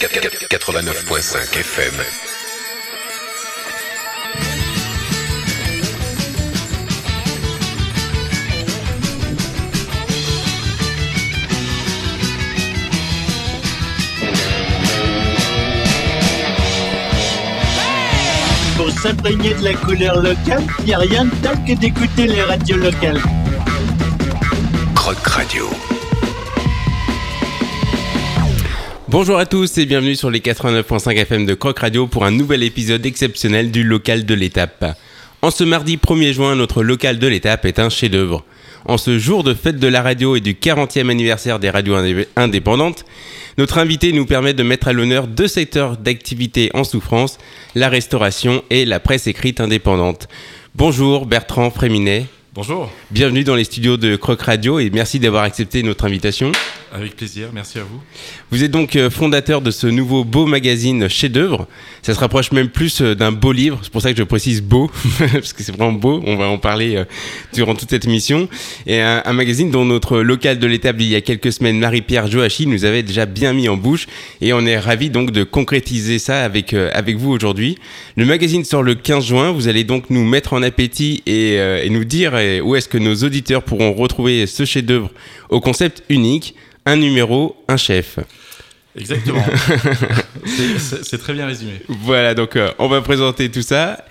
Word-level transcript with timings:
89.5 0.00 1.58
FM. 1.58 1.92
Pour 18.76 18.90
s'imprégner 18.90 19.52
de 19.52 19.64
la 19.64 19.74
couleur 19.74 20.16
locale, 20.22 20.64
il 20.78 20.84
n'y 20.86 20.94
a 20.94 20.98
rien 20.98 21.26
de 21.26 21.30
tel 21.42 21.62
que 21.66 21.78
d'écouter 21.78 22.26
les 22.26 22.42
radios 22.42 22.78
locales. 22.78 23.20
Croc 24.94 25.26
Radio. 25.26 25.68
Bonjour 29.10 29.38
à 29.38 29.46
tous 29.46 29.76
et 29.78 29.86
bienvenue 29.86 30.14
sur 30.14 30.30
les 30.30 30.38
89.5 30.38 31.16
FM 31.16 31.44
de 31.44 31.54
Croc 31.54 31.80
Radio 31.80 32.06
pour 32.06 32.24
un 32.24 32.30
nouvel 32.30 32.62
épisode 32.62 33.04
exceptionnel 33.04 33.72
du 33.72 33.82
local 33.82 34.24
de 34.24 34.34
l'étape. 34.34 34.96
En 35.42 35.50
ce 35.50 35.64
mardi 35.64 35.96
1er 35.96 36.32
juin, 36.32 36.54
notre 36.54 36.84
local 36.84 37.18
de 37.18 37.26
l'étape 37.26 37.64
est 37.64 37.80
un 37.80 37.88
chef-d'œuvre. 37.88 38.44
En 38.84 38.98
ce 38.98 39.18
jour 39.18 39.42
de 39.42 39.52
fête 39.52 39.80
de 39.80 39.88
la 39.88 40.00
radio 40.02 40.36
et 40.36 40.40
du 40.40 40.54
40e 40.54 41.10
anniversaire 41.10 41.58
des 41.58 41.70
radios 41.70 41.96
indé- 41.96 42.28
indépendantes, 42.36 43.04
notre 43.58 43.78
invité 43.78 44.12
nous 44.12 44.26
permet 44.26 44.54
de 44.54 44.62
mettre 44.62 44.86
à 44.86 44.92
l'honneur 44.92 45.26
deux 45.26 45.48
secteurs 45.48 45.96
d'activité 45.96 46.70
en 46.72 46.84
souffrance, 46.84 47.38
la 47.74 47.88
restauration 47.88 48.62
et 48.70 48.84
la 48.84 49.00
presse 49.00 49.26
écrite 49.26 49.60
indépendante. 49.60 50.28
Bonjour 50.76 51.26
Bertrand 51.26 51.70
Fréminet, 51.72 52.26
Bonjour, 52.52 52.90
bienvenue 53.12 53.44
dans 53.44 53.54
les 53.54 53.62
studios 53.62 53.96
de 53.96 54.16
Croc 54.16 54.42
Radio 54.42 54.80
et 54.80 54.90
merci 54.90 55.20
d'avoir 55.20 55.44
accepté 55.44 55.84
notre 55.84 56.04
invitation. 56.04 56.50
avec 56.92 57.14
plaisir, 57.14 57.50
merci 57.54 57.78
à 57.78 57.84
vous. 57.84 58.00
Vous 58.50 58.64
êtes 58.64 58.72
donc 58.72 58.96
euh, 58.96 59.08
fondateur 59.08 59.60
de 59.60 59.70
ce 59.70 59.86
nouveau 59.86 60.24
beau 60.24 60.46
magazine 60.46 61.08
chef-d'œuvre. 61.08 61.68
Ça 62.02 62.12
se 62.12 62.18
rapproche 62.18 62.50
même 62.50 62.68
plus 62.68 63.02
euh, 63.02 63.14
d'un 63.14 63.30
beau 63.30 63.52
livre. 63.52 63.78
C'est 63.84 63.92
pour 63.92 64.02
ça 64.02 64.10
que 64.10 64.18
je 64.18 64.24
précise 64.24 64.62
beau, 64.62 64.90
parce 65.32 65.52
que 65.52 65.62
c'est 65.62 65.70
vraiment 65.70 65.92
beau. 65.92 66.20
On 66.26 66.34
va 66.34 66.48
en 66.48 66.58
parler 66.58 66.96
euh, 66.96 67.04
durant 67.54 67.76
toute 67.76 67.88
cette 67.90 68.04
émission. 68.04 68.48
Et 68.84 69.00
un, 69.00 69.22
un 69.24 69.32
magazine 69.32 69.70
dont 69.70 69.84
notre 69.84 70.18
local 70.18 70.58
de 70.58 70.66
l'étape 70.66 70.96
il 70.98 71.06
y 71.06 71.14
a 71.14 71.20
quelques 71.20 71.52
semaines, 71.52 71.78
Marie-Pierre 71.78 72.26
Joachim, 72.26 72.66
nous 72.66 72.84
avait 72.84 73.04
déjà 73.04 73.26
bien 73.26 73.52
mis 73.52 73.68
en 73.68 73.76
bouche. 73.76 74.08
Et 74.40 74.52
on 74.52 74.66
est 74.66 74.76
ravis 74.76 75.10
donc 75.10 75.30
de 75.30 75.44
concrétiser 75.44 76.18
ça 76.18 76.42
avec, 76.42 76.74
avec 76.74 77.16
vous 77.16 77.30
aujourd'hui. 77.30 77.78
Le 78.16 78.26
magazine 78.26 78.64
sort 78.64 78.82
le 78.82 78.96
15 78.96 79.24
juin. 79.24 79.52
Vous 79.52 79.68
allez 79.68 79.84
donc 79.84 80.10
nous 80.10 80.24
mettre 80.24 80.54
en 80.54 80.64
appétit 80.64 81.22
et, 81.26 81.54
et 81.54 81.88
nous 81.90 82.04
dire 82.04 82.39
euh, 82.40 82.60
où 82.60 82.76
est-ce 82.76 82.88
que 82.88 82.98
nos 82.98 83.14
auditeurs 83.16 83.62
pourront 83.62 83.92
retrouver 83.92 84.46
ce 84.46 84.64
chef-d'œuvre 84.64 85.10
au 85.48 85.60
concept 85.60 86.02
unique. 86.08 86.54
Un 86.86 86.96
numéro, 86.96 87.56
un 87.68 87.76
chef. 87.76 88.18
Exactement. 88.98 89.44
C'est- 90.78 91.18
très 91.18 91.32
bien 91.32 91.46
résumé. 91.46 91.72
Voilà, 91.88 92.34
donc 92.34 92.56
euh, 92.56 92.70
on 92.78 92.88
va 92.88 93.00
présenter 93.02 93.48
tout 93.48 93.62
ça. 93.62 94.04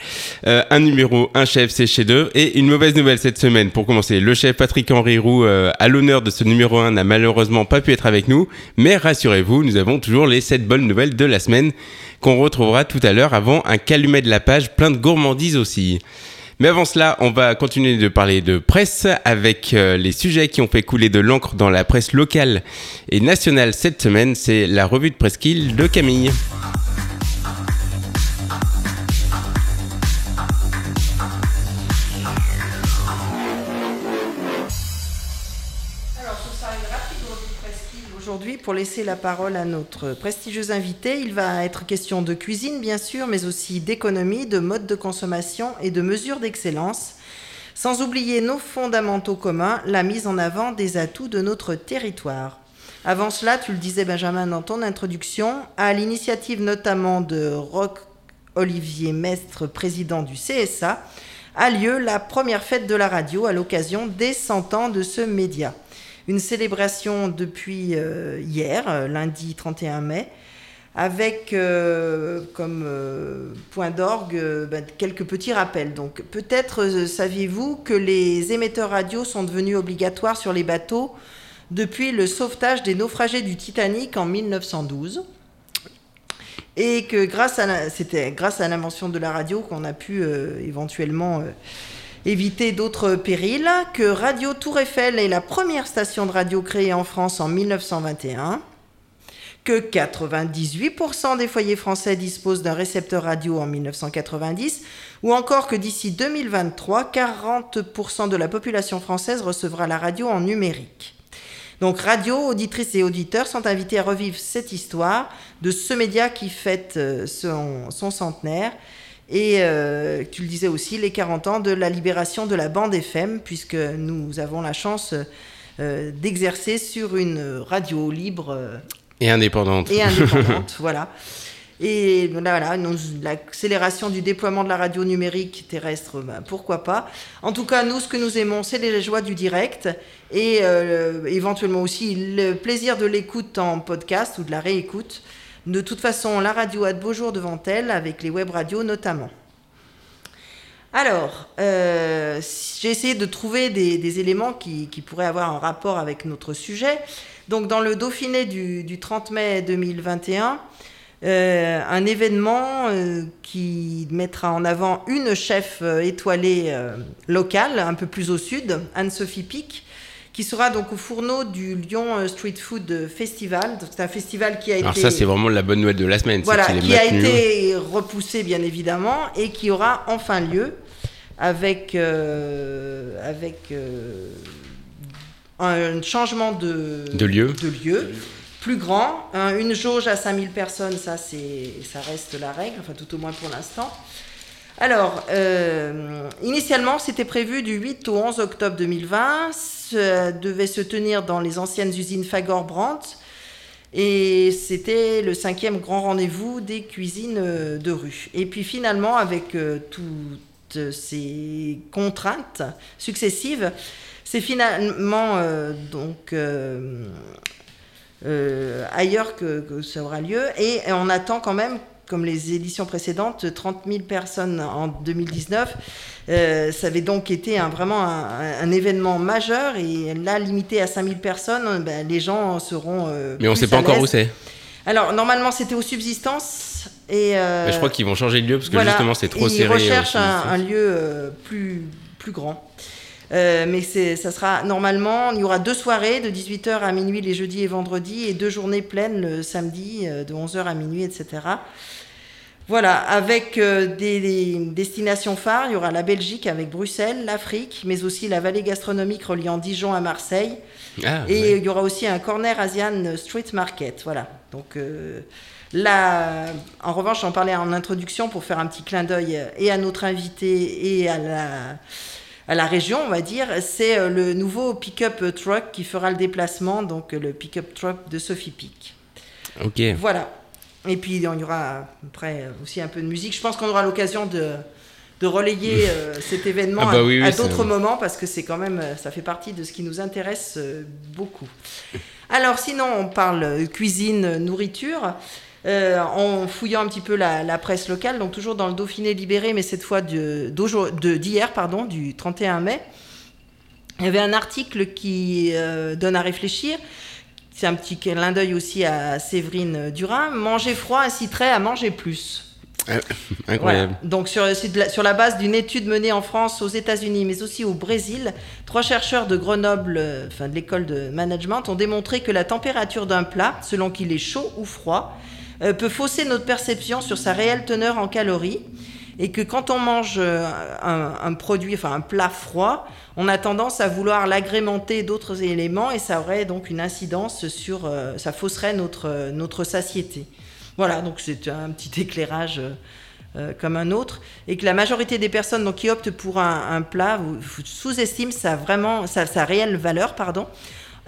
Euh, 0.48 0.64
un 0.70 0.80
numéro, 0.80 1.30
un 1.34 1.44
chef, 1.46 1.70
c'est 1.72 1.88
chez 1.88 2.06
deux. 2.06 2.30
Et 2.34 2.58
une 2.58 2.68
mauvaise 2.68 2.96
nouvelle 2.96 3.18
cette 3.20 3.38
semaine, 3.38 3.72
pour 3.72 3.86
commencer. 3.86 4.20
Le 4.22 4.34
chef 4.34 4.56
Patrick-Henri 4.56 5.18
Roux, 5.18 5.44
euh, 5.44 5.72
à 5.80 5.88
l'honneur 5.90 6.22
de 6.22 6.30
ce 6.30 6.44
numéro 6.46 6.78
1, 6.78 6.92
n'a 6.92 7.04
malheureusement 7.04 7.66
pas 7.66 7.82
pu 7.82 7.92
être 7.92 8.06
avec 8.06 8.28
nous. 8.30 8.48
Mais 8.78 8.96
rassurez-vous, 8.96 9.64
nous 9.64 9.76
avons 9.76 10.00
toujours 10.00 10.28
les 10.28 10.40
7 10.40 10.66
bonnes 10.68 10.88
nouvelles 10.88 11.16
de 11.16 11.26
la 11.26 11.40
semaine 11.40 11.72
qu'on 12.22 12.40
retrouvera 12.40 12.86
tout 12.86 13.00
à 13.04 13.12
l'heure 13.12 13.34
avant 13.34 13.62
un 13.66 13.78
calumet 13.78 14.22
de 14.22 14.30
la 14.30 14.40
page 14.40 14.76
plein 14.76 14.92
de 14.92 14.98
gourmandises 14.98 15.58
aussi. 15.58 16.00
Mais 16.62 16.68
avant 16.68 16.84
cela, 16.84 17.16
on 17.22 17.32
va 17.32 17.56
continuer 17.56 17.96
de 17.96 18.10
parler 18.10 18.42
de 18.42 18.58
presse 18.58 19.08
avec 19.24 19.74
euh, 19.74 19.96
les 19.96 20.12
sujets 20.12 20.50
qui 20.50 20.60
ont 20.60 20.68
fait 20.68 20.84
couler 20.84 21.08
de 21.08 21.22
l'encre 21.22 21.56
dans 21.56 21.70
la 21.70 21.86
presse 21.86 22.12
locale 22.12 22.64
et 23.10 23.22
nationale 23.22 23.74
cette 23.74 24.02
semaine. 24.02 24.36
C'est 24.36 24.68
la 24.68 24.86
revue 24.86 25.10
de 25.10 25.16
Presqu'île 25.16 25.78
de 25.78 25.88
Camille. 25.88 26.32
Pour 38.70 38.76
laisser 38.76 39.04
la 39.04 39.16
parole 39.16 39.56
à 39.56 39.66
notre 39.66 40.14
prestigieux 40.14 40.70
invité. 40.70 41.20
Il 41.22 41.34
va 41.34 41.66
être 41.66 41.88
question 41.88 42.22
de 42.22 42.36
cuisine, 42.36 42.80
bien 42.80 43.00
sûr, 43.00 43.26
mais 43.26 43.46
aussi 43.46 43.80
d'économie, 43.80 44.46
de 44.46 44.60
mode 44.60 44.86
de 44.86 44.94
consommation 44.94 45.74
et 45.82 45.90
de 45.90 46.04
mesures 46.04 46.40
d'excellence. 46.40 47.16
Sans 47.74 48.04
oublier 48.04 48.42
nos 48.42 48.60
fondamentaux 48.60 49.36
communs, 49.36 49.82
la 49.88 50.04
mise 50.04 50.28
en 50.28 50.38
avant 50.38 50.72
des 50.72 50.98
atouts 50.98 51.30
de 51.30 51.42
notre 51.42 51.74
territoire. 51.74 52.60
Avant 53.04 53.32
cela, 53.32 53.58
tu 53.58 53.72
le 53.72 53.80
disais 53.80 54.06
Benjamin 54.06 54.46
dans 54.46 54.62
ton 54.62 54.84
introduction, 54.84 55.64
à 55.76 55.92
l'initiative 55.94 56.62
notamment 56.62 57.22
de 57.22 57.52
Roch 57.52 57.98
Olivier 58.54 59.14
Mestre, 59.14 59.66
président 59.66 60.22
du 60.22 60.36
CSA, 60.36 61.02
a 61.56 61.70
lieu 61.72 61.98
la 61.98 62.20
première 62.20 62.62
fête 62.62 62.86
de 62.86 62.94
la 62.94 63.08
radio 63.08 63.48
à 63.48 63.52
l'occasion 63.52 64.06
des 64.06 64.34
100 64.34 64.76
ans 64.76 64.90
de 64.90 65.02
ce 65.02 65.22
média. 65.22 65.74
Une 66.30 66.38
célébration 66.38 67.28
depuis 67.28 67.95
euh, 67.95 68.40
hier, 68.45 68.88
euh, 68.88 69.08
lundi 69.08 69.56
31 69.56 70.02
mai, 70.02 70.28
avec 70.94 71.54
euh, 71.54 72.42
comme 72.54 72.86
point 73.72 73.90
d'orgue 73.90 74.39
ben, 74.70 74.86
quelques 75.00 75.23
petits 75.23 75.54
rappels. 75.54 75.95
Donc 75.95 76.22
peut-être 76.22 76.88
saviez-vous 77.08 77.78
que 77.78 77.95
les 77.95 78.54
émetteurs 78.54 78.92
radio 78.92 79.26
sont 79.26 79.44
devenus 79.44 79.76
obligatoires 79.76 80.38
sur 80.38 80.54
les 80.54 80.62
bateaux 80.62 81.16
depuis 81.72 82.12
le 82.12 82.28
sauvetage 82.28 82.84
des 82.84 82.94
naufragés 82.94 83.42
du 83.42 83.56
Titanic 83.56 84.16
en 84.16 84.28
1912 84.28 85.23
et 86.78 87.06
que 87.06 87.26
grâce 87.26 87.58
à 87.58 87.89
c'était 87.89 88.32
grâce 88.34 88.62
à 88.62 88.68
l'invention 88.68 89.10
de 89.10 89.18
la 89.18 89.32
radio 89.32 89.62
qu'on 89.62 89.84
a 89.84 89.94
pu 89.94 90.23
éventuellement 90.23 91.44
éviter 92.26 92.72
d'autres 92.72 93.16
périls, 93.16 93.70
que 93.94 94.04
Radio 94.04 94.54
Tour 94.54 94.80
Eiffel 94.80 95.20
est 95.20 95.28
la 95.28 95.42
première 95.42 95.88
station 95.88 96.26
de 96.26 96.32
radio 96.32 96.62
créée 96.62 96.94
en 96.94 97.04
France 97.04 97.40
en 97.40 97.48
1921, 97.48 98.62
que 99.64 99.80
98% 99.80 101.38
des 101.38 101.48
foyers 101.48 101.76
français 101.76 102.16
disposent 102.16 102.64
d'un 102.64 102.74
récepteur 102.74 103.24
radio 103.24 103.60
en 103.60 103.66
1990, 103.66 104.82
ou 105.24 105.34
encore 105.34 105.68
que 105.68 105.76
d'ici 105.76 106.12
2023, 106.12 107.12
40% 107.14 108.30
de 108.30 108.38
la 108.38 108.48
population 108.48 109.00
française 109.00 109.42
recevra 109.42 109.88
la 109.88 109.98
radio 109.98 110.28
en 110.28 110.42
numérique. 110.42 111.16
Donc 111.82 112.00
radio, 112.02 112.36
auditrices 112.36 112.96
et 112.96 113.04
auditeurs 113.04 113.48
sont 113.48 113.66
invités 113.66 114.00
à 114.00 114.04
revivre 114.04 114.38
cette 114.38 114.74
histoire 114.74 115.30
de 115.62 115.72
ce 115.72 115.94
média 115.94 116.28
qui 116.28 116.50
fête 116.50 116.96
euh, 116.98 117.26
son, 117.26 117.90
son 117.90 118.12
centenaire 118.12 118.74
et 119.30 119.58
euh, 119.60 120.23
tu 120.30 120.42
le 120.42 120.48
disais 120.48 120.67
aussi 120.67 120.98
les 120.98 121.12
40 121.12 121.48
ans 121.48 121.60
de 121.60 121.72
la 121.72 121.90
libération 121.90 122.48
de 122.48 122.56
la 122.56 122.67
bande 122.67 122.95
FM 122.95 123.40
puisque 123.40 123.76
nous 123.76 124.40
avons 124.40 124.62
la 124.62 124.73
chance 124.73 125.14
euh, 125.80 126.12
d'exercer 126.12 126.80
sur 126.80 127.16
une 127.16 127.64
radio 127.68 128.10
libre 128.10 128.50
euh, 128.50 128.78
Et 129.19 129.30
indépendante. 129.30 129.92
et 129.92 130.01
indépendante, 130.01 130.75
voilà. 130.80 131.10
Et 131.81 132.28
là, 132.28 132.60
voilà, 132.60 132.75
l'accélération 133.22 134.10
du 134.10 134.22
déploiement 134.22 134.66
de 134.66 134.69
la 134.69 134.75
radio 134.75 135.06
numérique 135.06 135.66
terrestre, 135.69 136.19
ben, 136.22 136.42
pourquoi 136.45 136.84
pas. 136.84 137.10
En 137.42 137.54
tout 137.54 137.66
cas, 137.66 137.84
nous, 137.86 138.01
ce 138.01 138.07
que 138.10 138.18
nous 138.18 138.38
aimons, 138.38 138.63
c'est 138.63 138.80
les 138.80 139.01
joies 139.01 139.22
du 139.22 139.34
direct 139.34 139.88
et 140.30 140.60
éventuellement 141.25 141.81
aussi 141.81 142.34
le 142.36 142.56
plaisir 142.56 142.98
de 142.98 143.06
l'écoute 143.06 143.57
en 143.60 143.80
podcast 143.80 144.39
ou 144.39 144.44
de 144.44 144.51
la 144.51 144.60
réécoute. 144.60 145.24
De 145.65 145.81
toute 145.81 146.00
façon, 146.00 146.39
la 146.39 146.53
radio 146.53 146.86
a 146.86 146.94
de 146.94 147.00
beaux 147.00 147.13
jours 147.13 147.31
devant 147.31 147.62
elle, 147.65 147.92
avec 147.92 148.24
les 148.24 148.30
web 148.30 148.50
radios 148.50 148.83
notamment. 148.83 149.30
Alors, 150.92 151.50
euh, 151.59 152.42
j'ai 152.81 152.89
essayé 152.89 153.13
de 153.13 153.25
trouver 153.25 153.69
des, 153.69 154.19
éléments 154.19 154.53
qui, 154.53 154.88
pourraient 155.06 155.27
avoir 155.27 155.53
un 155.53 155.59
rapport 155.59 156.00
avec 156.00 156.25
notre 156.25 156.53
sujet. 156.53 156.97
Donc, 157.47 157.67
dans 157.67 157.79
le 157.79 157.95
Dauphiné 157.95 158.45
du, 158.45 158.83
du 158.83 159.00
30 159.00 159.29
mai 159.31 159.61
2021, 159.61 160.59
euh, 161.21 161.81
un 161.88 162.05
événement 162.05 162.88
euh, 162.88 163.23
qui 163.44 164.07
mettra 164.09 164.51
en 164.51 164.65
avant 164.65 165.03
une 165.07 165.35
chef 165.35 165.83
étoilée 166.01 166.75
locale, 167.27 167.77
un 167.77 167.94
peu 167.94 168.07
plus 168.07 168.31
au 168.31 168.38
sud, 168.39 168.79
Anne-Sophie 168.95 169.44
Pic, 169.44 169.85
qui 170.39 170.45
sera 170.45 170.69
donc 170.69 170.94
au 170.94 170.95
fourneau 170.95 171.44
du 171.44 171.75
Lyon 171.75 172.18
euh, 172.18 172.30
Street 172.30 172.53
Food 172.57 173.09
Festival. 173.13 173.77
Donc, 173.77 173.89
C'est 173.94 174.01
un 174.01 174.07
festival 174.07 174.57
qui 174.59 174.71
a 174.71 174.77
Alors 174.77 174.91
été 174.91 175.01
ça, 175.01 175.12
c'est 175.12 175.25
vraiment 175.25 175.50
la 175.50 175.62
bonne 175.63 175.81
nouvelle 175.81 175.97
de 175.97 176.06
la 176.06 176.18
semaine. 176.18 176.44
voilà, 176.44 176.74
est 176.74 176.80
qui 176.80 176.95
a 176.95 177.03
été 177.03 177.75
repoussé 177.75 178.44
bien 178.44 178.62
évidemment 178.62 179.18
et 179.36 179.50
qui 179.50 179.69
aura 179.69 180.06
enfin 180.07 180.39
lieu 180.39 180.75
avec, 181.38 181.94
euh, 181.94 183.19
avec 183.30 183.57
euh, 183.74 184.30
un 185.59 186.01
changement 186.01 186.53
de, 186.53 187.03
De 187.13 187.25
lieu. 187.25 187.51
de 187.62 187.68
lieu 187.68 188.09
plus 188.62 188.77
grand, 188.77 189.30
hein, 189.33 189.57
une 189.57 189.74
jauge 189.74 190.07
à 190.07 190.15
5000 190.15 190.51
personnes, 190.51 190.97
ça, 190.97 191.18
ça 191.18 192.01
reste 192.09 192.39
la 192.39 192.53
règle, 192.53 192.75
enfin 192.80 192.94
tout 192.94 193.13
au 193.13 193.18
moins 193.18 193.31
pour 193.33 193.50
l'instant. 193.50 193.91
Alors, 194.81 195.25
euh, 195.29 196.29
initialement, 196.41 196.99
c'était 196.99 197.25
prévu 197.25 197.63
du 197.63 197.73
8 197.73 198.07
au 198.07 198.15
11 198.15 198.39
octobre 198.39 198.77
2020. 198.77 199.51
Ça 199.51 200.31
devait 200.31 200.67
se 200.67 200.79
tenir 200.79 201.23
dans 201.23 201.41
les 201.41 201.59
anciennes 201.59 201.89
usines 201.89 202.23
Fagor-Brandt. 202.23 203.17
Et 203.91 204.51
c'était 204.53 205.21
le 205.21 205.33
cinquième 205.33 205.79
grand 205.79 206.03
rendez-vous 206.03 206.61
des 206.61 206.83
cuisines 206.83 207.39
euh, 207.39 207.77
de 207.77 207.91
rue. 207.91 208.29
Et 208.33 208.45
puis 208.45 208.63
finalement, 208.63 209.17
avec 209.17 209.53
euh, 209.53 209.79
toutes 209.91 210.93
ces 210.93 211.79
contraintes 211.91 212.61
successives, 212.97 213.73
c'est 214.23 214.39
finalement 214.39 215.41
donc 215.91 216.35
ailleurs 218.93 219.35
que 219.35 219.81
ça 219.81 220.03
aura 220.03 220.21
lieu. 220.21 220.43
Et 220.59 220.81
on 220.89 221.09
attend 221.09 221.39
quand 221.39 221.55
même, 221.55 221.79
comme 222.09 222.25
les 222.25 222.53
éditions 222.53 222.85
précédentes, 222.85 223.53
30 223.53 223.83
000 223.88 224.00
personnes 224.00 224.59
en 224.59 224.88
2019. 224.88 225.75
Euh, 226.29 226.71
ça 226.71 226.88
avait 226.88 227.01
donc 227.01 227.31
été 227.31 227.57
un, 227.59 227.69
vraiment 227.69 228.03
un, 228.03 228.61
un 228.61 228.71
événement 228.71 229.19
majeur. 229.19 229.75
Et 229.77 230.13
là, 230.15 230.39
limité 230.39 230.81
à 230.81 230.88
5 230.88 231.03
000 231.03 231.15
personnes, 231.19 231.83
ben, 231.83 232.07
les 232.07 232.19
gens 232.19 232.59
seront. 232.59 233.06
euh, 233.07 233.38
Mais 233.39 233.47
on 233.47 233.53
plus 233.53 233.59
sait 233.61 233.67
pas 233.67 233.77
encore 233.77 234.00
où 234.00 234.07
c'est. 234.07 234.29
Alors, 234.85 235.13
normalement, 235.13 235.51
c'était 235.51 235.75
aux 235.75 235.81
subsistances. 235.83 236.89
Et, 237.09 237.38
euh, 237.38 237.65
Mais 237.67 237.71
je 237.71 237.77
crois 237.77 237.89
qu'ils 237.89 238.06
vont 238.06 238.15
changer 238.15 238.41
de 238.41 238.47
lieu 238.47 238.57
parce 238.57 238.69
que 238.69 238.75
voilà. 238.75 238.91
justement 238.91 239.13
c'est 239.13 239.27
trop 239.29 239.47
Ils 239.47 239.51
serré. 239.57 239.73
recherchent 239.73 240.15
euh, 240.15 240.19
un, 240.19 240.50
un 240.53 240.57
lieu 240.57 240.75
euh, 240.77 241.29
plus, 241.45 241.83
plus 242.17 242.31
grand. 242.31 242.63
Euh, 243.31 243.65
mais 243.67 243.81
ça 244.15 244.31
sera 244.31 244.63
normalement, 244.63 245.31
il 245.33 245.39
y 245.41 245.44
aura 245.44 245.59
deux 245.59 245.75
soirées 245.75 246.19
de 246.19 246.29
18h 246.31 246.79
à 246.79 246.91
minuit 246.91 247.21
les 247.21 247.35
jeudis 247.35 247.62
et 247.63 247.67
vendredis 247.67 248.25
et 248.27 248.33
deux 248.33 248.50
journées 248.50 248.81
pleines 248.81 249.21
le 249.21 249.44
samedi 249.44 250.05
euh, 250.07 250.23
de 250.23 250.33
11h 250.33 250.63
à 250.65 250.73
minuit, 250.73 251.03
etc. 251.03 251.25
Voilà, 252.69 252.98
avec 252.98 253.57
euh, 253.57 253.88
des, 253.88 254.19
des 254.19 254.57
destinations 254.71 255.36
phares, 255.36 255.66
il 255.69 255.74
y 255.74 255.75
aura 255.75 255.89
la 255.89 256.04
Belgique 256.04 256.45
avec 256.45 256.69
Bruxelles, 256.69 257.25
l'Afrique, 257.25 257.81
mais 257.83 258.04
aussi 258.04 258.27
la 258.27 258.39
vallée 258.39 258.62
gastronomique 258.62 259.24
reliant 259.24 259.57
Dijon 259.57 259.92
à 259.92 260.01
Marseille. 260.01 260.56
Ah, 261.04 261.24
Et 261.27 261.42
ouais. 261.42 261.57
il 261.57 261.63
y 261.63 261.69
aura 261.69 261.81
aussi 261.81 262.06
un 262.06 262.19
corner 262.19 262.60
Asian 262.60 263.18
Street 263.18 263.45
Market. 263.54 264.01
Voilà. 264.04 264.27
Donc 264.51 264.77
euh, 264.77 265.21
là, 265.74 266.45
en 266.83 266.94
revanche, 266.94 267.21
j'en 267.21 267.31
parlais 267.31 267.56
en 267.56 267.74
introduction 267.74 268.30
pour 268.30 268.44
faire 268.44 268.60
un 268.60 268.68
petit 268.68 268.83
clin 268.83 269.04
d'œil 269.04 269.39
et 269.57 269.72
à 269.72 269.77
notre 269.77 270.04
invité 270.04 271.00
et 271.01 271.10
à 271.10 271.18
la, 271.18 271.50
à 272.48 272.54
la 272.54 272.65
région, 272.68 273.00
on 273.04 273.10
va 273.10 273.22
dire. 273.22 273.48
C'est 273.62 273.98
euh, 273.98 274.10
le 274.10 274.36
nouveau 274.36 274.75
pick-up 274.75 275.33
truck 275.33 275.72
qui 275.72 275.83
fera 275.83 276.12
le 276.12 276.18
déplacement, 276.18 276.83
donc 276.83 277.13
le 277.13 277.33
pick-up 277.33 277.74
truck 277.74 278.10
de 278.10 278.19
Sophie 278.19 278.51
Pic. 278.51 278.94
Ok. 279.65 279.81
Voilà. 279.98 280.30
Et 280.87 280.95
puis 280.97 281.15
il 281.17 281.21
y 281.23 281.27
aura 281.27 281.87
après 282.07 282.49
aussi 282.63 282.79
un 282.81 282.87
peu 282.87 283.01
de 283.01 283.07
musique. 283.07 283.35
Je 283.35 283.41
pense 283.41 283.57
qu'on 283.57 283.67
aura 283.67 283.83
l'occasion 283.83 284.25
de, 284.25 284.53
de 285.19 285.27
relayer 285.27 285.89
euh, 285.89 286.13
cet 286.21 286.45
événement 286.47 286.83
Ah 286.87 286.91
bah 286.93 286.99
à- 286.99 287.03
oui, 287.03 287.19
oui, 287.19 287.27
à 287.27 287.31
ça- 287.31 287.43
d'autres 287.43 287.65
moments 287.65 287.97
parce 287.97 288.15
que 288.17 288.25
c'est 288.25 288.43
quand 288.43 288.57
même, 288.57 288.79
euh, 288.79 288.95
ça 288.95 289.11
fait 289.11 289.21
partie 289.21 289.51
de 289.53 289.63
ce 289.63 289.73
qui 289.73 289.83
nous 289.83 289.99
intéresse 289.99 290.55
euh, 290.57 290.83
beaucoup. 291.15 291.47
Alors 292.29 292.59
sinon, 292.59 292.85
on 292.99 293.07
parle 293.07 293.67
cuisine, 293.67 294.37
nourriture. 294.37 295.13
euh, 295.65 295.99
en 295.99 296.47
fouillant 296.47 296.81
un 296.81 296.87
petit 296.87 297.01
peu 297.01 297.15
la, 297.15 297.43
la 297.43 297.57
presse 297.57 297.89
locale, 297.89 298.17
donc 298.19 298.31
toujours 298.31 298.55
dans 298.55 298.67
le 298.67 298.73
Dauphiné 298.73 299.13
libéré, 299.13 299.51
mais 299.51 299.61
cette 299.63 299.83
fois 299.83 299.99
de- 300.01 300.49
d'hier, 301.17 301.51
pardon, 301.51 301.83
du 301.83 302.15
31 302.15 302.61
mai, 302.61 302.79
il 303.99 304.05
y 304.05 304.07
avait 304.07 304.19
un 304.19 304.31
article 304.31 304.93
qui 304.93 305.51
donne 305.97 306.15
à 306.15 306.21
réfléchir. 306.21 306.77
C'est 307.59 307.67
un 307.67 307.73
petit 307.73 307.97
clin 307.97 308.31
d'œil 308.31 308.53
aussi 308.53 308.85
à 308.85 309.19
Séverine 309.19 309.91
Durin. 309.91 310.29
Manger 310.29 310.73
froid 310.73 311.01
inciterait 311.01 311.51
à 311.51 311.59
manger 311.59 311.91
plus. 311.91 312.56
Incroyable. 313.50 313.59
Voilà. 313.59 313.88
Donc 314.01 314.29
sur, 314.29 314.45
sur 314.56 315.03
la 315.03 315.13
base 315.13 315.38
d'une 315.38 315.53
étude 315.53 315.85
menée 315.85 316.13
en 316.13 316.21
France, 316.21 316.61
aux 316.61 316.69
États-Unis, 316.69 317.25
mais 317.25 317.44
aussi 317.44 317.65
au 317.65 317.73
Brésil, 317.73 318.33
trois 318.65 318.81
chercheurs 318.81 319.27
de 319.27 319.35
Grenoble, 319.35 319.97
euh, 319.97 320.27
enfin 320.27 320.47
de 320.47 320.56
l'école 320.56 320.85
de 320.85 321.09
management, 321.09 321.67
ont 321.67 321.75
démontré 321.75 322.21
que 322.21 322.31
la 322.31 322.45
température 322.45 323.06
d'un 323.06 323.25
plat, 323.25 323.56
selon 323.62 323.89
qu'il 323.89 324.13
est 324.13 324.19
chaud 324.19 324.53
ou 324.55 324.63
froid, 324.63 325.19
euh, 325.62 325.73
peut 325.73 325.89
fausser 325.89 326.23
notre 326.23 326.45
perception 326.45 327.01
sur 327.01 327.17
sa 327.17 327.33
réelle 327.33 327.65
teneur 327.65 327.97
en 327.97 328.07
calories. 328.07 328.62
Et 329.19 329.31
que 329.31 329.42
quand 329.42 329.69
on 329.69 329.80
mange 329.80 330.16
euh, 330.18 330.50
un, 330.81 331.13
un 331.21 331.33
produit, 331.33 331.75
enfin 331.75 331.92
un 331.92 332.01
plat 332.01 332.30
froid, 332.30 332.88
on 333.21 333.27
a 333.27 333.38
tendance 333.38 333.81
à 333.81 333.89
vouloir 333.89 334.27
l'agrémenter 334.27 335.04
d'autres 335.04 335.44
éléments 335.44 335.92
et 335.92 336.00
ça 336.00 336.21
aurait 336.21 336.45
donc 336.45 336.69
une 336.69 336.80
incidence 336.80 337.50
sur, 337.50 337.81
euh, 337.83 338.18
ça 338.18 338.31
fausserait 338.31 338.74
notre, 338.74 339.10
euh, 339.10 339.31
notre 339.31 339.66
satiété. 339.66 340.25
Voilà, 340.77 341.01
donc 341.01 341.16
c'est 341.19 341.50
un 341.50 341.69
petit 341.71 342.00
éclairage 342.00 342.62
euh, 343.36 343.51
comme 343.60 343.75
un 343.75 343.92
autre, 343.92 344.21
et 344.48 344.56
que 344.56 344.63
la 344.63 344.74
majorité 344.74 345.18
des 345.18 345.27
personnes 345.27 345.65
donc, 345.65 345.75
qui 345.75 345.89
optent 345.89 346.12
pour 346.12 346.39
un, 346.39 346.77
un 346.77 346.81
plat 346.81 347.19
sous-estiment 347.65 348.31
sa, 348.31 348.56
vraiment, 348.56 349.06
sa, 349.06 349.25
sa 349.25 349.44
réelle 349.44 349.75
valeur, 349.75 350.15
pardon, 350.15 350.48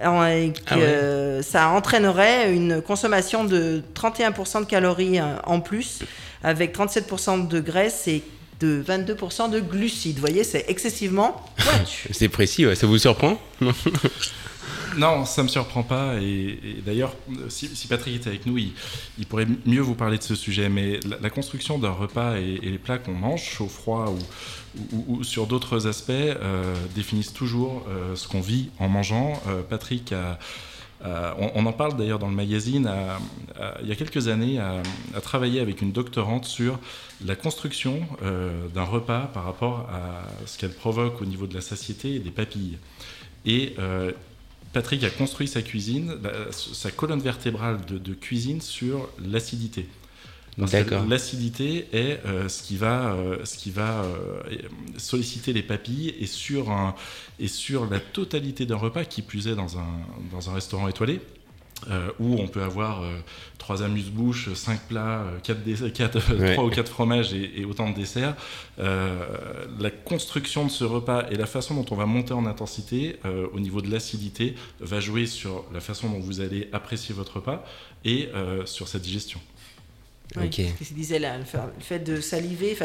et 0.02 0.52
que 0.52 0.60
Ah 0.68 0.78
ouais. 1.38 1.44
ça 1.44 1.69
entraînerait 1.69 2.54
une 2.54 2.81
consommation 2.81 3.46
de 3.46 3.81
31% 3.96 4.60
de 4.60 4.66
calories 4.66 5.22
en 5.46 5.62
plus, 5.62 6.00
avec 6.44 6.76
37% 6.78 7.48
de 7.48 7.60
graisse 7.60 8.08
et 8.08 8.24
de 8.60 8.84
22% 8.88 9.50
de 9.50 9.60
glucides. 9.60 10.16
Vous 10.16 10.22
voyez, 10.22 10.44
c'est 10.44 10.66
excessivement 10.68 11.44
pointu. 11.58 12.10
C'est 12.12 12.30
précis, 12.30 12.66
ouais. 12.66 12.76
ça 12.76 12.86
vous 12.88 12.98
surprend 13.00 13.40
Non, 14.98 15.24
ça 15.26 15.42
me 15.42 15.48
surprend 15.48 15.84
pas. 15.84 16.16
Et, 16.22 16.60
et 16.64 16.82
d'ailleurs, 16.86 17.16
si, 17.48 17.70
si 17.74 17.88
Patrick 17.88 18.16
était 18.18 18.28
avec 18.30 18.46
nous, 18.46 18.58
il, 18.58 18.74
il 19.18 19.26
pourrait 19.26 19.48
mieux 19.66 19.80
vous 19.80 19.96
parler 19.96 20.18
de 20.18 20.24
ce 20.24 20.36
sujet. 20.36 20.68
Mais 20.68 21.00
la, 21.08 21.18
la 21.22 21.30
construction 21.30 21.80
d'un 21.80 21.92
repas 21.92 22.36
et, 22.38 22.60
et 22.62 22.70
les 22.70 22.78
plats 22.78 22.98
qu'on 22.98 23.14
mange, 23.14 23.42
chaud, 23.44 23.70
froid 23.70 24.14
ou, 24.14 24.96
ou- 24.98 25.06
ou 25.20 25.24
sur 25.24 25.48
d'autres 25.48 25.88
aspects, 25.88 26.10
euh, 26.12 26.76
définissent 26.94 27.34
toujours 27.34 27.86
euh, 27.90 28.16
ce 28.18 28.28
qu'on 28.28 28.42
vit 28.42 28.70
en 28.80 28.90
mangeant. 28.90 29.42
Euh, 29.48 29.62
Patrick 29.68 30.12
a. 30.12 30.38
a- 31.03 31.36
on, 31.56 31.65
en 31.65 31.74
parle 31.74 31.98
d'ailleurs 31.98 32.19
dans 32.19 32.30
le 32.30 32.36
magazine, 32.36 32.88
a- 32.88 33.18
a- 33.59 33.77
il 33.81 33.88
y 33.88 33.92
a 33.92 33.95
quelques 33.95 34.27
années, 34.27 34.59
a, 34.59 34.81
a 35.15 35.21
travaillé 35.21 35.59
avec 35.59 35.81
une 35.81 35.92
doctorante 35.92 36.45
sur 36.45 36.80
la 37.25 37.36
construction 37.36 38.01
euh, 38.24 38.68
d'un 38.74 38.83
repas 38.83 39.30
par 39.33 39.44
rapport 39.45 39.89
à 39.92 40.27
ce 40.45 40.57
qu'elle 40.57 40.74
provoque 40.74 41.21
au 41.21 41.25
niveau 41.25 41.48
de 41.48 41.53
la 41.53 41.62
satiété 41.62 42.15
et 42.15 42.19
des 42.19 42.31
papilles. 42.31 42.77
Et 43.45 43.74
euh, 43.80 44.12
Patrick 44.74 45.03
a 45.03 45.09
construit 45.09 45.48
sa 45.48 45.62
cuisine, 45.62 46.15
sa 46.51 46.92
colonne 46.92 47.19
vertébrale 47.19 47.80
de 47.86 48.13
cuisine 48.13 48.62
sur 48.62 49.09
l'acidité. 49.19 49.88
L'acidité 51.07 51.88
est 51.94 52.19
euh, 52.25 52.50
ce 52.50 52.62
qui 52.63 52.75
va, 52.77 53.13
euh, 53.13 53.45
ce 53.45 53.57
qui 53.57 53.71
va 53.71 54.03
euh, 54.03 54.42
solliciter 54.98 55.53
les 55.53 55.63
papilles 55.63 56.13
et 56.19 56.25
sur, 56.27 56.71
un, 56.71 56.94
et 57.39 57.48
sur 57.48 57.90
la 57.90 57.99
totalité 57.99 58.66
d'un 58.66 58.76
repas, 58.76 59.06
qui 59.06 59.21
plus 59.21 59.47
est 59.47 59.56
dans 59.56 59.78
un, 59.78 59.87
dans 60.31 60.49
un 60.49 60.54
restaurant 60.54 60.87
étoilé, 60.87 61.21
euh, 61.90 62.09
où 62.19 62.35
on 62.35 62.47
peut 62.47 62.61
avoir 62.61 63.02
euh, 63.02 63.18
trois 63.57 63.81
amuse-bouches, 63.81 64.54
cinq 64.54 64.81
plats, 64.87 65.21
euh, 65.21 65.40
quatre, 65.42 65.64
dé- 65.64 65.92
quatre, 65.94 66.19
Ouais. 66.37 66.54
trois 66.54 66.66
ou 66.66 66.69
quatre 66.69 66.92
fromages 66.92 67.33
et, 67.33 67.61
et 67.61 67.66
autant 67.66 67.90
de 67.90 67.95
desserts. 67.95 68.35
Euh, 68.80 69.26
la 69.80 69.90
construction 69.90 70.66
de 70.66 70.69
ce 70.69 70.83
repas 70.83 71.26
et 71.31 71.35
la 71.35 71.47
façon 71.47 71.73
dont 71.76 71.85
on 71.90 71.95
va 71.95 72.06
monter 72.06 72.33
en 72.33 72.45
intensité 72.45 73.16
au 73.54 73.59
niveau 73.59 73.81
de 73.81 73.90
l'acidité 73.90 74.54
va 74.80 74.99
jouer 74.99 75.26
sur 75.26 75.64
la 75.73 75.80
façon 75.80 76.09
dont 76.09 76.19
vous 76.19 76.40
allez 76.42 76.68
apprécier 76.73 77.16
votre 77.16 77.37
repas 77.37 77.66
et 78.06 78.30
sur 78.66 78.87
sa 78.87 78.99
digestion. 78.99 79.40
Oui, 80.38 80.45
Ok. 80.47 80.66
ce 80.80 80.88
qu'il 80.88 80.95
disait 80.95 81.19
là, 81.19 81.31
le 81.38 81.44
fait- 81.80 82.00
de 82.00 82.21
saliver, 82.21 82.78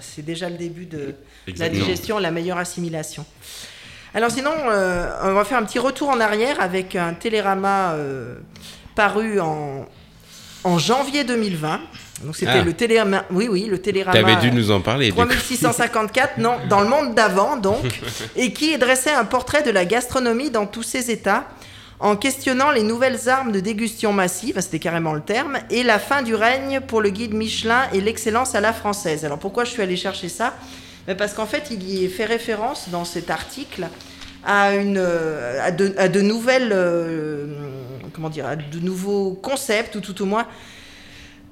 c'est 0.00 0.24
déjà 0.24 0.48
le 0.48 0.56
début 0.56 0.86
de 0.86 1.14
la 1.58 1.68
digestion, 1.68 2.18
la 2.18 2.30
meilleure 2.30 2.58
assimilation. 2.58 3.24
Alors 4.14 4.30
sinon, 4.30 4.52
euh, 4.70 5.10
on 5.24 5.32
va 5.34 5.44
faire 5.44 5.58
un 5.58 5.64
petit 5.64 5.78
retour 5.80 6.08
en 6.10 6.20
arrière 6.20 6.60
avec 6.60 6.94
un 6.96 7.12
télérama 7.14 7.92
euh, 7.94 8.36
paru 8.94 9.40
en, 9.40 9.84
en 10.64 10.78
janvier 10.78 11.24
2020. 11.24 11.80
Donc 12.24 12.34
c'était 12.36 12.52
Ah. 12.52 12.62
le 12.62 12.72
télérama, 12.72 13.24
oui 13.30 13.46
oui, 13.50 13.66
le 13.68 13.78
télérama. 13.82 14.18
T'avais 14.18 14.36
dû 14.36 14.50
nous 14.50 14.70
en 14.70 14.80
parler. 14.80 15.06
du 15.08 15.12
coup. 15.12 15.18
3654, 15.22 16.38
non, 16.38 16.54
dans 16.70 16.80
le 16.80 16.88
monde 16.88 17.14
d'avant 17.14 17.56
donc, 17.58 18.00
et 18.36 18.52
qui 18.54 18.78
dressait 18.78 19.12
un 19.12 19.26
portrait 19.26 19.62
de 19.62 19.70
la 19.70 19.84
gastronomie 19.84 20.50
dans 20.50 20.66
tous 20.66 20.82
ses 20.82 21.10
états, 21.10 21.46
en 21.98 22.16
questionnant 22.16 22.70
les 22.70 22.82
nouvelles 22.82 23.28
armes 23.28 23.52
de 23.52 23.60
dégustion 23.60 24.12
massive, 24.12 24.60
c'était 24.60 24.78
carrément 24.78 25.14
le 25.14 25.22
terme, 25.22 25.58
et 25.70 25.82
la 25.82 25.98
fin 25.98 26.22
du 26.22 26.34
règne 26.34 26.80
pour 26.80 27.00
le 27.00 27.10
guide 27.10 27.32
Michelin 27.32 27.88
et 27.92 28.00
l'excellence 28.00 28.54
à 28.54 28.60
la 28.60 28.72
française. 28.72 29.24
Alors 29.24 29.38
pourquoi 29.38 29.64
je 29.64 29.70
suis 29.70 29.82
allée 29.82 29.96
chercher 29.96 30.28
ça? 30.28 30.54
Ben 31.06 31.16
Parce 31.16 31.32
qu'en 31.32 31.46
fait, 31.46 31.68
il 31.70 31.88
y 31.88 32.08
fait 32.08 32.24
référence 32.24 32.88
dans 32.90 33.04
cet 33.04 33.30
article 33.30 33.88
à 34.44 34.72
de 34.72 36.20
nouvelles, 36.20 36.70
euh, 36.72 37.46
comment 38.12 38.28
dire, 38.28 38.46
à 38.46 38.56
de 38.56 38.78
nouveaux 38.80 39.32
concepts, 39.32 39.96
ou 39.96 40.00
tout 40.00 40.20
au 40.22 40.26
moins 40.26 40.46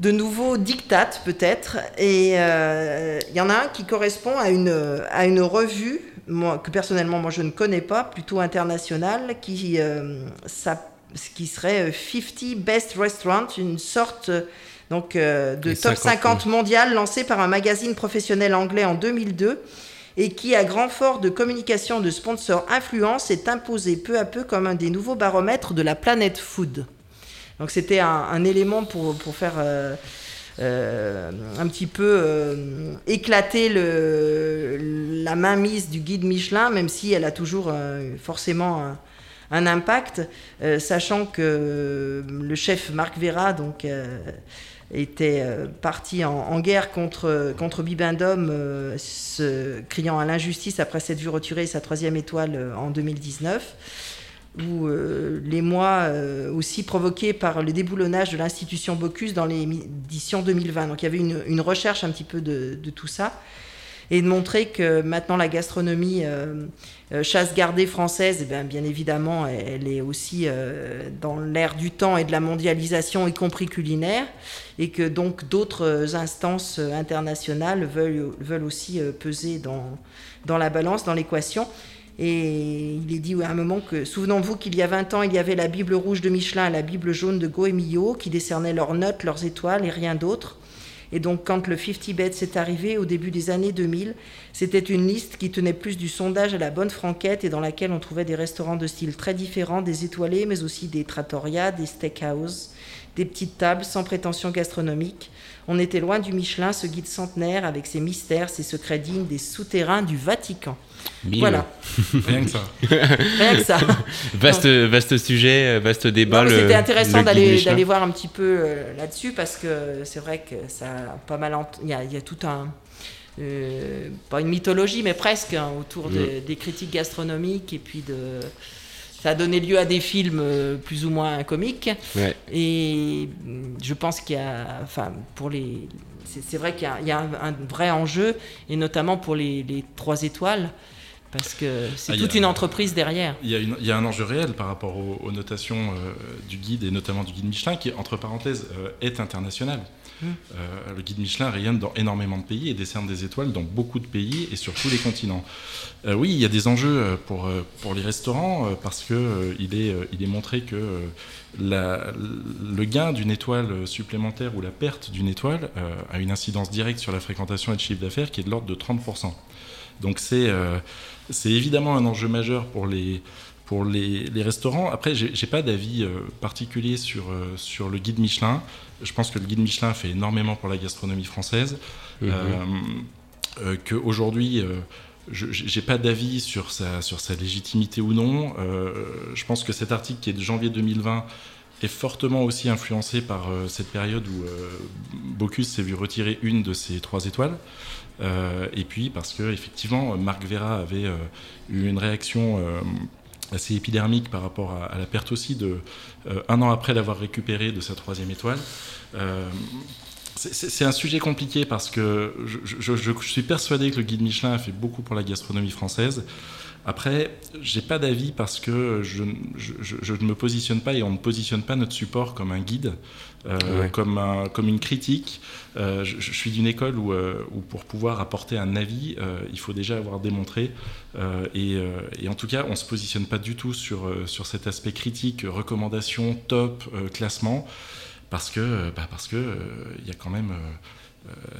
de 0.01 0.11
nouveaux 0.11 0.57
dictates 0.57 1.23
peut-être. 1.25 1.79
Et 1.99 2.35
euh, 2.35 3.21
il 3.31 3.37
y 3.37 3.41
en 3.41 3.51
a 3.51 3.55
un 3.55 3.69
qui 3.69 3.85
correspond 3.85 4.37
à 4.39 4.51
une, 4.51 5.03
à 5.11 5.27
une 5.27 5.41
revue 5.41 6.01
moi, 6.27 6.59
que 6.59 6.71
personnellement 6.71 7.19
moi 7.19 7.31
je 7.31 7.43
ne 7.43 7.51
connais 7.51 7.81
pas, 7.81 8.05
plutôt 8.05 8.41
internationale, 8.41 9.37
qui, 9.41 9.77
euh, 9.79 10.27
ça, 10.47 10.89
qui 11.35 11.47
serait 11.47 11.91
euh, 11.91 11.93
50 11.93 12.59
Best 12.59 12.95
Restaurants, 12.99 13.47
une 13.57 13.79
sorte 13.79 14.29
euh, 14.29 14.43
donc, 14.91 15.17
euh, 15.17 15.57
de 15.57 15.71
Les 15.71 15.77
top 15.77 15.97
50, 15.97 16.43
50 16.43 16.47
mondial 16.47 16.95
lancé 16.95 17.25
par 17.25 17.41
un 17.41 17.49
magazine 17.49 17.95
professionnel 17.95 18.55
anglais 18.55 18.85
en 18.85 18.95
2002 18.95 19.63
et 20.17 20.31
qui, 20.31 20.55
à 20.55 20.63
grand 20.65 20.89
fort 20.89 21.21
de 21.21 21.29
communication 21.29 22.01
de 22.01 22.11
sponsors 22.11 22.67
influence, 22.69 23.31
est 23.31 23.49
imposé 23.49 23.97
peu 23.97 24.19
à 24.19 24.25
peu 24.25 24.45
comme 24.45 24.67
un 24.67 24.75
des 24.75 24.91
nouveaux 24.91 25.17
baromètres 25.17 25.75
de 25.75 25.83
la 25.83 25.95
planète 25.95 26.39
food. 26.39 26.87
Donc 27.59 27.71
c'était 27.71 28.01
un, 28.01 28.45
élément 28.45 28.85
pour, 28.85 29.15
faire 29.35 29.55
euh, 30.61 31.33
un 31.59 31.67
petit 31.67 31.89
peu 31.89 32.21
euh, 32.23 32.95
éclater 33.09 33.69
le, 33.69 34.79
la 35.25 35.35
mainmise 35.35 35.91
du 35.91 35.99
guide 35.99 36.25
Michelin, 36.25 36.71
même 36.71 36.89
si 36.89 37.13
elle 37.13 37.25
a 37.25 37.33
toujours 37.33 37.67
euh, 37.69 38.17
forcément 38.23 38.95
un, 39.51 39.67
impact, 39.67 40.23
sachant 40.81 41.27
que 41.27 42.25
le 42.29 42.55
chef 42.57 42.91
Marc 42.91 43.17
Vera 43.19 43.53
donc, 43.53 43.87
était 44.93 45.45
parti 45.81 46.25
en, 46.25 46.59
guerre 46.59 46.91
contre, 46.91 47.55
contre 47.57 47.85
Bibendum, 47.85 48.53
criant 49.89 50.19
à 50.19 50.25
l'injustice 50.25 50.81
après 50.81 50.99
s'être 50.99 51.21
vu 51.21 51.29
retirer 51.29 51.67
sa 51.67 51.81
troisième 51.81 52.17
étoile 52.17 52.73
en 52.77 52.91
2019 52.91 53.77
ou 54.61 54.87
euh, 54.87 55.41
les 55.45 55.63
mois 55.63 56.03
euh, 56.03 56.53
aussi 56.53 56.85
provoqués 56.85 57.33
par 57.33 57.63
le 57.63 57.73
déboulonnage 57.73 58.31
de 58.31 58.37
l'institution 58.37 58.95
Bocuse 58.95 59.35
dans 59.35 59.47
l'édition 59.47 60.43
2020. 60.43 60.89
Donc 60.89 61.03
il 61.03 61.07
y 61.07 61.09
avait 61.09 61.19
une, 61.19 61.61
recherche 61.61 62.05
un 62.05 62.11
petit 62.11 62.25
peu 62.25 62.41
de, 62.41 62.79
tout 62.95 63.07
ça 63.07 63.41
et 64.11 64.21
de 64.21 64.27
montrer 64.27 64.67
que 64.67 65.01
maintenant 65.01 65.37
la 65.37 65.49
gastronomie 65.49 66.25
euh, 66.25 66.67
chasse 67.23 67.55
gardée 67.55 67.87
française, 67.87 68.41
eh 68.43 68.45
bien, 68.45 68.63
bien, 68.63 68.85
évidemment, 68.85 69.47
elle 69.47 69.89
est 69.89 70.03
aussi 70.03 70.47
dans 71.21 71.41
l'ère 71.41 71.75
du 71.75 71.91
temps 71.91 72.17
et 72.17 72.25
de 72.25 72.33
la 72.33 72.41
mondialisation, 72.41 73.27
y 73.27 73.33
compris 73.33 73.67
culinaire, 73.67 74.27
et 74.79 74.91
que 74.91 75.09
donc 75.09 75.49
d'autres 75.49 76.17
instances 76.17 76.79
internationales 76.79 77.85
veulent, 77.85 78.33
veulent 78.41 78.65
aussi 78.65 79.01
peser 79.21 79.59
dans, 79.59 79.97
dans 80.45 80.59
la 80.59 80.71
balance, 80.71 81.05
dans 81.05 81.15
l'équation. 81.15 81.67
Et 82.19 82.95
il 82.95 83.15
est 83.15 83.19
dit 83.19 83.35
à 83.43 83.51
un 83.51 83.55
moment 83.55 83.81
que, 83.81 84.05
souvenons-vous 84.05 84.57
qu'il 84.57 84.77
y 84.77 84.83
a 84.83 84.87
20 84.87 85.15
ans, 85.15 85.23
il 85.23 85.33
y 85.33 85.39
avait 85.39 85.57
la 85.57 85.67
Bible 85.67 85.95
rouge 85.95 86.21
de 86.21 86.29
Michelin 86.29 86.71
la 86.71 86.83
Bible 86.83 87.13
jaune 87.13 87.41
de 87.41 87.49
Goemio 87.49 88.15
qui 88.15 88.31
décernaient 88.31 88.73
leurs 88.73 88.95
notes, 88.95 89.25
leurs 89.25 89.45
étoiles 89.45 89.85
et 89.85 89.91
rien 89.91 90.15
d'autre. 90.15 90.59
Et 91.13 91.21
donc, 91.21 91.45
quand 91.45 91.67
le 91.69 91.77
50 91.77 92.15
Bets 92.17 92.43
est 92.43 92.57
arrivé 92.57 92.99
au 92.99 93.05
début 93.05 93.31
des 93.31 93.51
années 93.51 93.73
2000, 93.73 94.15
c'était 94.53 94.79
une 94.79 95.07
liste 95.07 95.37
qui 95.37 95.51
tenait 95.51 95.73
plus 95.73 95.97
du 95.97 96.09
sondage 96.09 96.55
à 96.55 96.59
la 96.59 96.71
bonne 96.71 96.91
franquette 96.91 97.45
et 97.45 97.49
dans 97.49 97.61
laquelle 97.61 97.93
on 97.93 98.01
trouvait 98.01 98.25
des 98.25 98.35
restaurants 98.35 98.77
de 98.77 98.87
style 98.87 99.17
très 99.17 99.35
différents, 99.35 99.83
des 99.83 100.05
étoilés, 100.05 100.47
mais 100.47 100.63
aussi 100.63 100.89
des 100.89 101.05
trattoria, 101.05 101.73
des 101.73 101.87
steakhouse, 101.87 102.71
des 103.17 103.25
petites 103.25 103.59
tables 103.59 103.85
sans 103.85 104.03
prétention 104.03 104.51
gastronomique. 104.51 105.31
On 105.69 105.79
était 105.79 106.01
loin 106.01 106.19
du 106.19 106.33
Michelin, 106.33 106.73
ce 106.73 106.87
guide 106.87 107.07
centenaire 107.07 107.65
avec 107.65 107.87
ses 107.87 108.01
mystères, 108.01 108.51
ses 108.51 108.63
secrets 108.63 108.99
dignes 108.99 109.27
des 109.27 109.39
souterrains 109.39 110.03
du 110.03 110.17
Vatican. 110.17 110.77
Voilà. 111.39 111.67
Rien 112.27 112.45
que 112.45 112.51
ça. 112.51 112.65
Rien 112.83 113.57
que 113.57 113.65
ça. 113.65 113.79
vaste, 114.35 114.67
vaste 114.67 115.19
sujet, 115.19 115.79
vaste 115.81 116.07
débat. 116.07 116.49
C'était 116.49 116.75
intéressant 116.75 117.23
d'aller 117.23 117.85
voir 117.85 118.03
un 118.03 118.11
petit 118.11 118.29
peu 118.29 118.59
euh, 118.61 118.97
là-dessus 118.97 119.33
parce 119.33 119.57
que 119.57 120.03
c'est 120.05 120.21
vrai 120.21 120.45
que 120.49 120.57
ça 120.69 120.87
a 120.87 121.19
pas 121.27 121.39
mal. 121.39 121.57
Il 121.83 121.89
y, 121.89 121.95
a, 121.95 122.05
y 122.05 122.17
a 122.17 122.21
tout 122.21 122.39
un. 122.45 122.69
Euh, 123.41 124.11
pas 124.31 124.41
une 124.41 124.49
mythologie, 124.49 125.03
mais 125.03 125.15
presque 125.15 125.55
hein, 125.55 125.71
autour 125.79 126.09
mm. 126.09 126.45
des 126.47 126.57
critiques 126.57 126.93
gastronomiques 126.93 127.73
et 127.73 127.79
puis 127.79 128.05
de 128.07 128.39
ça 129.25 129.31
a 129.31 129.35
donné 129.35 129.59
lieu 129.59 129.79
à 129.79 129.87
des 129.87 130.01
films 130.01 130.39
euh, 130.43 130.77
plus 130.77 131.07
ou 131.07 131.11
moins 131.11 131.43
comiques. 131.45 131.89
Et 132.53 133.31
je 133.83 133.95
pense 133.95 134.21
qu'il 134.21 134.37
y 134.37 134.39
a, 134.39 134.81
enfin, 134.83 135.13
pour 135.35 135.49
les, 135.49 135.89
c'est 136.27 136.59
vrai 136.59 136.75
qu'il 136.75 136.87
y 137.07 137.11
a, 137.11 137.21
un, 137.21 137.53
vrai 137.67 137.91
enjeu, 137.91 138.37
et 138.69 138.77
notamment 138.77 139.17
pour 139.17 139.35
les, 139.35 139.83
trois 139.97 140.25
étoiles. 140.25 140.69
Parce 141.35 141.55
que 141.55 141.89
c'est 141.97 142.13
ah, 142.13 142.17
toute 142.17 142.37
une 142.37 142.45
entreprise 142.45 142.95
derrière. 142.95 143.35
Il 143.43 143.51
y, 143.81 143.91
a 143.91 143.97
un 143.97 144.05
enjeu 144.05 144.23
réel 144.23 144.53
par 144.53 144.69
rapport 144.69 144.97
aux, 144.97 145.33
notations 145.33 145.93
euh, 145.93 146.13
du 146.49 146.59
guide 146.59 146.85
et 146.85 146.93
notamment 146.93 147.25
du 147.25 147.33
guide 147.33 147.47
Michelin 147.47 147.75
qui, 147.75 147.93
entre 147.95 148.17
parenthèses, 148.17 148.69
euh, 148.79 148.91
est 149.01 149.19
international. 149.19 149.81
Euh, 150.23 150.27
le 150.97 151.03
guide 151.03 151.19
Michelin 151.19 151.51
rayonne 151.51 151.79
dans 151.79 151.93
énormément 151.95 152.39
de 152.39 152.45
pays 152.45 152.69
et 152.69 152.75
décerne 152.75 153.07
des 153.07 153.25
étoiles 153.25 153.53
dans 153.53 153.63
beaucoup 153.63 153.99
de 153.99 154.07
pays 154.07 154.49
et 154.53 154.57
sur 154.57 154.73
tous 154.75 154.89
les 154.89 154.99
continents. 154.99 155.45
Euh, 156.07 156.15
oui, 156.15 156.31
il 156.31 156.39
y 156.39 156.45
a 156.45 156.49
des 156.49 156.69
enjeux 156.69 156.97
euh, 156.97 157.17
pour, 157.27 157.49
pour 157.81 157.95
les 157.95 158.03
restaurants 158.03 158.75
parce 158.83 159.03
qu'il 159.03 159.57
il 159.59 159.75
est, 159.75 159.95
il 160.13 160.23
est 160.23 160.27
montré 160.27 160.63
que 160.63 161.01
le 161.59 162.85
gain 162.85 163.13
d'une 163.13 163.31
étoile 163.31 163.87
supplémentaire 163.87 164.57
ou 164.57 164.61
la 164.61 164.71
perte 164.71 165.11
d'une 165.11 165.29
étoile 165.29 165.71
a 166.13 166.19
une 166.19 166.31
incidence 166.31 166.71
directe 166.71 166.99
sur 166.99 167.13
la 167.13 167.21
fréquentation 167.21 167.73
et 167.73 167.77
le 167.77 167.81
chiffre 167.81 168.01
d'affaires 168.01 168.31
qui 168.31 168.41
est 168.41 168.45
de 168.45 168.51
l'ordre 168.51 168.67
de 168.67 168.75
30%. 168.75 169.33
Donc 170.01 170.19
c'est 170.19 170.51
c'est 171.31 171.51
évidemment 171.51 171.97
un 171.97 172.05
enjeu 172.05 172.29
majeur 172.29 172.67
pour 172.67 172.87
les, 172.87 173.23
pour 173.67 173.85
les, 173.85 174.25
les 174.25 174.43
restaurants. 174.43 174.91
Après, 174.91 175.15
j'ai 175.15 175.47
pas 175.47 175.63
d'avis 175.63 176.07
particulier 176.41 176.97
sur, 176.99 177.25
sur 177.57 177.89
le 177.89 177.99
guide 177.99 178.19
Michelin. 178.19 178.63
Je 179.03 179.13
pense 179.13 179.31
que 179.31 179.39
le 179.39 179.47
guide 179.47 179.59
Michelin 179.59 179.95
fait 179.95 180.11
énormément 180.11 180.57
pour 180.57 180.69
la 180.69 180.77
gastronomie 180.77 181.25
française. 181.25 181.79
Mhm. 182.21 182.31
Euh, 182.31 182.65
euh, 183.63 183.77
Qu'aujourd'hui, 183.89 184.61
euh, 184.61 184.81
je 185.31 185.47
n'ai 185.47 185.85
pas 185.85 185.99
d'avis 185.99 186.41
sur 186.41 186.71
sa, 186.71 187.01
sur 187.01 187.21
sa 187.21 187.35
légitimité 187.35 188.01
ou 188.01 188.13
non. 188.13 188.55
je 189.35 189.45
pense 189.47 189.65
que 189.65 189.73
cet 189.73 189.91
article 189.91 190.21
qui 190.21 190.29
est 190.29 190.35
de 190.35 190.41
janvier 190.43 190.69
2020 190.69 191.25
est 191.83 191.89
fortement 191.89 192.43
aussi 192.43 192.69
influencé 192.69 193.23
par 193.23 193.49
cette 193.69 193.91
période 193.91 194.27
où 194.29 194.45
Bocuse 195.15 195.67
s'est 195.67 195.83
vu 195.83 195.95
retirer 195.95 196.39
une 196.43 196.63
de 196.63 196.75
ses 196.75 197.01
trois 197.01 197.25
étoiles. 197.25 197.57
et 198.21 198.85
puis 198.85 199.09
parce 199.09 199.33
que 199.33 199.51
effectivement, 199.51 200.15
Marc 200.19 200.45
Vera 200.45 200.77
avait 200.81 201.11
eu 201.71 201.89
une 201.89 201.97
réaction 201.97 202.63
assez 203.55 203.75
épidermique 203.75 204.31
par 204.31 204.43
rapport 204.43 204.73
à, 204.73 204.99
la 204.99 205.07
perte 205.07 205.33
aussi 205.33 205.55
de 205.55 205.79
euh, 206.27 206.43
un 206.49 206.61
an 206.63 206.71
après 206.71 206.95
l'avoir 206.95 207.19
récupéré 207.19 207.73
de 207.73 207.81
sa 207.81 207.95
troisième 207.95 208.31
étoile. 208.31 208.59
Euh, 209.15 209.49
c'est 210.37 210.85
un 210.85 210.93
sujet 210.93 211.21
compliqué 211.21 211.65
parce 211.65 211.89
que 211.89 212.35
je, 212.45 212.97
je, 212.97 213.13
suis 213.23 213.43
persuadé 213.43 213.93
que 213.93 213.97
le 213.97 214.03
guide 214.03 214.21
Michelin 214.21 214.53
a 214.53 214.59
fait 214.59 214.73
beaucoup 214.73 215.01
pour 215.01 215.15
la 215.15 215.23
gastronomie 215.23 215.71
française. 215.71 216.25
Après, 216.87 217.31
j'ai 217.63 217.81
pas 217.81 217.99
d'avis 217.99 218.33
parce 218.33 218.61
que 218.61 219.03
je, 219.03 219.23
ne 219.23 220.25
me 220.25 220.35
positionne 220.35 220.81
pas 220.81 220.93
et 220.93 221.03
on 221.03 221.11
ne 221.11 221.17
positionne 221.17 221.63
pas 221.63 221.77
notre 221.77 221.93
support 221.93 222.35
comme 222.35 222.53
un 222.53 222.61
guide, 222.61 222.93
euh, 223.47 223.89
comme, 223.89 224.19
un, 224.19 224.49
comme 224.49 224.69
une 224.69 224.81
critique. 224.81 225.41
Euh, 225.77 226.05
je, 226.05 226.33
suis 226.33 226.51
d'une 226.51 226.67
école 226.67 226.99
où, 226.99 227.13
euh, 227.13 227.43
où, 227.53 227.61
pour 227.61 227.85
pouvoir 227.85 228.21
apporter 228.21 228.59
un 228.59 228.77
avis, 228.77 229.17
il 229.51 229.59
faut 229.59 229.73
déjà 229.73 229.97
avoir 229.97 230.21
démontré. 230.21 230.73
Et, 231.55 231.79
et, 232.21 232.29
en 232.29 232.35
tout 232.35 232.47
cas, 232.47 232.65
on 232.67 232.73
ne 232.73 232.77
se 232.77 232.85
positionne 232.85 233.27
pas 233.27 233.39
du 233.39 233.57
tout 233.57 233.73
sur, 233.73 234.13
sur 234.27 234.47
cet 234.47 234.67
aspect 234.67 234.93
critique, 234.93 235.47
recommandation, 235.47 236.35
top, 236.49 236.85
classement, 237.13 237.67
parce 238.29 238.51
que 238.51 238.91
bah 238.97 239.07
parce 239.09 239.29
que 239.29 239.57
il 240.01 240.09
y 240.09 240.11
a 240.11 240.15
quand 240.15 240.31
même 240.31 240.53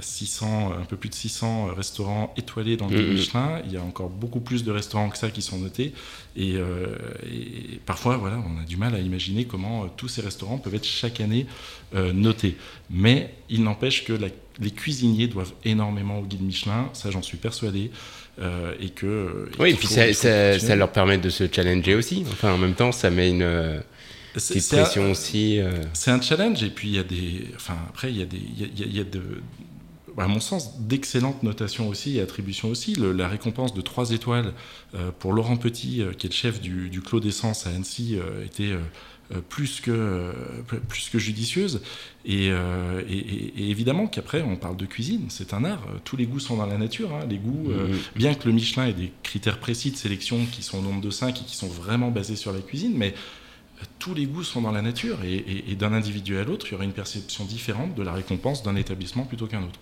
600, 0.01 0.73
un 0.79 0.85
peu 0.85 0.97
plus 0.97 1.09
de 1.09 1.15
600 1.15 1.75
restaurants 1.75 2.35
étoilés 2.37 2.77
dans 2.77 2.89
le 2.89 2.99
mm-hmm. 2.99 3.15
Michelin. 3.15 3.63
Il 3.67 3.73
y 3.73 3.77
a 3.77 3.83
encore 3.83 4.11
beaucoup 4.11 4.41
plus 4.41 4.65
de 4.65 4.71
restaurants 4.71 5.09
que 5.09 5.19
ça 5.19 5.31
qui 5.31 5.43
sont 5.43 5.59
notés. 5.59 5.93
Euh, 6.39 6.87
et, 7.25 7.81
parfois, 7.87 8.17
voilà, 8.17 8.43
on 8.47 8.61
a 8.61 8.65
du 8.65 8.77
mal 8.77 8.95
à 8.95 8.99
imaginer 8.99 9.45
comment 9.45 9.85
euh, 9.85 9.87
tous 9.97 10.09
ces 10.09 10.21
restaurants 10.21 10.59
peuvent 10.59 10.75
être 10.75 10.85
chaque 10.85 11.21
année 11.21 11.47
euh, 11.95 12.13
notés. 12.13 12.57
Mais 12.91 13.35
il 13.49 13.63
n'empêche 13.63 14.05
que 14.05 14.13
les 14.61 14.71
cuisiniers 14.71 15.29
doivent 15.29 15.53
énormément 15.65 16.19
au 16.19 16.25
guide 16.25 16.43
Michelin, 16.43 16.91
ça 16.93 17.11
j'en 17.11 17.23
suis 17.23 17.39
persuadé. 17.39 17.91
et 18.81 18.91
que. 18.91 19.49
Oui, 19.59 19.71
et 19.71 19.75
puis 19.75 19.87
ça, 19.87 20.13
ça, 20.13 20.77
leur 20.77 20.91
permet 20.93 21.19
de 21.19 21.31
se 21.31 21.45
challenger 21.51 21.95
aussi. 21.95 22.25
Enfin, 22.31 22.53
en 22.53 22.59
même 22.59 22.75
temps, 22.75 22.93
ça 22.93 23.11
met 23.11 23.31
une 23.31 23.83
c'est 24.37 24.77
pression 24.77 25.11
aussi. 25.11 25.61
Euh. 25.61 25.71
C'est 25.93 26.11
un 26.11 26.21
challenge 26.21 26.63
et 26.63 26.71
puis 26.71 26.89
il 26.89 26.95
y 26.95 26.99
a 26.99 27.05
des. 27.05 27.49
Enfin 27.55 27.77
après 27.89 28.11
il 28.11 28.19
y 28.19 28.23
a 28.23 28.27
des. 28.27 28.41
Il 28.59 28.95
y 28.95 29.01
a, 29.01 29.05
de, 29.05 29.23
à 30.17 30.29
mon 30.29 30.41
sens, 30.41 30.79
d'excellentes 30.81 31.43
notations 31.43 31.89
aussi 31.89 32.19
et 32.19 32.21
attributions 32.21 32.69
aussi. 32.69 32.95
la 32.95 33.29
récompense 33.29 33.75
de 33.75 33.81
3 33.81 34.11
étoiles 34.13 34.53
euh, 34.95 35.11
pour 35.19 35.33
Laurent 35.33 35.57
Petit, 35.57 36.03
euh, 36.03 36.13
qui 36.13 36.27
est 36.27 36.31
le 36.31 36.35
chef 36.35 36.61
du, 36.61 36.89
du 36.89 37.01
Clos 37.01 37.21
d'Essence 37.21 37.67
à 37.67 37.71
Annecy, 37.71 38.17
était 38.45 38.75
plus, 39.49 39.81
que, 39.81 40.33
plus 40.89 41.09
que 41.09 41.19
judicieuse. 41.19 41.81
Et, 42.25 42.47
et, 42.47 43.71
évidemment 43.71 44.07
qu'après, 44.07 44.43
on 44.43 44.57
parle 44.57 44.77
de 44.77 44.87
cuisine, 44.87 45.27
c'est 45.31 45.53
un 45.53 45.65
art. 45.65 45.85
Tous 46.05 46.17
les 46.17 46.27
goûts 46.27 46.41
sont 46.41 46.57
dans 46.57 46.67
la 46.67 46.79
nature. 46.79 47.13
Hein. 47.13 47.27
Les 47.29 47.39
goûts, 47.39 47.71
mmh. 47.71 47.97
bien 48.17 48.35
que 48.35 48.47
le 48.47 48.55
Michelin 48.55 48.87
ait 48.87 48.93
des 48.93 49.13
critères 49.23 49.59
précis 49.59 49.91
de 49.91 49.97
sélection 49.97 50.47
qui 50.53 50.63
sont 50.63 50.79
au 50.79 50.83
nombre 50.83 51.01
de 51.01 51.11
5 51.11 51.41
et 51.41 51.45
qui 51.45 51.57
sont 51.57 51.69
vraiment 51.69 52.11
basés 52.11 52.37
sur 52.37 52.53
la 52.53 52.61
cuisine, 52.61 52.93
mais 52.97 53.15
tous 53.99 54.15
les 54.15 54.27
goûts 54.27 54.45
sont 54.45 54.61
dans 54.61 54.73
la 54.73 54.83
nature 54.83 55.19
et, 55.25 55.75
d'un 55.75 55.93
individu 55.93 56.39
à 56.39 56.45
l'autre, 56.45 56.67
il 56.69 56.73
y 56.73 56.75
aura 56.75 56.85
une 56.85 56.93
perception 56.93 57.45
différente 57.45 57.95
de 57.95 58.03
la 58.03 58.13
récompense 58.13 58.63
d'un 58.63 58.77
établissement 58.77 59.25
plutôt 59.25 59.47
qu'un 59.47 59.63
autre. 59.63 59.79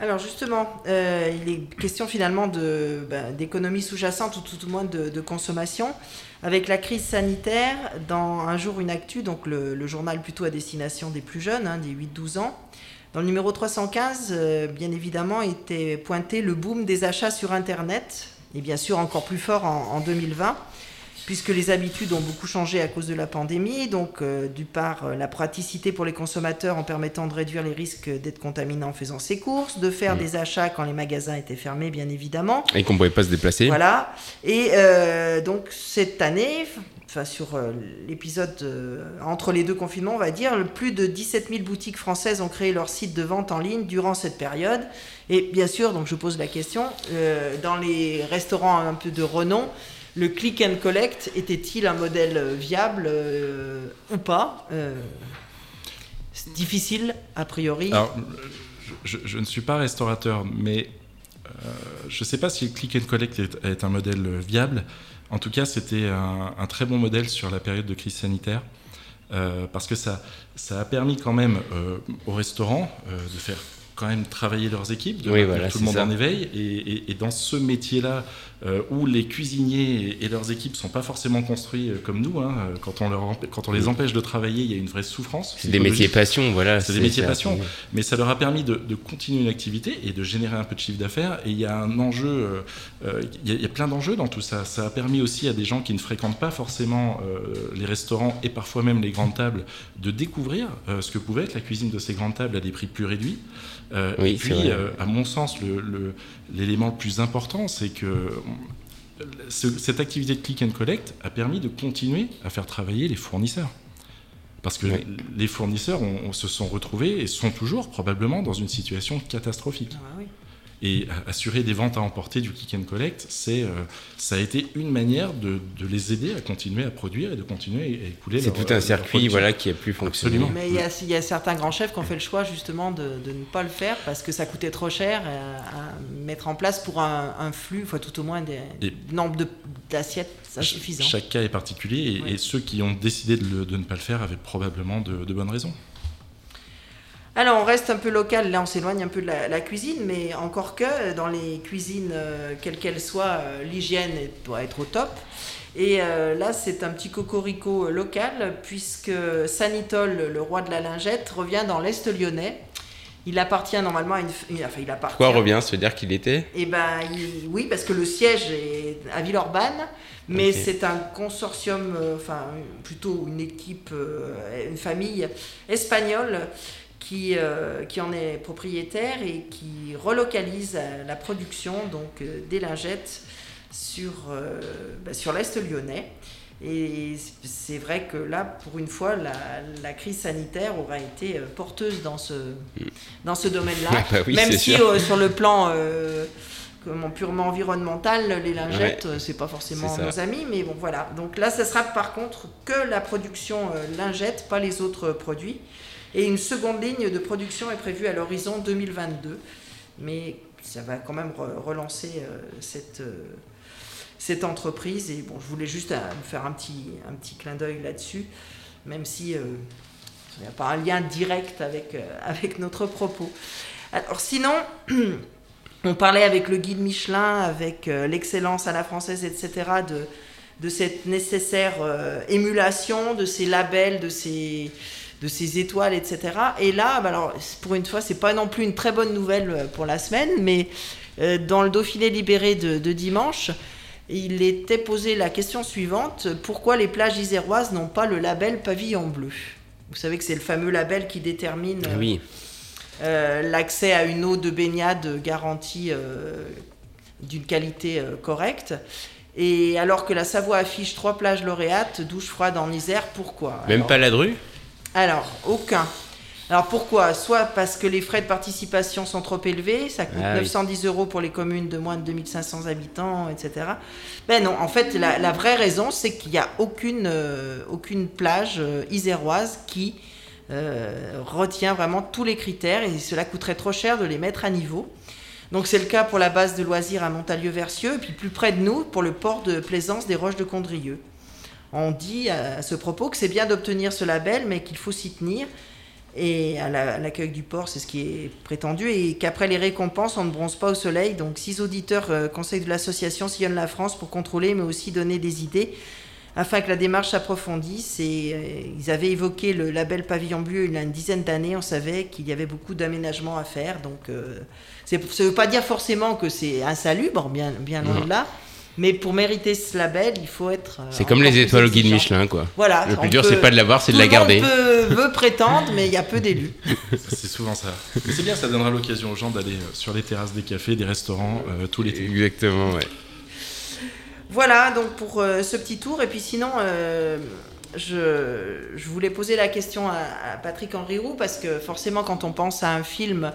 Alors 0.00 0.18
justement, 0.18 0.82
euh, 0.88 1.30
il 1.32 1.52
est 1.52 1.58
question 1.76 2.08
finalement 2.08 2.48
ben, 2.48 3.36
d'économie 3.36 3.82
sous-jacente 3.82 4.36
ou 4.36 4.40
tout 4.40 4.66
au 4.66 4.68
moins 4.68 4.84
de, 4.84 5.20
consommation. 5.20 5.94
Avec 6.42 6.66
la 6.66 6.76
crise 6.76 7.04
sanitaire, 7.04 7.76
dans 8.08 8.40
Un 8.40 8.56
jour 8.56 8.80
une 8.80 8.90
actu, 8.90 9.22
donc 9.22 9.46
le, 9.46 9.86
journal 9.86 10.20
plutôt 10.20 10.44
à 10.44 10.50
destination 10.50 11.10
des 11.10 11.20
plus 11.20 11.40
jeunes, 11.40 11.68
hein, 11.68 11.78
des 11.78 11.94
8-12 11.94 12.38
ans, 12.38 12.58
dans 13.12 13.20
le 13.20 13.26
numéro 13.26 13.52
315, 13.52 14.30
euh, 14.32 14.66
bien 14.66 14.90
évidemment, 14.90 15.40
était 15.40 15.96
pointé 15.98 16.42
le 16.42 16.54
boom 16.54 16.84
des 16.84 17.04
achats 17.04 17.30
sur 17.30 17.52
Internet, 17.52 18.28
et 18.56 18.60
bien 18.60 18.76
sûr 18.76 18.98
encore 18.98 19.24
plus 19.24 19.38
fort 19.38 19.64
en 19.64 20.00
2020 20.00 20.56
puisque 21.32 21.48
les 21.48 21.70
habitudes 21.70 22.12
ont 22.12 22.20
beaucoup 22.20 22.46
changé 22.46 22.82
à 22.82 22.88
cause 22.88 23.06
de 23.06 23.14
la 23.14 23.26
pandémie. 23.26 23.88
Donc, 23.88 24.20
euh, 24.20 24.48
du 24.48 24.66
part, 24.66 25.06
euh, 25.06 25.14
la 25.14 25.28
praticité 25.28 25.90
pour 25.90 26.04
les 26.04 26.12
consommateurs 26.12 26.76
en 26.76 26.82
permettant 26.82 27.26
de 27.26 27.32
réduire 27.32 27.62
les 27.62 27.72
risques 27.72 28.10
d'être 28.10 28.38
contaminés 28.38 28.84
en 28.84 28.92
faisant 28.92 29.18
ses 29.18 29.38
courses, 29.38 29.78
de 29.78 29.90
faire 29.90 30.18
des 30.18 30.36
achats 30.36 30.68
quand 30.68 30.84
les 30.84 30.92
magasins 30.92 31.34
étaient 31.34 31.56
fermés, 31.56 31.90
bien 31.90 32.10
évidemment. 32.10 32.64
Et 32.74 32.84
qu'on 32.84 32.92
ne 32.92 32.98
pouvait 32.98 33.08
pas 33.08 33.22
se 33.22 33.30
déplacer. 33.30 33.68
Voilà. 33.68 34.14
Et 34.44 34.72
euh, 34.74 35.40
donc, 35.40 35.68
cette 35.70 36.20
année, 36.20 36.66
enfin, 37.08 37.24
sur 37.24 37.58
l'épisode 38.06 39.10
entre 39.24 39.52
les 39.52 39.64
deux 39.64 39.72
confinements, 39.74 40.16
on 40.16 40.18
va 40.18 40.32
dire, 40.32 40.52
plus 40.74 40.92
de 40.92 41.06
17 41.06 41.48
000 41.48 41.62
boutiques 41.62 41.96
françaises 41.96 42.42
ont 42.42 42.48
créé 42.48 42.74
leur 42.74 42.90
site 42.90 43.14
de 43.14 43.22
vente 43.22 43.52
en 43.52 43.58
ligne 43.58 43.86
durant 43.86 44.12
cette 44.12 44.36
période. 44.36 44.82
Et 45.30 45.48
bien 45.50 45.66
sûr, 45.66 45.94
donc 45.94 46.06
je 46.06 46.14
pose 46.14 46.36
la 46.36 46.46
question, 46.46 46.84
dans 47.62 47.76
les 47.76 48.22
restaurants 48.26 48.76
un 48.76 48.92
peu 48.92 49.10
de 49.10 49.22
renom, 49.22 49.70
le 50.14 50.28
click 50.28 50.60
and 50.60 50.76
collect 50.82 51.30
était-il 51.34 51.86
un 51.86 51.94
modèle 51.94 52.36
euh, 52.36 52.54
viable 52.54 53.04
euh, 53.06 53.88
ou 54.12 54.18
pas 54.18 54.66
Euh, 54.72 54.94
C'est 56.32 56.52
difficile, 56.52 57.14
a 57.34 57.44
priori. 57.44 57.92
Je, 59.04 59.38
ne 59.38 59.44
suis 59.44 59.62
pas 59.62 59.78
restaurateur, 59.78 60.44
mais 60.44 60.90
je 62.08 62.22
ne 62.22 62.24
sais 62.24 62.38
pas 62.38 62.50
si 62.50 62.66
le 62.66 62.72
click 62.72 62.96
and 62.96 63.06
collect 63.08 63.38
est, 63.38 63.84
un 63.84 63.88
modèle 63.88 64.38
viable. 64.38 64.84
En 65.30 65.38
tout 65.38 65.50
cas, 65.50 65.64
c'était 65.64 66.08
un, 66.08 66.54
un 66.58 66.66
très 66.66 66.84
bon 66.84 66.98
modèle 66.98 67.28
sur 67.28 67.50
la 67.50 67.58
période 67.58 67.86
de 67.86 67.94
crise 67.94 68.14
sanitaire. 68.14 68.62
parce 69.72 69.86
que 69.86 69.94
ça, 69.94 70.22
ça 70.56 70.80
a 70.80 70.84
permis 70.84 71.16
quand 71.16 71.32
même 71.32 71.60
aux 72.26 72.34
restaurants 72.34 72.90
de 73.10 73.38
faire 73.38 73.58
quand 74.02 74.08
même 74.08 74.24
travailler 74.24 74.68
leurs 74.68 74.90
équipes, 74.90 75.22
de 75.22 75.30
Oui, 75.30 75.44
voilà, 75.44 75.68
tout 75.70 75.78
le 75.78 75.84
monde 75.84 75.94
ça. 75.94 76.04
en 76.04 76.10
éveil. 76.10 76.48
Et, 76.54 76.58
et- 76.58 77.10
et 77.12 77.14
dans 77.14 77.30
ce 77.30 77.54
métier-là, 77.54 78.24
euh, 78.66 78.80
où 78.90 79.06
les 79.06 79.24
cuisiniers 79.26 80.16
et, 80.20 80.24
et 80.24 80.28
leurs 80.28 80.50
équipes 80.50 80.74
sont 80.76 80.88
pas 80.88 81.02
forcément 81.02 81.42
construits 81.42 81.88
euh, 81.90 81.94
comme 82.02 82.20
nous, 82.20 82.40
hein, 82.40 82.54
euh, 82.58 82.76
quand, 82.80 83.00
on 83.00 83.08
leur 83.10 83.20
empê- 83.22 83.48
quand 83.50 83.68
on 83.68 83.72
les 83.72 83.86
empêche 83.88 84.12
de 84.12 84.20
travailler, 84.20 84.64
il 84.64 84.70
y 84.70 84.74
a 84.74 84.76
une 84.76 84.86
vraie 84.88 85.02
souffrance. 85.04 85.54
C'est 85.58 85.70
des 85.70 85.78
métiers 85.80 86.08
passion, 86.08 86.50
voilà. 86.52 86.80
C'est 86.80 86.92
des 86.94 87.00
métiers 87.00 87.22
passion. 87.24 87.58
Mais 87.92 88.02
ça 88.02 88.16
leur 88.16 88.28
a 88.28 88.38
permis 88.38 88.64
de, 88.64 88.74
de 88.74 88.94
continuer 88.96 89.42
une 89.42 89.48
activité 89.48 89.98
et 90.04 90.12
de 90.12 90.22
générer 90.24 90.56
un 90.56 90.64
peu 90.64 90.74
de 90.74 90.80
chiffre 90.80 90.98
d'affaires. 90.98 91.38
Et 91.46 91.50
il 91.50 91.58
y 91.58 91.64
a 91.66 91.76
un 91.76 91.98
enjeu, 92.00 92.62
il, 93.44 93.50
y 93.50 93.52
a, 93.52 93.54
il 93.56 93.62
y 93.62 93.64
a 93.64 93.68
plein 93.68 93.88
d'enjeux 93.88 94.16
dans 94.16 94.28
tout 94.28 94.40
ça. 94.40 94.64
Ça 94.64 94.86
a 94.86 94.90
permis 94.90 95.20
aussi 95.22 95.48
à 95.48 95.52
des 95.52 95.64
gens 95.64 95.80
qui 95.80 95.92
ne 95.92 95.98
fréquentent 95.98 96.38
pas 96.40 96.50
forcément 96.50 97.20
les 97.74 97.84
restaurants 97.84 98.38
et 98.44 98.48
parfois 98.48 98.82
même 98.82 99.00
les 99.02 99.10
grandes 99.10 99.34
tables 99.34 99.64
de 100.00 100.10
découvrir 100.10 100.68
ce 101.00 101.10
que 101.10 101.18
pouvait 101.18 101.44
être 101.44 101.54
la 101.54 101.60
cuisine 101.60 101.90
de 101.90 101.98
ces 101.98 102.14
grandes 102.14 102.34
tables 102.34 102.56
à 102.56 102.60
des 102.60 102.70
prix 102.70 102.86
plus 102.86 103.04
réduits. 103.06 103.38
Euh, 103.92 104.14
Oui, 104.18 104.30
et 104.30 104.34
puis, 104.36 104.52
euh, 104.70 104.90
à 104.98 105.06
mon 105.06 105.24
sens, 105.24 105.60
le- 105.60 105.80
le- 105.80 106.14
l'élément 106.54 106.90
le, 106.90 106.96
plus 106.96 107.20
important, 107.20 107.68
c'est 107.68 107.90
que 107.90 108.06
euh, 108.06 108.30
ce- 109.48 109.78
cette 109.78 110.00
activité 110.00 110.34
de 110.34 110.40
click 110.40 110.62
and 110.62 110.70
collect 110.70 111.14
a 111.22 111.30
permis 111.30 111.60
de 111.60 111.68
continuer 111.68 112.28
à 112.44 112.50
faire 112.50 112.66
travailler 112.66 113.08
les 113.08 113.16
fournisseurs. 113.16 113.70
Parce 114.62 114.78
que 114.78 114.86
Oui. 114.86 115.04
les 115.36 115.46
fournisseurs 115.48 116.00
ont- 116.02 116.28
ont- 116.28 116.32
se 116.32 116.46
sont 116.48 116.66
retrouvés 116.68 117.20
et 117.20 117.26
sont 117.26 117.50
toujours 117.50 117.90
probablement 117.90 118.42
dans 118.42 118.52
une 118.52 118.68
situation 118.68 119.18
catastrophique. 119.18 119.90
Ah 119.96 120.14
oui. 120.18 120.21
Et 120.84 121.06
assurer 121.28 121.62
des 121.62 121.74
ventes 121.74 121.96
à 121.96 122.00
emporter 122.00 122.40
du 122.40 122.50
click 122.50 122.74
and 122.74 122.82
collect, 122.82 123.24
c'est, 123.28 123.62
euh, 123.62 123.68
ça 124.16 124.34
a 124.34 124.38
été 124.38 124.66
une 124.74 124.90
manière 124.90 125.32
de, 125.32 125.60
de 125.78 125.86
les 125.86 126.12
aider 126.12 126.34
à 126.34 126.40
continuer 126.40 126.82
à 126.82 126.90
produire 126.90 127.32
et 127.32 127.36
de 127.36 127.42
continuer 127.42 128.00
à 128.04 128.08
écouler 128.08 128.40
C'est 128.40 128.50
tout 128.52 128.66
un 128.74 128.80
circuit 128.80 129.28
voilà, 129.28 129.52
qui 129.52 129.70
a 129.70 129.74
pu 129.74 129.92
fonctionner. 129.92 130.38
Absolument. 130.38 130.52
Mais 130.60 130.68
il 130.68 130.74
y, 130.74 130.80
a, 130.80 130.88
il 131.02 131.08
y 131.08 131.14
a 131.14 131.22
certains 131.22 131.54
grands 131.54 131.70
chefs 131.70 131.92
qui 131.92 132.00
ont 132.00 132.02
fait 132.02 132.14
le 132.14 132.20
choix 132.20 132.42
justement 132.42 132.90
de, 132.90 133.18
de 133.24 133.30
ne 133.30 133.44
pas 133.44 133.62
le 133.62 133.68
faire 133.68 133.96
parce 134.04 134.22
que 134.22 134.32
ça 134.32 134.44
coûtait 134.44 134.72
trop 134.72 134.90
cher 134.90 135.22
euh, 135.24 135.56
à, 135.58 135.92
mettre 136.20 136.48
en 136.48 136.56
place 136.56 136.82
pour 136.82 137.00
un, 137.00 137.32
un 137.38 137.52
flux, 137.52 137.82
enfin, 137.84 137.98
tout 137.98 138.18
au 138.18 138.24
moins 138.24 138.40
des 138.42 138.58
Et- 138.82 138.92
nombre 139.12 139.36
de- 139.36 139.46
d'assiettes 139.88 140.34
insuffisant. 140.56 141.04
Chaque 141.04 141.28
cas 141.28 141.42
est 141.42 141.48
particulier 141.48 142.16
et, 142.16 142.20
Oui. 142.22 142.32
et 142.32 142.38
ceux 142.38 142.58
qui 142.58 142.82
ont 142.82 142.92
décidé 142.92 143.36
de, 143.36 143.44
le- 143.44 143.64
de 143.66 143.76
ne 143.76 143.84
pas 143.84 143.94
le 143.94 144.00
faire 144.00 144.20
avaient 144.20 144.34
probablement 144.36 145.00
de, 145.00 145.24
de 145.24 145.32
bonnes 145.32 145.50
raisons. 145.50 145.72
Alors 147.34 147.60
on 147.62 147.64
reste 147.64 147.88
un 147.88 147.96
peu 147.96 148.10
local, 148.10 148.50
là 148.50 148.60
on 148.60 148.66
s'éloigne 148.66 149.02
un 149.02 149.08
peu 149.08 149.22
de 149.22 149.26
la, 149.26 149.48
la 149.48 149.60
cuisine, 149.62 150.02
mais 150.04 150.34
encore 150.34 150.74
que 150.74 151.14
dans 151.14 151.28
les 151.28 151.60
cuisines, 151.64 152.10
euh, 152.12 152.52
quelles 152.60 152.76
qu'elles 152.78 153.00
soient, 153.00 153.38
euh, 153.40 153.62
l'hygiène 153.64 154.10
doit 154.44 154.62
être 154.62 154.80
au 154.80 154.84
top. 154.84 155.08
Et 155.74 156.02
euh, 156.02 156.34
là 156.34 156.52
c'est 156.52 156.82
un 156.82 156.90
petit 156.90 157.08
cocorico 157.08 157.86
euh, 157.86 157.90
local 157.90 158.56
puisque 158.62 159.10
Sanitol, 159.46 160.30
le 160.30 160.42
roi 160.42 160.60
de 160.60 160.70
la 160.70 160.80
lingette, 160.80 161.30
revient 161.30 161.64
dans 161.66 161.80
l'Est 161.80 162.06
lyonnais. 162.06 162.60
Il 163.24 163.38
appartient 163.38 163.80
normalement 163.80 164.16
à 164.16 164.20
une... 164.20 164.26
Enfin 164.66 164.80
il 164.82 164.90
appartient... 164.90 165.16
Quoi 165.16 165.28
revient 165.28 165.60
se 165.62 165.76
dire 165.76 165.94
qu'il 165.94 166.12
était? 166.12 166.48
Eh 166.54 166.66
ben 166.66 167.00
il- 167.14 167.48
oui, 167.48 167.66
parce 167.70 167.84
que 167.84 167.94
le 167.94 168.04
siège 168.04 168.50
est 168.50 168.98
à 169.14 169.22
Villeurbanne, 169.22 169.86
mais 170.28 170.52
c'est 170.52 170.82
un 170.84 170.96
consortium, 171.14 171.96
enfin 172.16 172.46
plutôt 172.82 173.24
une 173.28 173.40
équipe, 173.40 173.90
une 174.68 174.76
famille 174.76 175.28
espagnole 175.68 176.40
qui, 177.02 177.36
euh, 177.36 177.84
qui 177.84 178.00
en 178.00 178.12
est 178.12 178.38
propriétaire 178.42 179.22
et 179.22 179.46
qui 179.50 179.96
relocalise 179.96 180.76
euh, 180.76 181.04
la 181.04 181.16
production 181.16 181.74
donc 181.90 182.20
euh, 182.20 182.40
des 182.48 182.60
lingettes 182.60 183.22
sur, 183.70 184.12
euh, 184.30 184.60
bah, 185.04 185.12
sur 185.12 185.32
l'est 185.32 185.56
lyonnais. 185.56 186.12
Et 186.64 187.16
c'est 187.42 187.78
vrai 187.78 188.06
que 188.06 188.16
là, 188.16 188.44
pour 188.44 188.78
une 188.78 188.86
fois, 188.86 189.16
la, 189.16 189.32
la 189.82 189.92
crise 189.94 190.20
sanitaire 190.20 190.78
aura 190.78 190.98
été 190.98 191.40
porteuse 191.56 192.02
dans 192.02 192.18
ce, 192.18 192.34
dans 193.24 193.34
ce 193.34 193.48
domaine-là. 193.48 193.90
Ah 193.92 194.04
bah 194.12 194.18
oui, 194.24 194.36
Même 194.36 194.52
si 194.52 194.76
euh, 194.76 195.00
sur 195.00 195.16
le 195.16 195.28
plan 195.28 195.70
euh, 195.70 196.24
comment, 196.84 197.10
purement 197.10 197.48
environnemental, 197.48 198.42
les 198.44 198.54
lingettes, 198.54 199.06
euh, 199.06 199.18
c'est 199.18 199.36
pas 199.36 199.48
forcément 199.48 199.96
nos 199.98 200.20
amis, 200.20 200.46
mais 200.48 200.62
bon 200.62 200.76
voilà. 200.78 201.08
Donc 201.16 201.36
là, 201.36 201.50
ça 201.50 201.64
sera 201.64 201.82
par 201.82 202.14
contre 202.14 202.46
que 202.64 202.88
la 202.88 203.00
production 203.00 203.70
euh, 203.74 203.96
lingette, 203.96 204.46
pas 204.48 204.60
les 204.60 204.80
autres 204.80 205.10
produits. 205.10 205.60
Et 206.14 206.26
une 206.26 206.38
seconde 206.38 206.82
ligne 206.82 207.10
de 207.10 207.18
production 207.18 207.70
est 207.70 207.76
prévue 207.76 208.06
à 208.06 208.12
l'horizon 208.12 208.58
2022. 208.58 209.38
Mais 209.98 210.36
ça 210.62 210.80
va 210.82 210.96
quand 210.96 211.12
même 211.12 211.30
re- 211.30 211.58
relancer 211.58 212.12
euh, 212.18 212.38
cette, 212.60 213.00
euh, 213.00 213.24
cette 214.18 214.44
entreprise. 214.44 215.10
Et 215.10 215.22
bon, 215.22 215.34
je 215.40 215.46
voulais 215.46 215.66
juste 215.66 215.92
euh, 215.92 215.98
faire 216.24 216.46
un 216.46 216.52
petit, 216.52 216.90
un 217.08 217.12
petit 217.14 217.34
clin 217.36 217.54
d'œil 217.54 217.82
là-dessus, 217.82 218.26
même 218.86 219.04
si 219.04 219.32
il 219.32 220.40
n'y 220.40 220.46
a 220.46 220.50
pas 220.50 220.68
un 220.68 220.76
lien 220.76 221.00
direct 221.00 221.60
avec, 221.60 221.96
avec 222.22 222.58
notre 222.58 222.86
propos. 222.86 223.30
Alors 223.92 224.20
sinon, 224.20 224.54
on 225.84 225.94
parlait 225.94 226.24
avec 226.24 226.48
le 226.48 226.56
guide 226.56 226.78
Michelin, 226.80 227.40
avec 227.42 227.86
l'excellence 227.86 228.66
à 228.66 228.72
la 228.72 228.82
française, 228.82 229.24
etc., 229.24 229.50
de, 229.86 230.06
de 230.60 230.68
cette 230.68 231.04
nécessaire 231.06 231.74
émulation, 232.28 233.14
de 233.14 233.26
ces 233.26 233.44
labels, 233.44 234.00
de 234.00 234.08
ces, 234.08 234.70
de 235.22 235.28
ces 235.28 235.58
étoiles, 235.60 235.94
etc. 235.94 236.18
Et 236.60 236.72
là, 236.72 237.00
bah 237.00 237.10
alors, 237.10 237.32
pour 237.60 237.76
une 237.76 237.86
fois, 237.86 238.00
c'est 238.00 238.16
pas 238.18 238.32
non 238.34 238.48
plus 238.48 238.64
une 238.64 238.74
très 238.74 238.90
bonne 238.90 239.14
nouvelle 239.14 239.50
euh, 239.50 239.64
pour 239.66 239.86
la 239.86 239.98
semaine, 239.98 240.30
mais 240.40 240.66
euh, 241.20 241.38
dans 241.38 241.62
le 241.62 241.70
Dauphiné 241.70 242.10
libéré 242.10 242.56
de, 242.56 242.78
de 242.78 242.92
dimanche, 242.92 243.52
il 244.08 244.42
était 244.42 244.78
posé 244.78 245.14
la 245.14 245.30
question 245.30 245.62
suivante. 245.62 246.26
Pourquoi 246.42 246.76
les 246.76 246.88
plages 246.88 247.18
iséroises 247.18 247.70
n'ont 247.72 247.86
pas 247.86 248.06
le 248.06 248.18
label 248.18 248.60
pavillon 248.62 249.06
bleu? 249.06 249.30
Vous 249.90 249.96
savez 249.96 250.18
que 250.18 250.24
c'est 250.24 250.34
le 250.34 250.40
fameux 250.40 250.70
label 250.70 251.06
qui 251.06 251.20
détermine 251.20 251.82
Oui, 251.98 252.20
euh, 253.02 253.42
l'accès 253.42 253.92
à 253.92 254.04
une 254.04 254.24
eau 254.24 254.36
de 254.36 254.50
baignade 254.50 255.22
garantie 255.22 255.92
d'une 257.20 257.44
qualité 257.44 258.02
correcte. 258.22 258.74
Et 259.36 259.78
alors 259.78 260.04
que 260.04 260.12
la 260.14 260.24
Savoie 260.24 260.56
affiche 260.58 260.94
trois 260.94 261.16
plages 261.16 261.44
lauréates, 261.44 262.00
douche 262.00 262.26
froide 262.26 262.56
en 262.58 262.72
Isère, 262.72 263.06
pourquoi? 263.14 263.62
Même 263.68 263.76
Alors- 263.76 263.86
pas 263.86 263.98
la 263.98 264.10
drue? 264.10 264.34
Alors, 264.94 265.26
aucun. 265.46 265.86
Alors 266.50 266.66
pourquoi? 266.66 267.14
Soit 267.14 267.46
parce 267.46 267.76
que 267.78 267.86
les 267.86 268.02
frais 268.02 268.20
de 268.20 268.26
participation 268.26 269.06
sont 269.06 269.22
trop 269.22 269.40
élevés, 269.42 269.88
ça 269.88 270.04
coûte 270.04 270.20
Ah 270.22 270.34
oui. 270.34 270.40
910 270.40 270.84
euros 270.84 271.06
pour 271.06 271.22
les 271.22 271.30
communes 271.30 271.68
de 271.68 271.78
moins 271.78 271.96
de 271.96 272.02
2500 272.02 272.66
habitants, 272.66 273.30
etc. 273.30 273.66
Ben 274.28 274.42
non, 274.44 274.54
en 274.60 274.68
fait, 274.68 274.92
la, 274.94 275.18
la 275.18 275.32
vraie 275.32 275.54
raison, 275.54 275.90
c'est 275.90 276.18
qu'il 276.18 276.32
n'y 276.32 276.38
a 276.38 276.48
aucune, 276.58 277.06
euh, 277.06 277.64
aucune 277.70 278.06
plage 278.06 278.56
euh, 278.58 278.84
iséroise 278.90 279.60
qui 279.66 279.94
euh, 280.50 281.22
retient 281.24 281.72
vraiment 281.72 282.02
tous 282.02 282.24
les 282.24 282.36
critères 282.36 282.82
et 282.82 282.98
cela 282.98 283.24
coûterait 283.24 283.54
trop 283.54 283.72
cher 283.72 283.96
de 283.96 284.04
les 284.04 284.18
mettre 284.18 284.44
à 284.44 284.50
niveau. 284.50 284.92
Donc 285.52 285.66
c'est 285.66 285.78
le 285.78 285.86
cas 285.86 286.04
pour 286.04 286.18
la 286.18 286.28
base 286.28 286.54
de 286.56 286.62
loisirs 286.64 287.02
à 287.02 287.08
Montalieu-Versieux 287.08 287.94
et 287.94 287.98
puis 287.98 288.12
plus 288.12 288.28
près 288.30 288.52
de 288.52 288.60
nous 288.60 288.84
pour 288.84 289.02
le 289.02 289.12
port 289.12 289.42
de 289.42 289.60
plaisance 289.60 290.06
des 290.06 290.16
Roches 290.16 290.36
de 290.36 290.44
Condrieu. 290.44 290.98
On 291.72 291.90
dit 291.90 292.28
à 292.28 292.60
ce 292.62 292.74
propos 292.74 293.08
que 293.08 293.16
c'est 293.16 293.28
bien 293.28 293.46
d'obtenir 293.46 293.92
ce 293.92 294.04
label, 294.04 294.44
mais 294.46 294.62
qu'il 294.62 294.76
faut 294.76 294.92
s'y 294.92 295.10
tenir. 295.10 295.46
Et 296.14 296.60
à 296.60 296.68
la- 296.68 296.94
à 296.94 296.98
l'accueil 296.98 297.30
du 297.30 297.42
port, 297.42 297.68
c'est 297.68 297.78
ce 297.78 297.86
qui 297.86 298.00
est 298.02 298.30
prétendu. 298.44 298.90
Et 298.90 299.14
qu'après 299.14 299.48
les 299.48 299.56
récompenses, 299.56 300.18
on 300.18 300.24
ne 300.24 300.30
bronze 300.30 300.56
pas 300.56 300.70
au 300.70 300.74
soleil. 300.74 301.14
Donc, 301.14 301.38
six 301.38 301.60
auditeurs 301.62 302.10
euh, 302.10 302.28
conseils 302.28 302.60
de 302.60 302.68
l'association 302.68 303.28
sillonnent 303.28 303.54
la 303.54 303.66
France 303.66 303.98
pour 303.98 304.10
contrôler, 304.10 304.54
mais 304.54 304.62
aussi 304.62 304.92
donner 304.92 305.18
des 305.18 305.42
idées 305.42 305.72
afin 306.36 306.60
que 306.60 306.68
la 306.68 306.76
démarche 306.76 307.08
s'approfondisse. 307.12 307.98
Et 308.00 308.32
euh, 308.34 308.60
ils 308.78 308.90
avaient 308.90 309.10
évoqué 309.10 309.54
le 309.54 309.70
label 309.70 310.04
Pavillon 310.04 310.42
Bleu 310.42 310.66
il 310.66 310.72
y 310.72 310.76
a 310.76 310.82
une 310.82 310.92
dizaine 310.92 311.22
d'années. 311.22 311.56
On 311.56 311.62
savait 311.62 312.04
qu'il 312.04 312.28
y 312.28 312.32
avait 312.32 312.44
beaucoup 312.44 312.74
d'aménagements 312.74 313.38
à 313.38 313.44
faire. 313.44 313.80
Donc, 313.80 314.10
euh, 314.10 314.38
ça 314.84 314.98
ne 314.98 315.02
veut 315.28 315.32
pas 315.34 315.46
dire 315.46 315.64
forcément 315.64 316.16
que 316.16 316.28
c'est 316.28 316.62
insalubre, 316.62 317.30
bien, 317.30 317.52
bien 317.52 317.80
loin 317.80 318.00
de 318.02 318.08
là. 318.10 318.26
Mais 318.78 318.94
pour 318.94 319.12
mériter 319.12 319.54
ce 319.54 319.76
label, 319.76 320.14
il 320.20 320.26
faut 320.26 320.50
être. 320.50 320.80
euh, 320.80 320.84
C'est 320.90 321.04
comme 321.04 321.22
les 321.22 321.38
étoiles 321.38 321.66
au 321.66 321.68
guide. 321.68 321.92
Michelin, 321.92 322.26
quoi. 322.26 322.46
Voilà. 322.56 322.86
Le 322.88 322.96
plus 322.96 323.10
dur, 323.10 323.22
c'est 323.24 323.36
pas 323.40 323.50
de 323.50 323.56
l'avoir, 323.56 323.82
c'est 323.82 323.92
de 323.92 323.96
tout 323.96 324.00
la 324.00 324.06
le 324.06 324.10
garder. 324.10 324.40
monde 324.40 324.50
peut- 324.50 324.94
veut 324.94 325.12
prétendre, 325.12 325.70
mais 325.74 325.86
il 325.86 325.92
y 325.92 325.96
a 325.98 326.02
peu 326.02 326.20
d'élus. 326.20 326.52
C'est 327.08 327.28
souvent 327.28 327.54
ça. 327.54 327.68
Mais 328.06 328.12
c'est 328.14 328.22
bien, 328.22 328.34
ça 328.34 328.48
donnera 328.48 328.70
l'occasion 328.70 329.10
aux 329.12 329.16
gens 329.16 329.28
d'aller 329.30 329.52
euh, 329.56 329.70
sur 329.74 329.92
les 329.92 330.02
terrasses 330.02 330.32
des 330.32 330.40
cafés, 330.42 330.74
des 330.74 330.84
restaurants 330.86 331.42
euh, 331.48 331.66
tout 331.66 331.82
l'été. 331.82 332.02
Exactement, 332.04 332.70
ouais. 332.72 332.86
Voilà, 334.30 334.70
donc 334.70 334.88
pour 334.96 335.20
euh, 335.20 335.42
ce 335.42 335.56
petit 335.56 335.76
tour. 335.78 336.00
Et 336.02 336.06
puis 336.06 336.20
sinon, 336.20 336.50
euh, 336.58 337.18
je, 337.76 338.76
je 338.76 338.88
voulais 338.88 339.10
poser 339.10 339.36
la 339.36 339.48
question 339.48 339.88
à, 339.88 339.96
à 340.32 340.36
Patrick 340.42 340.74
Henry 340.74 340.98
Roux, 340.98 341.14
parce 341.14 341.36
que 341.36 341.58
forcément, 341.58 342.02
quand 342.02 342.24
on 342.24 342.32
pense 342.32 342.62
à 342.62 342.70
un 342.70 342.82
film 342.82 343.32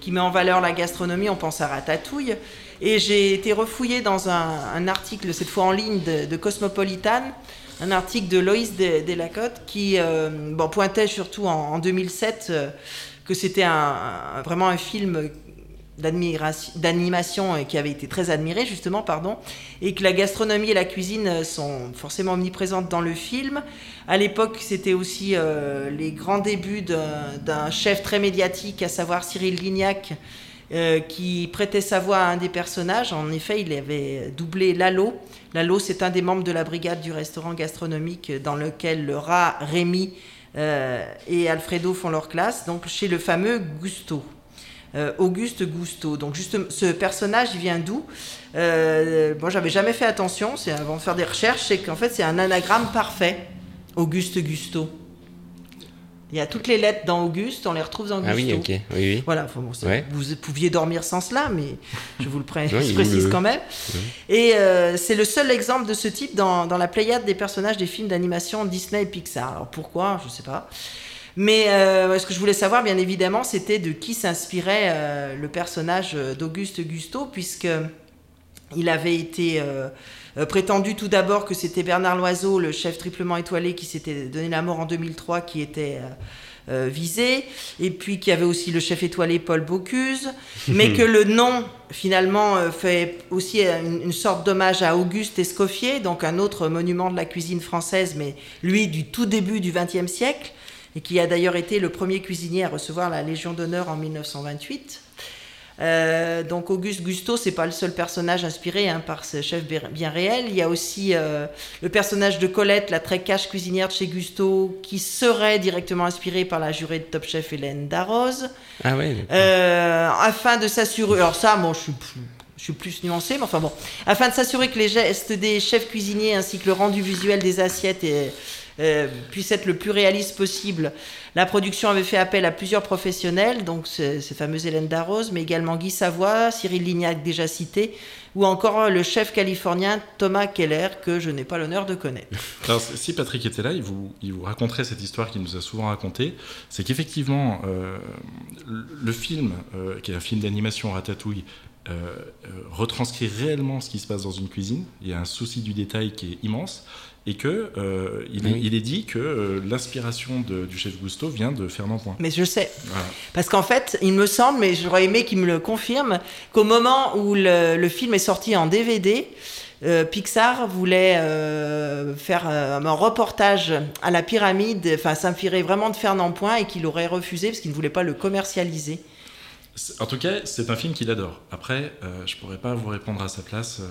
qui 0.00 0.12
met 0.12 0.20
en 0.20 0.30
valeur 0.30 0.60
la 0.60 0.72
gastronomie, 0.72 1.28
on 1.28 1.36
pense 1.36 1.60
à 1.60 1.66
Ratatouille. 1.68 2.34
Et 2.80 2.98
j'ai 3.00 3.34
été 3.34 3.52
refouillée 3.52 4.02
dans 4.02 4.28
un, 4.28 4.86
article, 4.86 5.34
cette 5.34 5.48
fois 5.48 5.64
en 5.64 5.72
ligne, 5.72 6.00
de, 6.00 6.36
Cosmopolitan, 6.36 7.22
un 7.80 7.90
article 7.90 8.28
de 8.28 8.38
Loïs 8.38 8.76
Delacote 8.76 9.62
qui 9.66 9.98
euh, 9.98 10.54
pointait 10.70 11.06
surtout 11.06 11.46
en, 11.46 11.72
en 11.72 11.78
2007 11.78 12.46
euh, 12.50 12.70
que 13.24 13.34
c'était 13.34 13.66
vraiment 14.44 14.68
un 14.68 14.76
film 14.76 15.30
d'animation 15.98 17.54
euh, 17.54 17.62
qui 17.62 17.78
avait 17.78 17.90
été 17.90 18.06
très 18.06 18.30
admiré 18.30 18.64
justement 18.64 19.02
pardon 19.02 19.36
et 19.82 19.94
que 19.94 20.02
la 20.02 20.12
gastronomie 20.12 20.70
et 20.70 20.74
la 20.74 20.84
cuisine 20.84 21.44
sont 21.44 21.92
forcément 21.94 22.32
omniprésentes 22.32 22.88
dans 22.88 23.00
le 23.00 23.14
film. 23.14 23.62
À 24.06 24.16
l'époque, 24.16 24.58
c'était 24.60 24.94
aussi 24.94 25.34
les 25.90 26.12
grands 26.12 26.38
débuts 26.38 26.82
d'un 26.82 27.70
chef 27.70 28.02
très 28.02 28.18
médiatique, 28.18 28.82
à 28.82 28.88
savoir 28.88 29.22
Cyril 29.22 29.56
Lignac, 29.56 30.14
euh, 30.72 31.00
qui 31.00 31.48
prêtait 31.52 31.80
sa 31.80 31.98
voix 31.98 32.18
à 32.18 32.26
un 32.28 32.36
des 32.36 32.48
personnages. 32.48 33.12
En 33.12 33.30
effet, 33.32 33.60
il 33.60 33.72
avait 33.72 34.32
doublé 34.36 34.74
Lalo. 34.74 35.14
Lalo, 35.54 35.78
c'est 35.78 36.02
un 36.02 36.10
des 36.10 36.22
membres 36.22 36.44
de 36.44 36.52
la 36.52 36.64
brigade 36.64 37.00
du 37.00 37.12
restaurant 37.12 37.54
gastronomique 37.54 38.32
dans 38.42 38.54
lequel 38.54 39.06
le 39.06 39.16
rat 39.16 39.56
Rémi 39.60 40.12
euh, 40.56 41.04
et 41.26 41.48
Alfredo 41.48 41.94
font 41.94 42.10
leur 42.10 42.28
classe, 42.28 42.66
donc 42.66 42.86
chez 42.86 43.08
le 43.08 43.18
fameux 43.18 43.58
Gusto. 43.58 44.22
Euh, 44.94 45.12
Auguste 45.18 45.64
Gusto. 45.64 46.16
Donc 46.16 46.34
juste 46.34 46.70
ce 46.70 46.86
personnage, 46.92 47.50
il 47.54 47.60
vient 47.60 47.78
d'où? 47.78 48.04
Euh, 48.54 49.34
Moi, 49.40 49.50
j'avais 49.50 49.70
jamais 49.70 49.92
fait 49.92 50.06
attention. 50.06 50.56
C'est 50.56 50.72
avant 50.72 50.96
de 50.96 51.02
faire 51.02 51.14
des 51.14 51.24
recherches, 51.24 51.66
c'est 51.68 51.78
qu'en 51.78 51.96
fait, 51.96 52.10
c'est 52.10 52.22
un 52.22 52.38
anagramme 52.38 52.90
parfait. 52.92 53.48
Auguste 53.96 54.38
Gusto. 54.38 54.88
Il 56.30 56.36
y 56.36 56.40
a 56.40 56.46
toutes 56.46 56.66
les 56.66 56.76
lettres 56.76 57.06
dans 57.06 57.24
Auguste, 57.24 57.66
on 57.66 57.72
les 57.72 57.80
retrouve 57.80 58.08
dans 58.08 58.18
Gusto. 58.20 58.30
Ah 58.32 58.36
oui, 58.36 58.52
ok, 58.52 58.66
oui, 58.68 58.80
oui. 58.96 59.22
Voilà, 59.24 59.44
enfin 59.44 59.60
bon, 59.60 59.70
Ouais. 59.88 60.04
vous 60.10 60.36
pouviez 60.36 60.68
dormir 60.68 61.02
sans 61.02 61.22
cela, 61.22 61.48
mais 61.48 61.76
je 62.20 62.28
vous 62.28 62.38
le 62.38 62.44
pré- 62.44 62.68
Non, 62.72 62.80
je 62.80 62.86
il 62.88 62.94
précise 62.94 63.24
le- 63.24 63.30
quand 63.30 63.40
même. 63.40 63.60
Et 64.28 64.54
euh, 64.54 64.98
c'est 64.98 65.14
le 65.14 65.24
seul 65.24 65.50
exemple 65.50 65.86
de 65.86 65.94
ce 65.94 66.06
type 66.06 66.34
dans, 66.34 66.66
dans 66.66 66.76
la 66.76 66.86
pléiade 66.88 67.24
des 67.24 67.34
personnages 67.34 67.78
des 67.78 67.86
films 67.86 68.08
d'animation 68.08 68.66
Disney 68.66 69.04
et 69.04 69.06
Pixar. 69.06 69.52
Alors 69.52 69.68
pourquoi 69.68 70.20
Je 70.24 70.30
sais 70.30 70.42
pas. 70.42 70.68
Mais 71.36 71.68
euh, 71.68 72.18
ce 72.18 72.26
que 72.26 72.34
je 72.34 72.38
voulais 72.40 72.52
savoir, 72.52 72.82
bien 72.82 72.98
évidemment, 72.98 73.42
c'était 73.44 73.78
de 73.78 73.92
qui 73.92 74.12
s'inspirait 74.12 74.88
euh, 74.90 75.34
le 75.34 75.48
personnage 75.48 76.12
d'Auguste 76.38 76.80
Gusto, 76.82 77.26
puisque 77.26 77.68
il 78.76 78.88
avait 78.90 79.14
été 79.16 79.62
prétendu 80.46 80.94
tout 80.94 81.08
d'abord 81.08 81.44
que 81.44 81.54
c'était 81.54 81.82
Bernard 81.82 82.16
Loiseau, 82.16 82.58
le 82.58 82.72
chef 82.72 82.98
triplement 82.98 83.36
étoilé 83.36 83.74
qui 83.74 83.86
s'était 83.86 84.26
donné 84.26 84.48
la 84.48 84.62
mort 84.62 84.80
en 84.80 84.86
2003, 84.86 85.40
qui 85.40 85.60
était 85.60 85.98
euh, 86.02 86.08
euh, 86.70 86.90
visé, 86.92 87.46
et 87.80 87.90
puis 87.90 88.20
qu'il 88.20 88.30
y 88.30 88.36
avait 88.36 88.44
aussi 88.44 88.70
le 88.70 88.78
chef 88.78 89.02
étoilé 89.02 89.38
Paul 89.38 89.62
Bocuse, 89.62 90.34
mais 90.68 90.92
que 90.92 91.00
le 91.00 91.24
nom 91.24 91.64
finalement 91.90 92.56
euh, 92.56 92.70
fait 92.70 93.20
aussi 93.30 93.66
euh, 93.66 93.80
une, 93.80 94.02
une 94.02 94.12
sorte 94.12 94.44
d'hommage 94.44 94.82
à 94.82 94.94
Auguste 94.94 95.38
Escoffier, 95.38 96.00
donc 96.00 96.24
un 96.24 96.38
autre 96.38 96.68
monument 96.68 97.10
de 97.10 97.16
la 97.16 97.24
cuisine 97.24 97.62
française, 97.62 98.16
mais 98.18 98.34
lui 98.62 98.86
du 98.86 99.06
tout 99.06 99.24
début 99.24 99.60
du 99.60 99.72
XXe 99.72 100.12
siècle, 100.12 100.52
et 100.94 101.00
qui 101.00 101.18
a 101.18 101.26
d'ailleurs 101.26 101.56
été 101.56 101.78
le 101.78 101.88
premier 101.88 102.20
cuisinier 102.20 102.64
à 102.64 102.68
recevoir 102.68 103.08
la 103.08 103.22
Légion 103.22 103.54
d'honneur 103.54 103.88
en 103.88 103.96
1928. 103.96 105.00
Euh, 105.80 106.42
donc 106.42 106.70
Auguste 106.70 107.02
Gusto, 107.02 107.36
c'est 107.36 107.52
pas 107.52 107.66
le 107.66 107.72
seul 107.72 107.92
personnage 107.92 108.44
inspiré 108.44 108.88
hein, 108.88 109.02
par 109.04 109.24
ce 109.24 109.42
chef 109.42 109.62
bien 109.64 110.10
réel. 110.10 110.46
Il 110.48 110.56
y 110.56 110.62
a 110.62 110.68
aussi 110.68 111.14
euh, 111.14 111.46
le 111.82 111.88
personnage 111.88 112.38
de 112.38 112.46
Colette, 112.46 112.90
la 112.90 113.00
très 113.00 113.20
cache 113.20 113.48
cuisinière 113.48 113.88
de 113.88 113.92
chez 113.92 114.06
Gusto, 114.06 114.78
qui 114.82 114.98
serait 114.98 115.58
directement 115.58 116.04
inspiré 116.04 116.44
par 116.44 116.58
la 116.58 116.72
jurée 116.72 116.98
de 116.98 117.04
Top 117.04 117.24
Chef 117.24 117.52
Hélène 117.52 117.88
Darroze. 117.88 118.50
Ah 118.82 118.90
d'accord. 118.90 119.06
Euh, 119.30 120.08
afin 120.20 120.56
de 120.56 120.66
s'assurer, 120.66 121.20
alors 121.20 121.36
ça, 121.36 121.56
bon, 121.56 121.72
je 121.72 121.80
suis 121.80 121.92
plus, 121.92 122.20
je 122.56 122.62
suis 122.64 122.72
plus 122.72 123.04
nuancé, 123.04 123.36
mais 123.36 123.44
enfin 123.44 123.60
bon, 123.60 123.72
afin 124.04 124.28
de 124.28 124.34
s'assurer 124.34 124.68
que 124.68 124.78
les 124.78 124.88
gestes 124.88 125.32
des 125.32 125.60
chefs 125.60 125.88
cuisiniers 125.88 126.34
ainsi 126.34 126.58
que 126.58 126.66
le 126.66 126.72
rendu 126.72 127.02
visuel 127.02 127.38
des 127.38 127.60
assiettes 127.60 128.02
et, 128.02 128.32
euh, 128.80 129.08
puisse 129.30 129.50
être 129.52 129.66
le 129.66 129.76
plus 129.76 129.90
réaliste 129.90 130.36
possible, 130.36 130.92
la 131.34 131.46
production 131.46 131.88
avait 131.88 132.02
fait 132.04 132.16
appel 132.16 132.44
à 132.44 132.50
plusieurs 132.50 132.82
professionnels, 132.82 133.64
donc 133.64 133.86
ce- 133.86 134.20
ces 134.20 134.34
fameuses 134.34 134.66
Hélène 134.66 134.88
Darroze, 134.88 135.30
mais 135.32 135.42
également 135.42 135.76
Guy 135.76 135.90
Savoie, 135.90 136.50
Cyril 136.50 136.84
Lignac 136.84 137.22
déjà 137.22 137.46
cité, 137.48 137.94
ou 138.34 138.44
encore 138.46 138.88
le 138.90 139.02
chef 139.02 139.32
californien 139.32 140.00
Thomas 140.18 140.46
Keller, 140.46 140.88
que 141.04 141.18
je 141.18 141.30
n'ai 141.30 141.44
pas 141.44 141.58
l'honneur 141.58 141.86
de 141.86 141.94
connaître. 141.94 142.28
Alors, 142.66 142.80
si 142.80 143.12
Patrick 143.14 143.44
était 143.46 143.62
là, 143.62 143.72
il 143.72 143.82
vous, 143.82 144.12
vous 144.22 144.42
raconterait 144.42 144.84
cette 144.84 145.02
histoire 145.02 145.30
qu'il 145.30 145.42
nous 145.42 145.56
a 145.56 145.60
souvent 145.60 145.86
racontée. 145.88 146.34
C'est 146.68 146.84
qu'effectivement, 146.84 147.60
euh, 147.66 147.98
le- 148.66 149.12
film, 149.12 149.52
euh, 149.74 149.98
qui 150.00 150.12
est 150.12 150.14
un 150.14 150.20
film 150.20 150.40
d'animation 150.40 150.92
Ratatouille, 150.92 151.44
retranscrit 152.70 153.28
réellement 153.28 153.80
ce 153.80 153.88
qui 153.90 153.98
se 153.98 154.06
passe 154.06 154.22
dans 154.22 154.30
une 154.30 154.48
cuisine. 154.48 154.84
Il 155.00 155.08
y 155.08 155.12
a 155.14 155.18
un 155.18 155.24
souci 155.24 155.60
du 155.62 155.72
détail 155.72 156.12
qui 156.12 156.32
est 156.32 156.38
immense. 156.42 156.84
Et 157.30 157.34
que 157.34 157.70
euh, 157.76 158.24
il, 158.32 158.46
est, 158.46 158.52
Oui. 158.52 158.60
il 158.64 158.74
est 158.74 158.80
dit 158.80 159.04
que 159.04 159.18
euh, 159.18 159.60
l'inspiration 159.68 160.40
de- 160.48 160.64
du 160.64 160.78
chef 160.78 160.94
Gusto 160.98 161.28
vient 161.28 161.52
de 161.52 161.68
Fernand 161.68 161.98
Point. 161.98 162.16
Mais 162.20 162.30
je 162.30 162.42
sais, 162.42 162.70
Voilà. 162.86 163.04
Parce 163.34 163.50
qu'en 163.50 163.62
fait, 163.62 163.98
il 164.00 164.14
me 164.14 164.24
semble, 164.26 164.60
mais 164.60 164.74
j'aurais 164.74 165.04
aimé 165.04 165.26
qu'il 165.26 165.36
me 165.36 165.46
le 165.46 165.58
confirme, 165.58 166.20
qu'au 166.54 166.64
moment 166.64 167.14
où 167.18 167.34
le, 167.34 167.76
le 167.76 167.88
film 167.90 168.14
est 168.14 168.18
sorti 168.18 168.56
en 168.56 168.64
DVD, 168.66 169.26
euh, 169.84 170.04
Pixar 170.04 170.68
voulait 170.68 171.16
euh, 171.18 172.16
faire 172.16 172.46
euh, 172.48 172.80
un 172.80 172.92
reportage 172.92 173.74
à 174.00 174.10
la 174.10 174.22
pyramide, 174.22 174.90
enfin 174.94 175.14
s'inspirer 175.14 175.60
vraiment 175.62 175.90
de 175.90 175.96
Fernand 175.96 176.32
Point 176.32 176.56
et 176.56 176.64
qu'il 176.64 176.86
aurait 176.86 177.06
refusé 177.08 177.48
parce 177.48 177.60
qu'il 177.60 177.70
ne 177.72 177.76
voulait 177.76 177.90
pas 177.90 178.04
le 178.04 178.14
commercialiser. 178.14 179.00
En 180.00 180.06
tout 180.06 180.18
cas, 180.18 180.30
c'est 180.44 180.70
un 180.70 180.76
film 180.76 180.92
qu'il 180.94 181.10
adore. 181.10 181.40
Après, 181.50 181.92
euh, 182.02 182.22
je 182.26 182.36
pourrais 182.36 182.56
pas 182.58 182.74
vous 182.74 182.88
répondre 182.88 183.22
à 183.22 183.28
sa 183.28 183.42
place. 183.42 183.78
euh, 183.80 183.84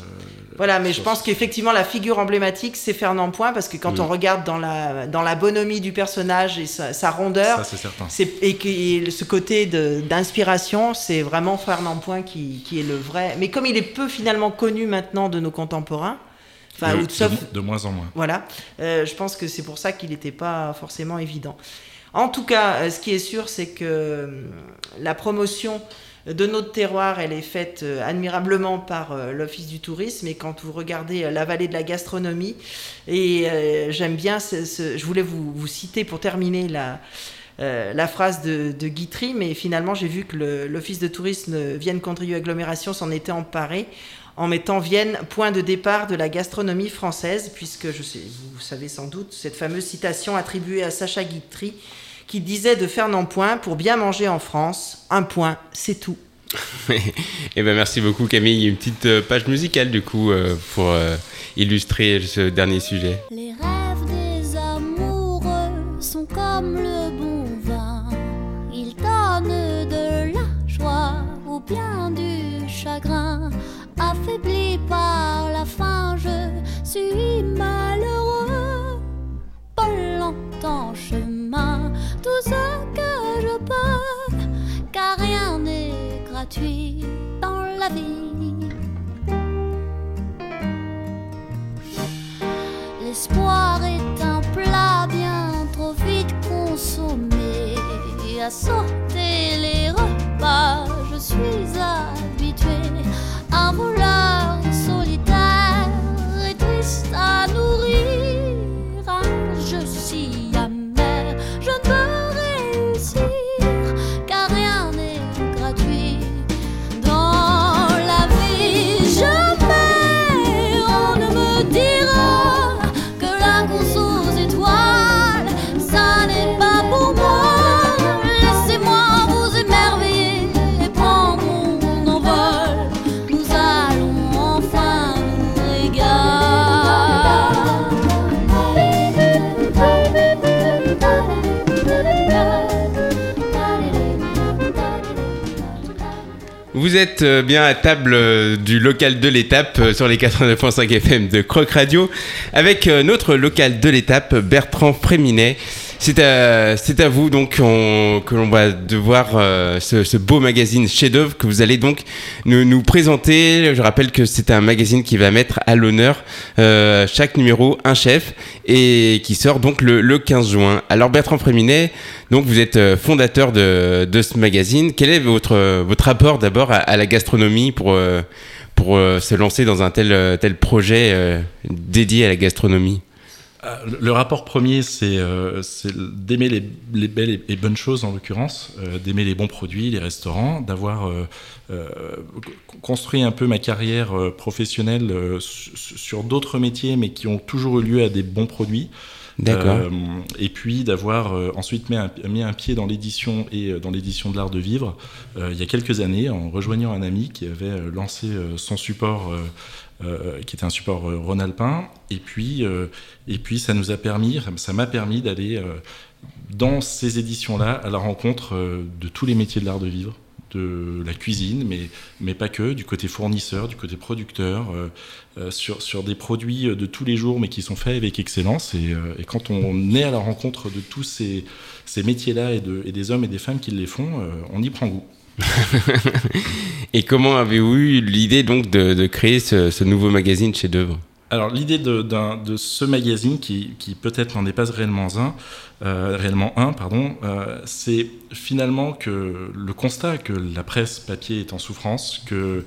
Voilà, 0.57 0.79
mais 0.79 0.93
je 0.93 1.01
pense 1.01 1.21
qu'effectivement 1.21 1.71
la 1.71 1.83
figure 1.83 2.19
emblématique 2.19 2.75
c'est 2.75 2.93
Fernand 2.93 3.31
Point 3.31 3.53
parce 3.53 3.67
que 3.67 3.77
quand 3.77 3.93
Oui. 3.93 3.99
on 4.01 4.07
regarde 4.07 4.43
dans 4.43 4.57
la, 4.57 5.07
dans 5.07 5.21
la 5.21 5.35
bonhomie 5.35 5.81
du 5.81 5.91
personnage 5.93 6.57
et 6.59 6.65
sa, 6.65 6.93
sa 6.93 7.11
rondeur, 7.11 7.57
Ça, 7.57 7.63
c'est 7.63 7.77
certain. 7.77 8.05
C'est- 8.09 8.33
et, 8.41 9.09
ce 9.11 9.23
côté 9.23 9.65
d'inspiration, 9.65 10.93
c'est 10.93 11.21
vraiment 11.21 11.57
Fernand 11.57 11.97
Point 11.97 12.21
qui, 12.23 12.63
qui 12.65 12.79
est 12.79 12.83
le 12.83 12.95
vrai. 12.97 13.35
Mais 13.39 13.49
comme 13.49 13.65
il 13.65 13.77
est 13.77 13.81
peu 13.81 14.07
finalement 14.07 14.51
connu 14.51 14.87
maintenant 14.87 15.29
de 15.29 15.39
nos 15.39 15.51
contemporains, 15.51 16.17
enfin, 16.75 16.93
de, 16.95 17.01
ou 17.01 17.07
de- 17.07 17.11
sauf, 17.11 17.31
de- 17.31 17.53
de 17.53 17.59
moins 17.59 17.85
en 17.85 17.91
moins. 17.91 18.09
voilà, 18.15 18.45
euh, 18.79 19.05
je 19.05 19.15
pense 19.15 19.35
que 19.35 19.47
c'est 19.47 19.63
pour 19.63 19.77
ça 19.77 19.91
qu'il 19.91 20.09
n'était 20.09 20.31
pas 20.31 20.73
forcément 20.79 21.17
évident. 21.17 21.55
En 22.17 22.29
tout 22.29 22.43
cas, 22.43 22.77
euh, 22.81 22.89
ce 22.89 22.99
qui 22.99 23.11
est 23.13 23.19
sûr, 23.19 23.47
c'est 23.47 23.67
que 23.67 23.85
euh, 23.85 24.27
la 24.99 25.13
promotion 25.13 25.79
de 26.25 26.47
notre 26.47 26.71
terroir, 26.71 27.19
elle 27.19 27.31
est 27.31 27.43
faite 27.43 27.81
euh, 27.83 28.03
admirablement 28.03 28.79
par 28.79 29.15
l'Office 29.33 29.67
du 29.67 29.79
tourisme. 29.79 30.25
Et 30.25 30.33
quand 30.33 30.63
vous 30.63 30.71
regardez 30.71 31.29
la 31.29 31.45
vallée 31.45 31.67
de 31.67 31.73
la 31.73 31.83
gastronomie, 31.83 32.55
et 33.07 33.45
j'aime 33.91 34.15
bien, 34.15 34.39
ce- 34.39 34.97
je 34.97 35.05
voulais 35.05 35.21
vous, 35.21 35.67
citer 35.67 36.05
pour 36.05 36.19
terminer 36.19 36.67
la, 36.67 38.07
phrase 38.07 38.41
de, 38.41 38.87
Guitry, 38.87 39.35
mais 39.35 39.53
finalement 39.53 39.93
j'ai 39.93 40.07
vu 40.07 40.25
que 40.25 40.65
l'Office 40.65 40.97
de 40.99 41.07
tourisme 41.07 41.75
Vienne 41.75 42.01
Condrieu 42.01 42.35
Agglomération 42.35 42.93
s'en 42.93 43.11
était 43.11 43.31
emparé 43.31 43.85
en 44.37 44.47
mettant 44.47 44.79
Vienne 44.79 45.19
point 45.29 45.51
de 45.51 45.61
départ 45.61 46.07
de 46.07 46.15
la 46.15 46.29
gastronomie 46.29 46.89
française, 46.89 47.51
puisque 47.53 47.85
vous 47.85 48.59
savez 48.59 48.87
sans 48.87 49.05
doute 49.07 49.33
cette 49.33 49.55
fameuse 49.55 49.85
citation 49.85 50.35
attribuée 50.35 50.81
à 50.83 50.89
Sacha 50.89 51.23
Guitry 51.23 51.75
qui 52.27 52.41
disait 52.41 52.75
de 52.75 52.87
Fernand 52.87 53.25
Point 53.25 53.57
pour 53.57 53.75
bien 53.75 53.97
manger 53.97 54.27
en 54.27 54.39
France, 54.39 55.05
un 55.09 55.23
point, 55.23 55.57
c'est 55.71 55.99
tout. 55.99 56.17
Eh 57.55 57.63
ben 57.63 57.75
merci 57.75 58.01
beaucoup 58.01 58.27
Camille. 58.27 58.67
Une 58.67 58.75
petite 58.75 59.05
euh, 59.05 59.21
page 59.21 59.47
musicale 59.47 59.91
du 59.91 60.01
coup 60.01 60.31
euh, 60.31 60.55
pour 60.73 60.89
euh, 60.89 61.15
illustrer 61.55 62.21
ce 62.21 62.49
dernier 62.49 62.79
sujet. 62.79 63.19
Les 63.31 63.51
rêves 63.51 64.05
des 64.07 64.55
amoureux 64.55 65.71
sont 65.99 66.25
comme 66.25 66.75
le 66.75 67.09
bon 67.17 67.45
vin. 67.63 68.05
Ils 68.73 68.95
donnent 68.95 69.89
de 69.89 70.33
la 70.33 70.47
joie 70.67 71.15
ou 71.47 71.59
bien 71.59 72.11
du 72.11 72.69
chagrin. 72.69 73.49
Affaibli 73.99 74.79
par 74.87 75.49
la 75.51 75.65
faim, 75.65 76.15
je 76.17 76.89
suis 76.89 77.43
malheureux. 77.43 78.99
Pas 79.75 79.89
longtemps 80.19 80.93
chemin, 80.93 81.36
dans 87.41 87.63
la 87.77 87.89
vie. 87.89 88.55
L'espoir 93.03 93.81
est 93.83 94.23
un 94.23 94.41
plat 94.53 95.07
bien 95.09 95.67
trop 95.73 95.93
vite 96.05 96.33
consommé 96.47 97.75
à 98.41 98.49
sauter 98.49 99.57
les 99.59 99.89
repas. 99.89 100.96
Vous 146.79 146.95
êtes 146.95 147.23
euh, 147.23 147.41
bien 147.41 147.63
à 147.63 147.73
table 147.73 148.13
euh, 148.13 148.55
du 148.55 148.79
local 148.79 149.19
de 149.19 149.27
l'étape 149.27 149.79
euh, 149.79 149.93
sur 149.93 150.07
les 150.07 150.17
89.5 150.17 150.95
FM 150.95 151.27
de 151.27 151.41
Croc 151.41 151.71
Radio 151.71 152.07
avec 152.53 152.85
notre 152.85 153.33
local 153.33 153.79
de 153.79 153.89
l'étape 153.89 154.35
Bertrand 154.35 154.93
Fréminet. 154.93 155.57
C'est 155.99 156.19
à, 156.19 156.77
c'est 156.77 156.99
à 156.99 157.09
vous 157.09 157.29
donc 157.31 157.57
on- 157.59 158.21
que 158.25 158.35
l'on 158.35 158.49
va 158.49 158.69
devoir 158.71 159.29
euh, 159.35 159.79
ce, 159.79 160.03
ce 160.03 160.15
beau 160.15 160.39
magazine 160.39 160.87
chef-d'œuvre 160.87 161.35
que 161.35 161.47
vous 161.47 161.61
allez 161.63 161.77
donc 161.77 162.01
nous, 162.45 162.63
nous 162.65 162.83
présenter. 162.83 163.73
Je 163.75 163.81
rappelle 163.81 164.11
que 164.11 164.25
c'est 164.25 164.51
un 164.51 164.61
magazine 164.61 165.03
qui 165.03 165.17
va 165.17 165.31
mettre 165.31 165.59
à 165.65 165.75
l'honneur 165.75 166.23
euh, 166.59 167.07
chaque 167.11 167.35
numéro 167.35 167.77
un 167.83 167.95
chef 167.95 168.33
et 168.65 169.21
qui 169.23 169.33
sort 169.35 169.59
donc 169.59 169.81
le, 169.81 169.99
le 170.01 170.19
15 170.19 170.51
juin. 170.51 170.81
Alors 170.89 171.09
Bertrand 171.09 171.39
Fréminet, 171.39 171.91
donc 172.31 172.45
vous 172.45 172.59
êtes 172.59 172.77
euh, 172.77 172.95
fondateur 172.95 173.51
de, 173.51 174.05
de 174.05 174.21
ce 174.21 174.37
magazine. 174.37 174.93
Quel 174.93 175.09
est 175.09 175.19
votre, 175.19 175.81
votre 175.81 176.05
rapport 176.05 176.37
d'abord 176.37 176.71
à, 176.71 176.75
à 176.77 176.95
la 176.95 177.07
gastronomie 177.07 177.71
pour, 177.71 177.91
euh, 177.91 178.21
pour 178.75 178.97
euh, 178.97 179.19
se 179.19 179.33
lancer 179.33 179.65
dans 179.65 179.81
un 179.81 179.89
tel, 179.89 180.37
tel 180.39 180.55
projet 180.57 181.41
dédié 181.67 182.25
à 182.25 182.29
la 182.29 182.35
gastronomie? 182.35 183.01
Le- 183.85 183.97
Le 183.99 184.11
rapport 184.11 184.45
premier, 184.45 184.81
c'est 184.81 185.17
euh, 185.17 185.61
d'aimer 186.13 186.49
les, 186.49 186.63
les 186.93 187.07
belles 187.07 187.41
et, 187.47 187.55
bonnes 187.55 187.77
choses, 187.77 188.03
en 188.03 188.11
l'occurrence, 188.13 188.73
euh, 188.79 188.97
d'aimer 188.99 189.23
les 189.23 189.35
bons 189.35 189.47
produits, 189.47 189.89
les 189.89 189.99
restaurants, 189.99 190.61
d'avoir 190.61 191.07
euh, 191.07 191.27
euh, 191.71 191.87
co- 192.43 192.77
construit 192.81 193.21
un 193.23 193.31
peu 193.31 193.47
ma 193.47 193.59
carrière 193.59 194.17
euh, 194.17 194.31
professionnelle 194.35 195.09
euh, 195.11 195.39
su- 195.39 195.71
sur 195.75 196.23
d'autres 196.23 196.59
métiers, 196.59 196.95
mais 196.95 197.09
qui 197.09 197.27
ont 197.27 197.39
toujours 197.39 197.79
eu 197.79 197.83
lieu 197.83 198.03
à 198.03 198.09
des 198.09 198.23
bons 198.23 198.47
produits. 198.47 198.89
D'accord. 199.39 199.75
Euh, 199.77 199.89
et 200.39 200.49
puis 200.49 200.83
d'avoir 200.83 201.33
euh, 201.35 201.51
ensuite 201.55 201.91
mis 201.91 201.95
un, 201.95 202.09
mis 202.27 202.41
un 202.41 202.53
pied 202.53 202.73
dans 202.73 202.87
l'édition 202.87 203.45
et 203.51 203.69
euh, 203.69 203.79
dans 203.79 203.91
l'édition 203.91 204.31
de 204.31 204.35
l'art 204.37 204.49
de 204.49 204.57
vivre 204.57 204.97
euh, 205.37 205.49
il 205.51 205.59
y 205.59 205.61
a 205.61 205.67
quelques 205.67 205.99
années 205.99 206.27
en 206.31 206.49
rejoignant 206.49 206.91
un 206.91 207.03
ami 207.03 207.29
qui 207.29 207.45
avait 207.45 207.65
euh, 207.65 207.91
lancé 207.93 208.25
euh, 208.29 208.57
son 208.57 208.77
support 208.77 209.31
euh, 210.03 210.43
qui 210.43 210.55
était 210.55 210.63
un 210.63 210.69
support 210.69 211.09
euh, 211.09 211.17
Rhône-Alpin 211.17 211.87
et 212.11 212.17
puis 212.17 212.63
euh, 212.63 212.85
et 213.27 213.39
puis 213.39 213.57
ça 213.57 213.73
nous 213.73 213.89
a 213.89 213.97
permis 213.97 214.39
ça 214.57 214.71
m'a 214.71 214.85
permis 214.85 215.23
d'aller 215.23 215.59
dans 216.51 216.81
ces 216.81 217.17
éditions 217.17 217.57
là 217.57 217.71
à 217.71 217.89
la 217.89 217.97
rencontre 217.97 218.53
de 218.53 219.07
tous 219.07 219.25
les 219.25 219.33
métiers 219.33 219.59
de 219.59 219.65
l'art 219.65 219.79
de 219.79 219.87
vivre 219.87 220.15
de 220.51 221.03
la 221.05 221.13
cuisine, 221.13 221.65
mais, 221.67 221.89
mais 222.21 222.33
pas 222.33 222.47
que, 222.47 222.71
du 222.71 222.85
côté 222.85 223.09
fournisseur, 223.09 223.67
du 223.67 223.75
côté 223.75 223.97
producteur, 223.97 224.71
sur, 225.49 225.81
sur 225.81 226.03
des 226.03 226.15
produits 226.15 226.73
de 226.73 226.85
tous 226.85 227.03
les 227.03 227.17
jours, 227.17 227.41
mais 227.41 227.49
qui 227.49 227.61
sont 227.61 227.75
faits 227.75 227.97
avec 227.97 228.17
excellence. 228.17 228.73
Et, 228.73 228.95
quand 229.25 229.49
on 229.49 229.93
est 229.93 230.03
à 230.03 230.11
la 230.11 230.19
rencontre 230.19 230.69
de 230.69 230.79
tous 230.79 231.03
ces, 231.03 231.43
ces 231.85 232.01
métiers-là 232.01 232.53
et, 232.53 232.61
de, 232.61 232.81
des 232.81 233.11
hommes 233.11 233.25
et 233.25 233.27
des 233.27 233.39
femmes 233.39 233.59
qui 233.59 233.71
les 233.71 233.87
font, 233.87 234.09
on 234.53 234.63
y 234.63 234.69
prend 234.69 234.87
goût. 234.87 235.03
Et 236.93 237.03
comment 237.03 237.37
avez-vous 237.37 237.75
eu 237.75 238.01
l'idée 238.01 238.43
donc 238.43 238.69
de, 238.69 239.05
créer 239.07 239.39
ce, 239.39 239.83
nouveau 239.83 240.09
magazine 240.09 240.53
chez 240.53 240.67
d'œuvre 240.67 240.99
Alors 241.29 241.49
l'idée 241.49 241.77
de, 241.77 242.55
ce 242.55 242.85
magazine, 242.85 243.39
qui, 243.39 243.75
peut-être 244.01 244.35
n'en 244.35 244.45
est 244.45 244.53
pas 244.53 244.65
réellement 244.65 245.07
un, 245.17 245.35
euh, 245.85 246.17
réellement 246.19 246.57
un, 246.57 246.73
pardon, 246.73 247.15
euh, 247.23 247.61
c'est 247.65 248.07
finalement 248.31 248.93
que 248.93 249.51
le 249.53 249.73
constat 249.73 250.17
que 250.17 250.33
la 250.33 250.63
presse 250.63 250.99
papier 250.99 251.41
est 251.41 251.53
en 251.53 251.59
souffrance, 251.59 252.23
que 252.25 252.65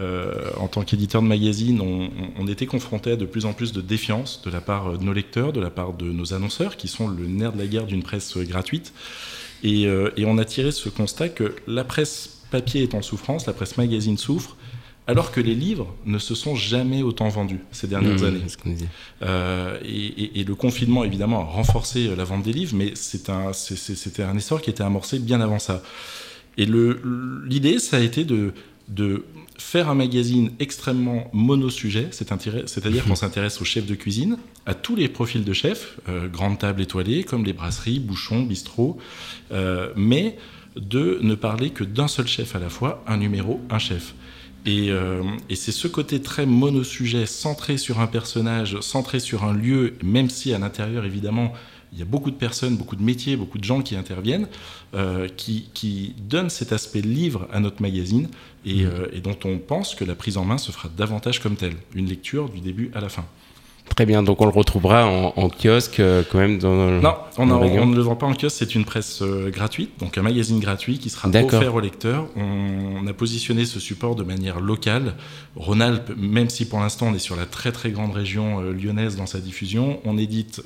euh, 0.00 0.32
en 0.56 0.68
tant 0.68 0.82
qu'éditeur 0.84 1.20
de 1.20 1.26
magazine, 1.26 1.82
on 1.82 2.46
était 2.46 2.64
confronté 2.64 3.12
à 3.12 3.16
de 3.16 3.26
plus 3.26 3.44
en 3.44 3.52
plus 3.52 3.72
de 3.72 3.82
défiance 3.82 4.40
de 4.42 4.50
la 4.50 4.62
part 4.62 4.96
de 4.96 5.04
nos 5.04 5.12
lecteurs, 5.12 5.52
de 5.52 5.60
la 5.60 5.70
part 5.70 5.92
de 5.92 6.06
nos 6.06 6.32
annonceurs, 6.32 6.76
qui 6.76 6.88
sont 6.88 7.08
le 7.08 7.26
nerf 7.26 7.52
de 7.52 7.58
la 7.58 7.66
guerre 7.66 7.84
d'une 7.84 8.02
presse 8.02 8.38
gratuite. 8.38 8.92
Et, 9.62 9.86
euh, 9.86 10.10
et 10.16 10.24
on 10.24 10.38
a 10.38 10.44
tiré 10.44 10.72
ce 10.72 10.88
constat 10.88 11.28
que 11.28 11.54
la 11.66 11.84
presse 11.84 12.40
papier 12.50 12.82
est 12.82 12.94
en 12.94 13.02
souffrance, 13.02 13.46
la 13.46 13.52
presse 13.52 13.76
magazine 13.76 14.18
souffre, 14.18 14.56
alors 15.06 15.32
que 15.32 15.40
les 15.40 15.54
livres 15.54 15.92
ne 16.06 16.18
se 16.18 16.34
sont 16.34 16.54
jamais 16.54 17.02
autant 17.02 17.28
vendus 17.28 17.58
ces 17.72 17.86
dernières 17.88 18.20
Mmh, 18.20 18.24
années. 18.24 18.40
ce. 18.46 18.86
Euh, 19.22 19.78
et, 19.84 19.88
et- 19.88 20.40
et 20.40 20.44
le 20.44 20.54
confinement, 20.54 21.02
évidemment, 21.04 21.40
a 21.40 21.44
renforcé 21.44 22.06
euh, 22.08 22.16
la 22.16 22.24
vente 22.24 22.42
des 22.42 22.52
livres, 22.52 22.74
mais 22.76 22.94
un- 23.32 23.52
c'était 23.52 24.22
un 24.22 24.36
essor 24.36 24.60
qui 24.62 24.70
était 24.70 24.84
amorcé 24.84 25.18
bien 25.18 25.40
avant 25.40 25.58
ça. 25.58 25.82
Et 26.58 26.66
l'idée, 27.46 27.78
ça 27.78 27.96
a 27.96 28.00
été 28.00 28.24
de, 28.24 28.52
de 28.88 29.24
faire 29.62 29.88
un 29.88 29.94
magazine 29.94 30.50
extrêmement 30.60 31.30
monosujet, 31.32 32.08
c'est-à-dire 32.10 33.04
qu'on 33.04 33.14
s'intéresse 33.22 33.60
aux 33.62 33.64
chefs 33.64 33.86
de 33.86 33.94
cuisine, 33.94 34.36
à 34.66 34.74
tous 34.74 34.94
les 34.96 35.08
profils 35.08 35.44
de 35.44 35.52
chefs, 35.52 35.98
euh, 36.08 36.28
grandes 36.28 36.58
tables 36.58 36.82
étoilées, 36.82 37.24
comme 37.24 37.44
les 37.44 37.54
brasseries, 37.54 37.98
bouchons, 37.98 38.42
bistrots, 38.42 38.98
euh, 39.52 39.90
mais 39.96 40.36
de 40.76 41.18
ne 41.22 41.34
parler 41.34 41.70
que 41.70 41.84
d'un 41.84 42.08
seul 42.08 42.26
chef 42.26 42.54
à 42.54 42.58
la 42.58 42.68
fois, 42.68 43.02
un 43.06 43.16
numéro, 43.16 43.60
un 43.70 43.78
chef. 43.78 44.14
Et, 44.66 44.90
euh, 44.90 45.22
et 45.48 45.56
c'est 45.56 45.72
ce 45.72 45.88
côté 45.88 46.20
très 46.20 46.44
monosujet, 46.44 47.26
centré 47.26 47.78
sur 47.78 48.00
un 48.00 48.06
personnage, 48.06 48.78
centré 48.80 49.20
sur 49.20 49.44
un 49.44 49.54
lieu, 49.54 49.94
même 50.02 50.28
si 50.28 50.52
à 50.52 50.58
l'intérieur, 50.58 51.04
évidemment, 51.04 51.52
il 51.92 51.98
y 51.98 52.02
a 52.02 52.06
beaucoup 52.06 52.30
de 52.30 52.36
personnes, 52.36 52.76
beaucoup 52.76 52.96
de 52.96 53.02
métiers, 53.02 53.36
beaucoup 53.36 53.58
de 53.58 53.64
gens 53.64 53.82
qui 53.82 53.96
interviennent, 53.96 54.48
euh, 54.94 55.28
qui, 55.36 55.68
qui 55.74 56.14
donne 56.26 56.48
cet 56.48 56.72
aspect 56.72 57.02
livre 57.02 57.46
à 57.52 57.60
notre 57.60 57.82
magazine 57.82 58.28
et, 58.64 58.84
euh, 58.84 59.08
et 59.12 59.20
dont 59.20 59.36
on 59.44 59.58
pense 59.58 59.94
que 59.94 60.04
la 60.04 60.14
prise 60.14 60.38
en 60.38 60.44
main 60.44 60.58
se 60.58 60.72
fera 60.72 60.88
davantage 60.96 61.40
comme 61.40 61.56
telle, 61.56 61.76
une 61.94 62.06
lecture 62.06 62.48
du 62.48 62.60
début 62.60 62.90
à 62.94 63.00
la 63.00 63.08
fin. 63.10 63.24
Très 63.94 64.06
bien, 64.06 64.22
donc 64.22 64.40
on 64.40 64.46
le 64.46 64.52
retrouvera 64.52 65.06
en, 65.06 65.34
en 65.36 65.50
kiosque 65.50 66.00
euh, 66.00 66.22
quand 66.30 66.38
même 66.38 66.58
dans 66.58 66.72
Non, 66.74 67.14
on, 67.36 67.46
dans 67.46 67.60
rayon. 67.60 67.82
on 67.82 67.86
ne 67.86 67.96
le 67.96 68.00
vend 68.00 68.16
pas 68.16 68.26
en 68.26 68.32
kiosque, 68.32 68.56
c'est 68.58 68.74
une 68.74 68.86
presse 68.86 69.22
gratuite, 69.48 69.90
donc 69.98 70.16
un 70.16 70.22
magazine 70.22 70.60
gratuit 70.60 70.98
qui 70.98 71.10
sera 71.10 71.28
offert 71.28 71.74
aux 71.74 71.80
lecteurs. 71.80 72.26
On, 72.36 73.02
on 73.02 73.06
a 73.06 73.12
positionné 73.12 73.66
ce 73.66 73.80
support 73.80 74.14
de 74.14 74.22
manière 74.22 74.60
locale. 74.60 75.14
Rhône-Alpes, 75.56 76.12
même 76.16 76.48
si 76.48 76.66
pour 76.66 76.80
l'instant 76.80 77.08
on 77.08 77.14
est 77.14 77.18
sur 77.18 77.36
la 77.36 77.44
très 77.44 77.70
très 77.70 77.90
grande 77.90 78.14
région 78.14 78.60
lyonnaise 78.60 79.16
dans 79.16 79.26
sa 79.26 79.40
diffusion, 79.40 80.00
on 80.06 80.16
édite 80.16 80.62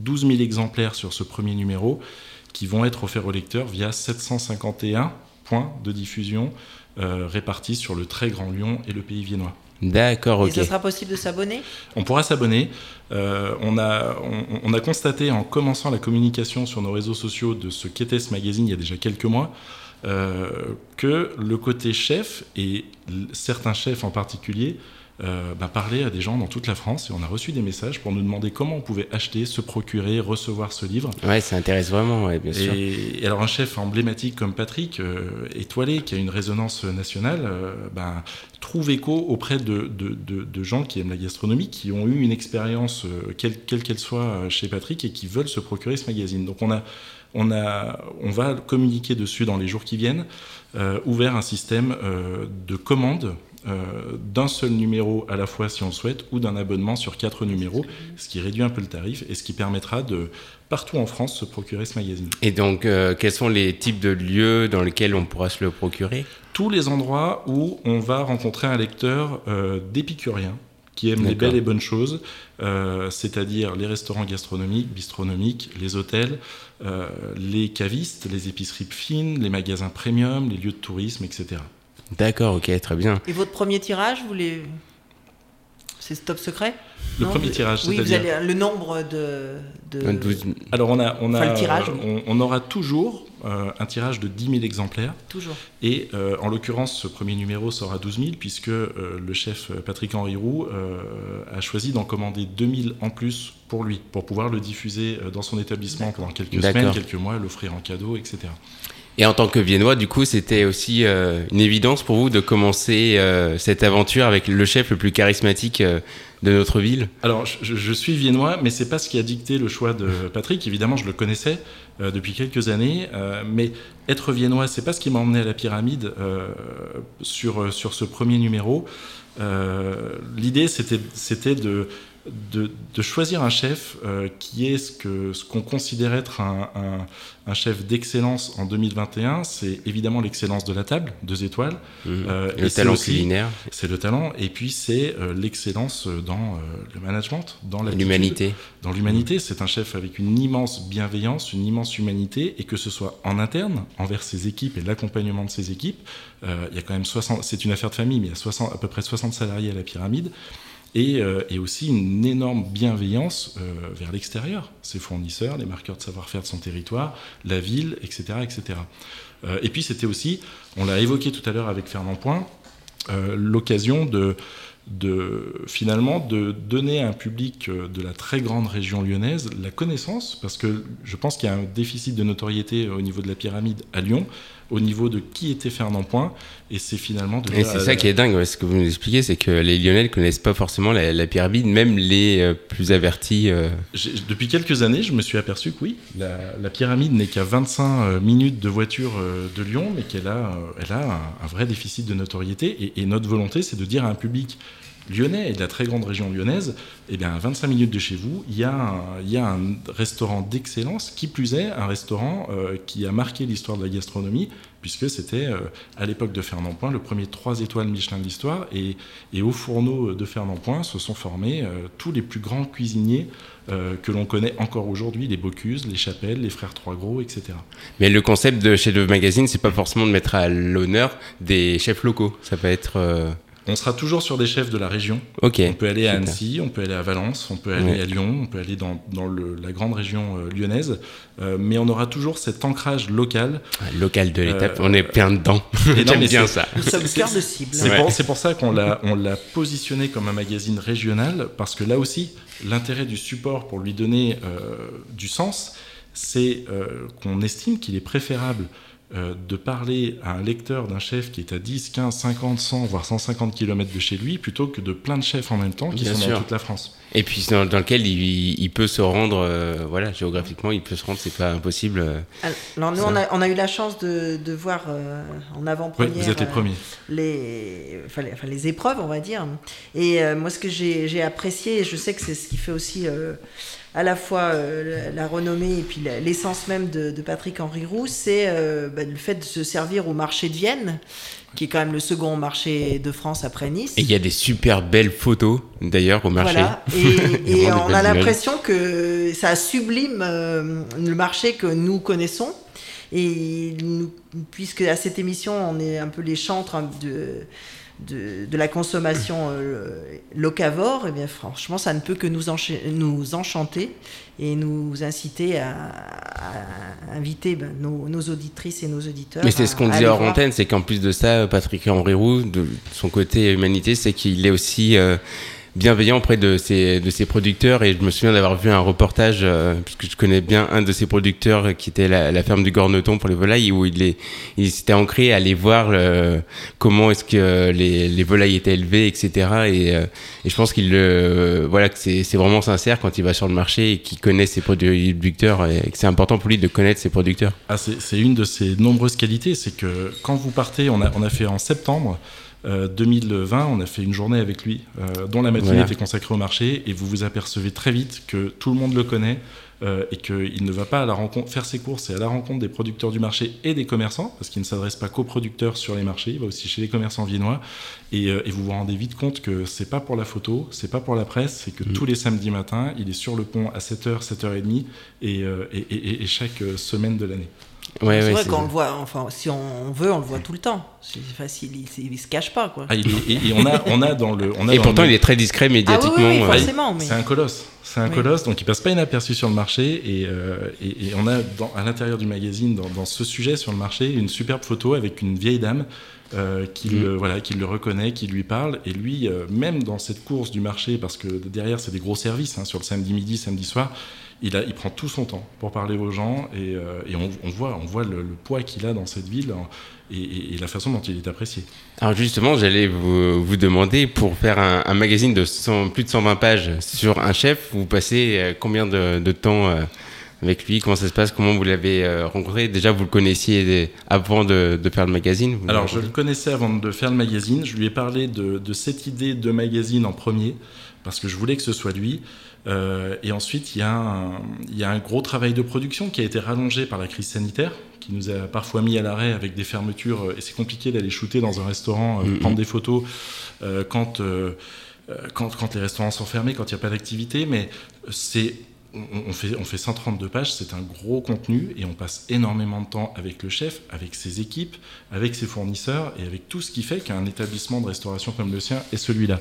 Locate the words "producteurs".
327.26-327.82, 331.06-331.66, 344.60-345.66, 347.10-347.52, 362.68-363.10, 365.24-365.78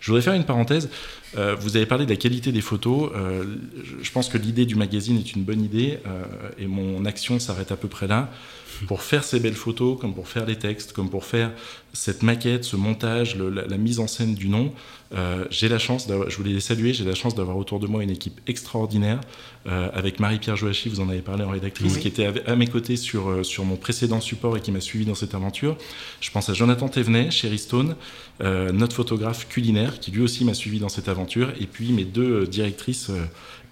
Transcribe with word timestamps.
Je 0.00 0.10
voudrais 0.10 0.22
faire 0.22 0.34
une 0.34 0.44
parenthèse. 0.44 0.88
Euh, 1.36 1.54
vous 1.60 1.76
avez 1.76 1.86
parlé 1.86 2.06
de 2.06 2.10
la 2.10 2.16
qualité 2.16 2.50
des 2.52 2.60
photos. 2.60 3.10
Euh, 3.14 3.44
je- 3.84 4.02
je 4.02 4.12
pense 4.12 4.28
que 4.28 4.38
l'idée 4.38 4.66
du 4.66 4.74
magazine 4.74 5.18
est 5.18 5.32
une 5.34 5.42
bonne 5.44 5.62
idée 5.62 5.98
euh, 6.06 6.24
et 6.58 6.66
mon 6.66 7.04
action 7.04 7.38
s'arrête 7.38 7.70
à 7.72 7.76
peu 7.76 7.88
près 7.88 8.06
là. 8.06 8.30
Pour 8.86 9.02
faire 9.02 9.24
ces 9.24 9.40
belles 9.40 9.54
photos, 9.56 9.98
comme 10.00 10.14
pour 10.14 10.28
faire 10.28 10.46
les 10.46 10.54
textes, 10.56 10.92
comme 10.92 11.10
pour 11.10 11.24
faire 11.24 11.50
cette 11.98 12.22
maquette, 12.22 12.64
ce 12.64 12.76
montage, 12.76 13.34
le- 13.36 13.50
la, 13.50 13.66
la 13.66 13.76
mise 13.76 13.98
en 13.98 14.06
scène 14.06 14.34
du 14.34 14.48
nom, 14.48 14.72
euh, 15.14 15.44
j'ai 15.50 15.68
la 15.68 15.78
chance, 15.78 16.06
je 16.28 16.36
voulais 16.36 16.52
les 16.52 16.60
saluer, 16.60 16.92
j'ai 16.92 17.04
la 17.04 17.14
chance 17.14 17.34
d'avoir 17.34 17.56
autour 17.56 17.80
de 17.80 17.86
moi 17.86 18.02
une 18.02 18.10
équipe 18.10 18.40
extraordinaire, 18.46 19.20
euh, 19.66 19.88
avec 19.94 20.20
Marie-Pierre 20.20 20.54
Joachim, 20.56 20.90
vous 20.90 21.00
en 21.00 21.08
avez 21.08 21.22
parlé 21.22 21.42
en 21.44 21.50
rédactrice, 21.50 21.94
Oui. 21.94 22.00
qui 22.00 22.08
était 22.08 22.26
à 22.46 22.54
mes 22.56 22.66
côtés 22.68 22.96
sur, 22.96 23.28
euh, 23.28 23.42
sur 23.42 23.64
mon 23.64 23.76
précédent 23.76 24.20
support 24.20 24.56
et 24.56 24.60
qui 24.60 24.70
m'a 24.70 24.80
suivi 24.80 25.04
dans 25.06 25.14
cette 25.16 25.34
aventure. 25.34 25.76
Je 26.20 26.30
pense 26.30 26.48
à 26.48 26.54
Jonathan 26.54 26.88
Thévenet, 26.88 27.30
Sherry 27.30 27.58
Stone, 27.58 27.96
euh, 28.42 28.70
notre 28.70 28.94
photographe 28.94 29.48
culinaire, 29.48 29.98
qui 29.98 30.10
lui 30.12 30.20
aussi 30.22 30.44
m'a 30.44 30.54
suivi 30.54 30.78
dans 30.78 30.88
cette 30.90 31.08
aventure, 31.08 31.48
et 31.60 31.66
puis 31.66 31.90
mes 31.92 32.04
deux 32.04 32.46
directrices 32.46 33.10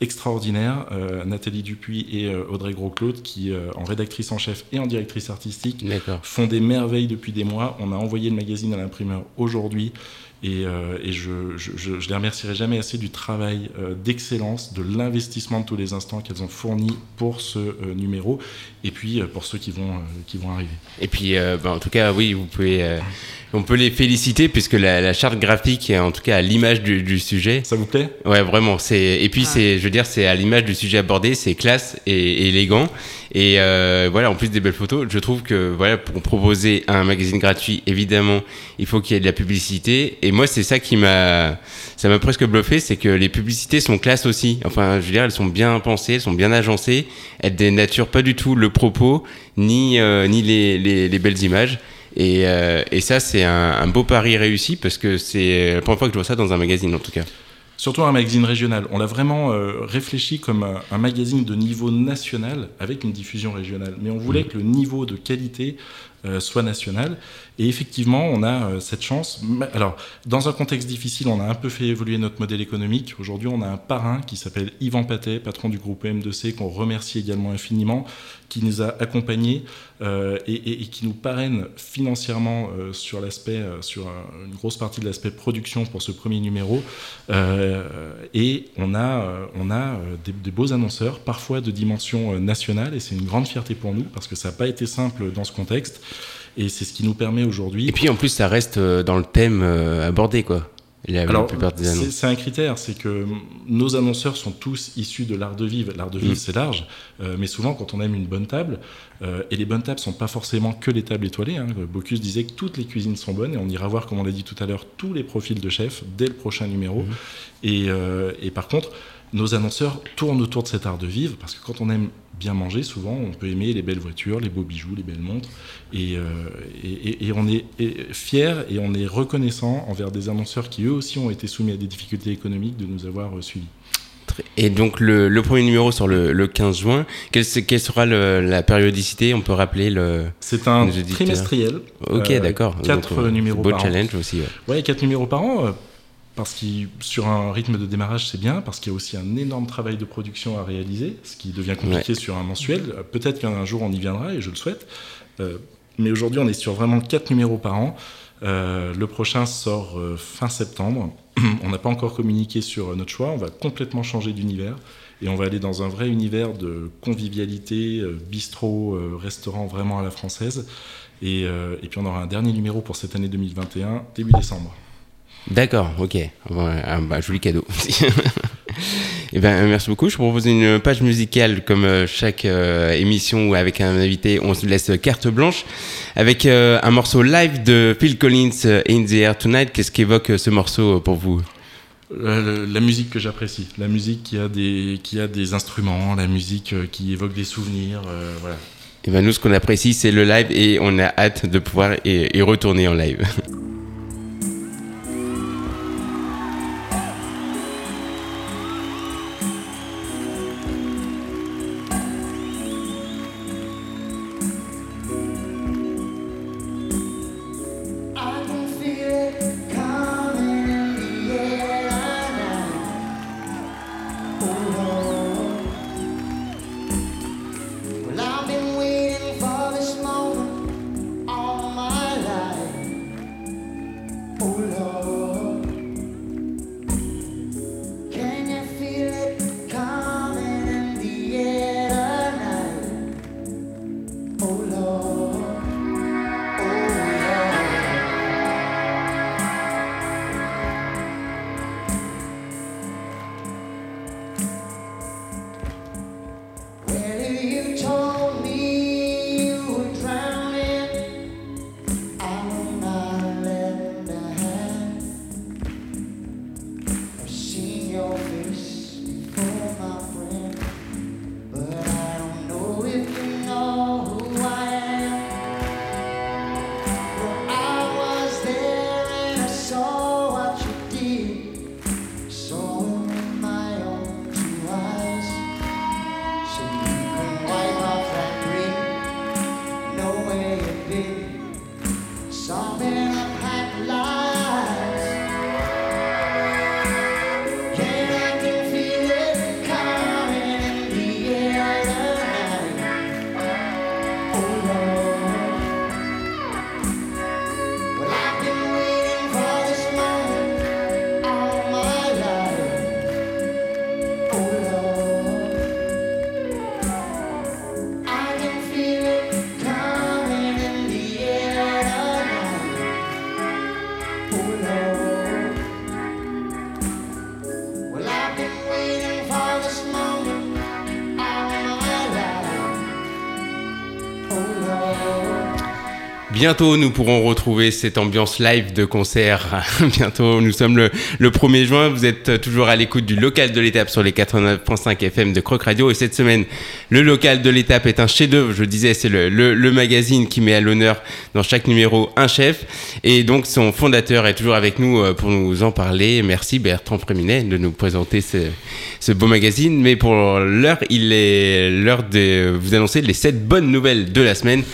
extraordinaires, 0.00 0.86
euh, 0.92 1.24
Nathalie 1.24 1.62
Dupuis 1.62 2.06
et 2.12 2.26
euh, 2.26 2.44
Audrey 2.50 2.72
Gros-Claude, 2.72 3.22
qui, 3.22 3.50
euh, 3.50 3.70
en 3.76 3.84
rédactrice 3.84 4.30
en 4.32 4.38
chef 4.38 4.64
et 4.72 4.78
en 4.78 4.86
directrice 4.86 5.30
artistique, 5.30 5.84
font 6.22 6.46
des 6.46 6.60
merveilles 6.60 7.06
depuis 7.06 7.32
des 7.32 7.44
mois. 7.44 7.76
On 7.80 7.92
a 7.92 7.96
envoyé 7.96 8.15
le 8.24 8.36
magazine 8.36 8.74
à 8.74 8.76
l'imprimeur 8.76 9.24
aujourd'hui. 9.36 9.92
Et, 10.42 10.64
euh, 10.66 10.98
et 11.02 11.12
je, 11.12 11.56
je, 11.56 11.70
je, 11.76 11.98
je 11.98 12.08
les 12.08 12.14
remercierai 12.14 12.54
jamais 12.54 12.78
assez 12.78 12.98
du 12.98 13.08
travail 13.08 13.70
euh, 13.78 13.94
d'excellence, 13.94 14.74
de 14.74 14.82
l'investissement 14.96 15.60
de 15.60 15.64
tous 15.66 15.76
les 15.76 15.94
instants 15.94 16.20
qu'elles 16.20 16.42
ont 16.42 16.48
fourni 16.48 16.90
pour 17.16 17.40
ce 17.40 17.58
euh, 17.58 17.94
numéro, 17.96 18.38
et 18.84 18.90
puis 18.90 19.20
euh, 19.20 19.26
pour 19.26 19.44
ceux 19.44 19.56
qui 19.58 19.70
vont, 19.70 19.94
euh, 19.94 20.00
qui 20.26 20.36
vont 20.36 20.50
arriver. 20.52 20.68
Et 21.00 21.08
puis, 21.08 21.36
euh, 21.36 21.56
bah, 21.56 21.72
en 21.72 21.78
tout 21.78 21.88
cas, 21.90 22.12
oui, 22.12 22.34
vous 22.34 22.44
pouvez, 22.44 22.82
euh, 22.82 22.98
on 23.54 23.62
peut 23.62 23.74
les 23.76 23.90
féliciter 23.90 24.48
puisque 24.48 24.74
la, 24.74 25.00
la 25.00 25.14
charte 25.14 25.38
graphique 25.40 25.88
est 25.88 25.98
en 25.98 26.12
tout 26.12 26.22
cas 26.22 26.36
à 26.36 26.42
l'image 26.42 26.82
du, 26.82 27.02
du 27.02 27.18
sujet. 27.18 27.62
Ça 27.64 27.74
vous 27.76 27.86
plaît? 27.86 28.10
Ouais, 28.26 28.42
vraiment. 28.42 28.76
Et 28.90 29.28
puis 29.30 29.44
Ah. 29.46 29.50
c'est, 29.52 29.78
je 29.78 29.84
veux 29.84 29.90
dire, 29.90 30.04
c'est 30.04 30.26
à 30.26 30.34
l'image 30.34 30.64
du 30.66 30.74
sujet 30.74 30.98
abordé, 30.98 31.34
c'est 31.34 31.54
classe 31.54 31.98
et, 32.06 32.12
et 32.12 32.48
élégant. 32.48 32.88
Et 33.34 33.60
euh, 33.60 34.08
voilà, 34.10 34.30
en 34.30 34.34
plus 34.34 34.48
des 34.50 34.60
belles 34.60 34.72
photos, 34.72 35.06
je 35.10 35.18
trouve 35.18 35.42
que 35.42 35.74
voilà, 35.76 35.98
pour 35.98 36.22
proposer 36.22 36.84
un 36.88 37.04
magazine 37.04 37.38
gratuit, 37.38 37.82
évidemment, 37.86 38.40
il 38.78 38.86
faut 38.86 39.00
qu'il 39.00 39.14
y 39.14 39.16
ait 39.16 39.20
de 39.20 39.26
la 39.26 39.32
publicité. 39.32 40.16
Et 40.22 40.25
moi, 40.32 40.46
c'est 40.46 40.62
ça 40.62 40.78
qui 40.78 40.96
m'a, 40.96 41.58
ça 41.96 42.08
m'a 42.08 42.18
presque 42.18 42.44
bluffé, 42.44 42.80
c'est 42.80 42.96
que 42.96 43.08
les 43.08 43.28
publicités 43.28 43.80
sont 43.80 43.98
classe 43.98 44.26
aussi. 44.26 44.60
Enfin, 44.64 45.00
je 45.00 45.06
veux 45.06 45.12
dire, 45.12 45.24
elles 45.24 45.30
sont 45.30 45.46
bien 45.46 45.78
pensées, 45.80 46.14
elles 46.14 46.20
sont 46.20 46.32
bien 46.32 46.52
agencées, 46.52 47.06
elles 47.38 47.56
dénaturent 47.56 48.08
pas 48.08 48.22
du 48.22 48.34
tout 48.34 48.54
le 48.54 48.70
propos 48.70 49.24
ni 49.56 49.98
euh, 49.98 50.26
ni 50.26 50.42
les, 50.42 50.78
les, 50.78 51.08
les 51.08 51.18
belles 51.18 51.42
images. 51.42 51.78
Et, 52.16 52.46
euh, 52.46 52.82
et 52.90 53.02
ça, 53.02 53.20
c'est 53.20 53.44
un, 53.44 53.72
un 53.72 53.86
beau 53.88 54.04
pari 54.04 54.36
réussi 54.38 54.76
parce 54.76 54.96
que 54.96 55.18
c'est 55.18 55.74
la 55.74 55.80
première 55.82 55.98
fois 55.98 56.08
que 56.08 56.14
je 56.14 56.18
vois 56.18 56.24
ça 56.24 56.34
dans 56.34 56.52
un 56.52 56.56
magazine, 56.56 56.94
en 56.94 56.98
tout 56.98 57.12
cas. 57.12 57.24
Surtout 57.78 58.04
un 58.04 58.12
magazine 58.12 58.46
régional. 58.46 58.86
On 58.90 58.98
l'a 58.98 59.04
vraiment 59.04 59.52
euh, 59.52 59.72
réfléchi 59.82 60.40
comme 60.40 60.62
un, 60.62 60.80
un 60.90 60.96
magazine 60.96 61.44
de 61.44 61.54
niveau 61.54 61.90
national 61.90 62.70
avec 62.80 63.04
une 63.04 63.12
diffusion 63.12 63.52
régionale. 63.52 63.96
Mais 64.00 64.08
on 64.08 64.16
voulait 64.16 64.44
que 64.44 64.56
le 64.56 64.64
niveau 64.64 65.04
de 65.04 65.14
qualité 65.14 65.76
soit 66.40 66.62
national. 66.62 67.16
Et 67.58 67.68
effectivement, 67.68 68.26
on 68.26 68.42
a 68.42 68.66
euh, 68.66 68.80
cette 68.80 69.02
chance. 69.02 69.40
Alors, 69.72 69.96
dans 70.26 70.48
un 70.48 70.52
contexte 70.52 70.86
difficile, 70.86 71.28
on 71.28 71.40
a 71.40 71.44
un 71.44 71.54
peu 71.54 71.68
fait 71.68 71.86
évoluer 71.86 72.18
notre 72.18 72.38
modèle 72.38 72.60
économique. 72.60 73.14
Aujourd'hui, 73.18 73.48
on 73.48 73.62
a 73.62 73.66
un 73.66 73.78
parrain 73.78 74.20
qui 74.20 74.36
s'appelle 74.36 74.72
Yvan 74.80 75.04
Patet, 75.04 75.38
patron 75.38 75.68
du 75.68 75.78
groupe 75.78 76.04
M2C, 76.04 76.54
qu'on 76.54 76.68
remercie 76.68 77.18
également 77.18 77.52
infiniment, 77.52 78.04
qui 78.48 78.64
nous 78.64 78.80
a 78.82 78.94
accompagnés 79.00 79.64
euh, 80.02 80.38
et, 80.46 80.86
qui 80.86 81.04
nous 81.06 81.12
parraine 81.12 81.66
financièrement 81.76 82.68
euh, 82.78 82.92
sur 82.92 83.20
l'aspect, 83.20 83.56
euh, 83.56 83.82
sur 83.82 84.06
un- 84.06 84.46
une 84.46 84.54
grosse 84.54 84.76
partie 84.76 85.00
de 85.00 85.06
l'aspect 85.06 85.30
production 85.30 85.84
pour 85.84 86.02
ce 86.02 86.12
premier 86.12 86.38
numéro. 86.40 86.82
Et 88.34 88.64
on 88.76 88.94
a, 88.94 89.24
on 89.58 89.70
a 89.70 89.98
des, 90.24 90.50
beaux 90.50 90.72
annonceurs, 90.72 91.18
parfois 91.20 91.60
de 91.60 91.70
dimension 91.70 92.38
nationale, 92.38 92.94
et 92.94 93.00
c'est 93.00 93.14
une 93.14 93.24
grande 93.24 93.46
fierté 93.46 93.74
pour 93.74 93.94
nous 93.94 94.04
parce 94.04 94.26
que 94.26 94.36
ça 94.36 94.48
n'a 94.48 94.54
pas 94.54 94.66
été 94.68 94.86
simple 94.86 95.32
dans 95.32 95.44
ce 95.44 95.52
contexte. 95.52 96.00
Et 96.58 96.68
c'est 96.70 96.84
ce 96.86 96.92
qui 96.94 97.04
nous 97.04 97.14
permet 97.14 97.44
aujourd'hui. 97.44 97.88
Et 97.88 97.92
puis 97.92 98.08
en 98.08 98.14
plus, 98.14 98.30
ça 98.30 98.48
reste 98.48 98.78
dans 98.78 99.16
le 99.18 99.24
thème 99.24 99.62
abordé, 99.62 100.42
quoi. 100.42 100.68
Alors, 101.14 101.46
plupart 101.46 101.72
des 101.72 101.84
c'est 101.84 101.90
annonces. 101.90 102.08
c'est 102.10 102.26
un 102.26 102.34
critère, 102.34 102.78
c'est 102.78 102.98
que 102.98 103.26
nos 103.68 103.94
annonceurs 103.94 104.36
sont 104.36 104.50
tous 104.50 104.92
issus 104.96 105.24
de 105.24 105.36
l'art 105.36 105.54
de 105.54 105.64
vivre. 105.64 105.92
L'art 105.96 106.10
de 106.10 106.18
vivre, 106.18 106.32
Mm. 106.32 106.36
c'est 106.36 106.54
large, 106.56 106.86
euh, 107.20 107.36
mais 107.38 107.46
souvent, 107.46 107.74
quand 107.74 107.94
on 107.94 108.00
aime 108.00 108.14
une 108.14 108.26
bonne 108.26 108.46
table, 108.46 108.80
euh, 109.22 109.42
et 109.50 109.56
les 109.56 109.64
bonnes 109.64 109.82
tables 109.82 110.00
sont 110.00 110.12
pas 110.12 110.26
forcément 110.26 110.72
que 110.72 110.90
les 110.90 111.02
tables 111.02 111.24
étoilées. 111.26 111.56
Hein. 111.56 111.66
Bocuse 111.92 112.20
disait 112.20 112.44
que 112.44 112.52
toutes 112.52 112.76
les 112.76 112.84
cuisines 112.84 113.16
sont 113.16 113.32
bonnes, 113.34 113.54
et 113.54 113.56
on 113.56 113.68
ira 113.68 113.86
voir, 113.88 114.06
comme 114.06 114.18
on 114.18 114.24
l'a 114.24 114.32
dit 114.32 114.44
tout 114.44 114.56
à 114.58 114.66
l'heure, 114.66 114.84
tous 114.96 115.12
les 115.14 115.22
profils 115.22 115.60
de 115.60 115.68
chefs 115.68 116.02
dès 116.18 116.26
le 116.26 116.34
prochain 116.34 116.66
numéro. 116.66 117.02
Mm. 117.02 117.06
Et, 117.62 117.84
euh, 117.88 118.32
et 118.42 118.50
par 118.50 118.66
contre, 118.68 118.90
nos 119.32 119.54
annonceurs 119.54 120.00
tournent 120.16 120.40
autour 120.40 120.62
de 120.62 120.68
cet 120.68 120.86
art 120.86 120.98
de 120.98 121.06
vivre, 121.06 121.36
parce 121.40 121.54
que 121.54 121.64
quand 121.64 121.80
on 121.80 121.90
aime 121.90 122.08
bien 122.38 122.54
manger, 122.54 122.82
souvent, 122.82 123.12
on 123.18 123.30
peut 123.32 123.48
aimer 123.48 123.72
les 123.72 123.82
belles 123.82 123.98
voitures, 123.98 124.40
les 124.40 124.48
beaux 124.50 124.62
bijoux, 124.62 124.94
les 124.94 125.02
belles 125.02 125.18
montres, 125.20 125.48
et, 125.92 126.16
euh, 126.16 126.22
et, 126.84 126.90
et- 127.08 127.26
et 127.28 127.32
on 127.32 127.46
est 127.48 127.64
fiers 128.12 128.54
et 128.70 128.78
on 128.78 128.92
est 128.94 129.06
reconnaissant 129.06 129.86
envers 129.88 130.10
des 130.10 130.28
annonceurs 130.28 130.68
qui 130.68 130.84
eux 130.84 130.92
aussi 130.92 131.18
ont 131.18 131.30
été 131.30 131.46
soumis 131.46 131.72
à 131.72 131.76
des 131.76 131.86
difficultés 131.86 132.30
économiques 132.30 132.76
de 132.76 132.84
nous 132.86 133.06
avoir 133.06 133.36
euh, 133.36 133.42
suivis. 133.42 133.66
Et 134.58 134.68
donc 134.68 135.00
le, 135.00 135.28
le 135.30 135.42
premier 135.42 135.62
numéro 135.62 135.90
sur 135.92 136.06
le, 136.06 136.32
le 136.32 136.46
15 136.46 136.76
juin, 136.78 137.06
quelle, 137.32 137.44
sera 137.44 138.04
le- 138.04 138.40
la 138.42 138.62
périodicité? 138.62 139.32
On 139.32 139.40
peut 139.40 139.52
rappeler 139.54 139.88
le. 139.88 140.26
C'est 140.40 140.68
un 140.68 140.88
trimestriel. 141.10 141.76
Ok, 142.10 142.30
Euh, 142.30 142.40
d'accord. 142.40 142.76
quatre 142.82 143.14
Donc, 143.14 143.24
euh, 143.24 143.30
numéros 143.30 143.62
Beau 143.62 143.70
par 143.70 143.78
an. 143.80 143.82
challenge 143.84 144.14
aussi. 144.14 144.40
ouais. 144.40 144.46
Ouais, 144.68 144.82
quatre 144.82 145.00
numéros 145.00 145.26
par 145.26 145.40
an. 145.40 145.74
Parce 146.36 146.54
que 146.54 146.66
sur 147.00 147.26
un 147.26 147.50
rythme 147.50 147.78
de 147.78 147.86
démarrage, 147.86 148.28
c'est 148.28 148.38
bien, 148.38 148.60
parce 148.60 148.78
qu'il 148.78 148.92
y 148.92 148.94
a 148.94 148.96
aussi 148.96 149.16
un 149.16 149.36
énorme 149.36 149.66
travail 149.66 149.96
de 149.96 150.04
production 150.04 150.58
à 150.58 150.64
réaliser, 150.64 151.16
ce 151.24 151.34
qui 151.36 151.48
devient 151.48 151.76
compliqué 151.76 152.14
sur 152.14 152.36
un 152.36 152.42
mensuel. 152.42 152.82
Euh, 152.90 153.02
Peut-être 153.02 153.40
qu'un 153.40 153.64
jour 153.64 153.82
on 153.82 153.90
y 153.90 153.98
viendra, 153.98 154.34
et 154.34 154.42
je 154.42 154.50
le 154.50 154.56
souhaite. 154.56 154.86
Euh, 155.40 155.58
mais 155.98 156.10
aujourd'hui, 156.10 156.40
on 156.40 156.46
est 156.46 156.52
sur 156.52 156.74
vraiment 156.74 157.00
quatre 157.00 157.30
numéros 157.30 157.56
par 157.56 157.74
an. 157.74 157.96
Euh, 158.42 158.92
le 158.94 159.06
prochain 159.06 159.46
sort 159.46 159.98
euh, 159.98 160.16
fin 160.16 160.48
septembre. 160.48 161.14
on 161.62 161.70
n'a 161.70 161.78
pas 161.78 161.88
encore 161.88 162.14
communiqué 162.14 162.60
sur 162.60 162.94
notre 162.96 163.10
choix. 163.10 163.28
On 163.28 163.38
va 163.38 163.48
complètement 163.48 164.02
changer 164.02 164.32
d'univers 164.32 164.76
et 165.22 165.28
on 165.28 165.36
va 165.36 165.46
aller 165.46 165.58
dans 165.58 165.82
un 165.82 165.88
vrai 165.88 166.08
univers 166.08 166.52
de 166.52 166.90
convivialité, 167.00 168.02
bistrot, 168.28 168.98
restaurant 169.16 169.66
vraiment 169.66 169.98
à 169.98 170.02
la 170.02 170.10
française. 170.10 170.68
Et, 171.22 171.44
et, 171.44 171.88
puis 171.88 171.98
on 171.98 172.04
aura 172.04 172.20
un 172.20 172.26
dernier 172.26 172.52
numéro 172.52 172.82
pour 172.82 172.96
cette 172.96 173.16
année 173.16 173.28
2021, 173.28 174.04
début 174.14 174.32
décembre. 174.32 174.74
D'accord, 175.50 175.90
ok. 175.98 176.16
Un 176.50 177.02
bah, 177.02 177.20
joli 177.20 177.40
cadeau. 177.40 177.64
Eh 179.32 179.40
ben, 179.40 179.66
merci 179.66 179.90
beaucoup. 179.90 180.08
Je 180.08 180.14
propose 180.16 180.46
une 180.46 180.80
page 180.80 181.02
musicale 181.02 181.64
comme 181.64 181.84
euh, 181.84 182.06
chaque 182.06 182.44
euh, 182.44 182.92
émission 182.92 183.50
où 183.50 183.54
avec 183.54 183.80
un 183.80 183.96
invité, 183.96 184.40
on 184.40 184.54
se 184.54 184.66
laisse 184.66 184.90
carte 185.02 185.28
blanche 185.28 185.64
avec 186.14 186.46
euh, 186.46 186.78
un 186.82 186.90
morceau 186.90 187.22
live 187.22 187.62
de 187.62 187.96
Phil 187.98 188.18
Collins, 188.18 188.82
In 188.88 189.04
the 189.04 189.12
Air 189.12 189.36
Tonight. 189.36 189.72
Qu'est-ce 189.72 189.90
qu'évoque 189.90 190.32
ce 190.36 190.50
morceau 190.50 191.00
pour 191.00 191.16
vous? 191.16 191.42
La, 192.18 192.80
musique 192.80 193.10
que 193.10 193.18
j'apprécie, 193.18 193.66
la 193.78 193.88
musique 193.88 194.22
qui 194.22 194.38
a 194.38 194.46
des 194.46 195.00
qui 195.02 195.18
a 195.18 195.26
des 195.26 195.54
instruments, 195.54 196.14
la 196.14 196.28
musique 196.28 196.74
qui 196.92 197.12
évoque 197.12 197.34
des 197.34 197.42
souvenirs, 197.42 198.00
voilà. 198.40 198.54
Et 198.54 199.08
eh 199.08 199.10
ben 199.10 199.24
nous, 199.24 199.32
ce 199.32 199.40
qu'on 199.40 199.52
apprécie, 199.52 199.92
c'est 199.92 200.12
le 200.12 200.24
live 200.24 200.46
et 200.50 200.78
on 200.80 200.98
a 201.00 201.12
hâte 201.18 201.46
de 201.46 201.58
pouvoir 201.58 201.96
y 202.04 202.40
retourner 202.42 202.86
en 202.86 202.94
live. 202.94 203.18
Bientôt, 336.36 336.76
nous 336.76 336.90
pourrons 336.90 337.22
retrouver 337.22 337.70
cette 337.70 337.96
ambiance 337.96 338.40
live 338.40 338.74
de 338.74 338.84
concert. 338.84 339.64
Bientôt, 339.96 340.42
nous 340.42 340.52
sommes 340.52 340.76
le, 340.76 340.90
1er 341.30 341.64
juin. 341.64 341.88
Vous 341.88 342.04
êtes 342.04 342.42
toujours 342.42 342.68
à 342.68 342.76
l'écoute 342.76 343.06
du 343.06 343.16
local 343.16 343.52
de 343.52 343.60
l'étape 343.62 343.88
sur 343.88 344.02
les 344.02 344.12
89.5 344.12 345.02
FM 345.02 345.32
de 345.32 345.40
Croc 345.40 345.62
Radio. 345.62 345.90
Et 345.90 345.94
cette 345.94 346.14
semaine, 346.14 346.44
le 346.90 347.00
local 347.00 347.40
de 347.40 347.48
l'étape 347.48 347.86
est 347.86 348.00
un 348.00 348.06
chef-d'œuvre. 348.06 348.52
Je 348.52 348.64
disais, 348.64 348.92
c'est 348.92 349.08
le, 349.08 349.70
magazine 349.72 350.28
qui 350.28 350.42
met 350.42 350.52
à 350.52 350.60
l'honneur 350.60 351.02
dans 351.32 351.42
chaque 351.42 351.66
numéro 351.68 352.10
un 352.16 352.28
chef. 352.28 352.98
Et 353.02 353.24
donc, 353.24 353.46
son 353.46 353.72
fondateur 353.72 354.26
est 354.26 354.34
toujours 354.34 354.56
avec 354.56 354.78
nous 354.78 355.00
euh, 355.00 355.14
pour 355.14 355.30
nous 355.30 355.62
en 355.62 355.72
parler. 355.72 356.22
Merci 356.22 356.58
Bertrand 356.58 356.98
Fréminet 356.98 357.44
de 357.44 357.56
nous 357.56 357.70
présenter 357.70 358.20
ce, 358.20 359.12
beau 359.12 359.26
magazine. 359.26 359.80
Mais 359.80 359.96
pour 359.96 360.12
l'heure, 360.12 360.80
il 360.90 361.14
est 361.14 361.70
l'heure 361.70 362.02
de 362.02 362.54
vous 362.60 362.74
annoncer 362.74 363.00
les 363.00 363.14
7 363.14 363.48
bonnes 363.48 363.70
nouvelles 363.72 364.12
de 364.12 364.20
la 364.20 364.34
semaine 364.34 364.64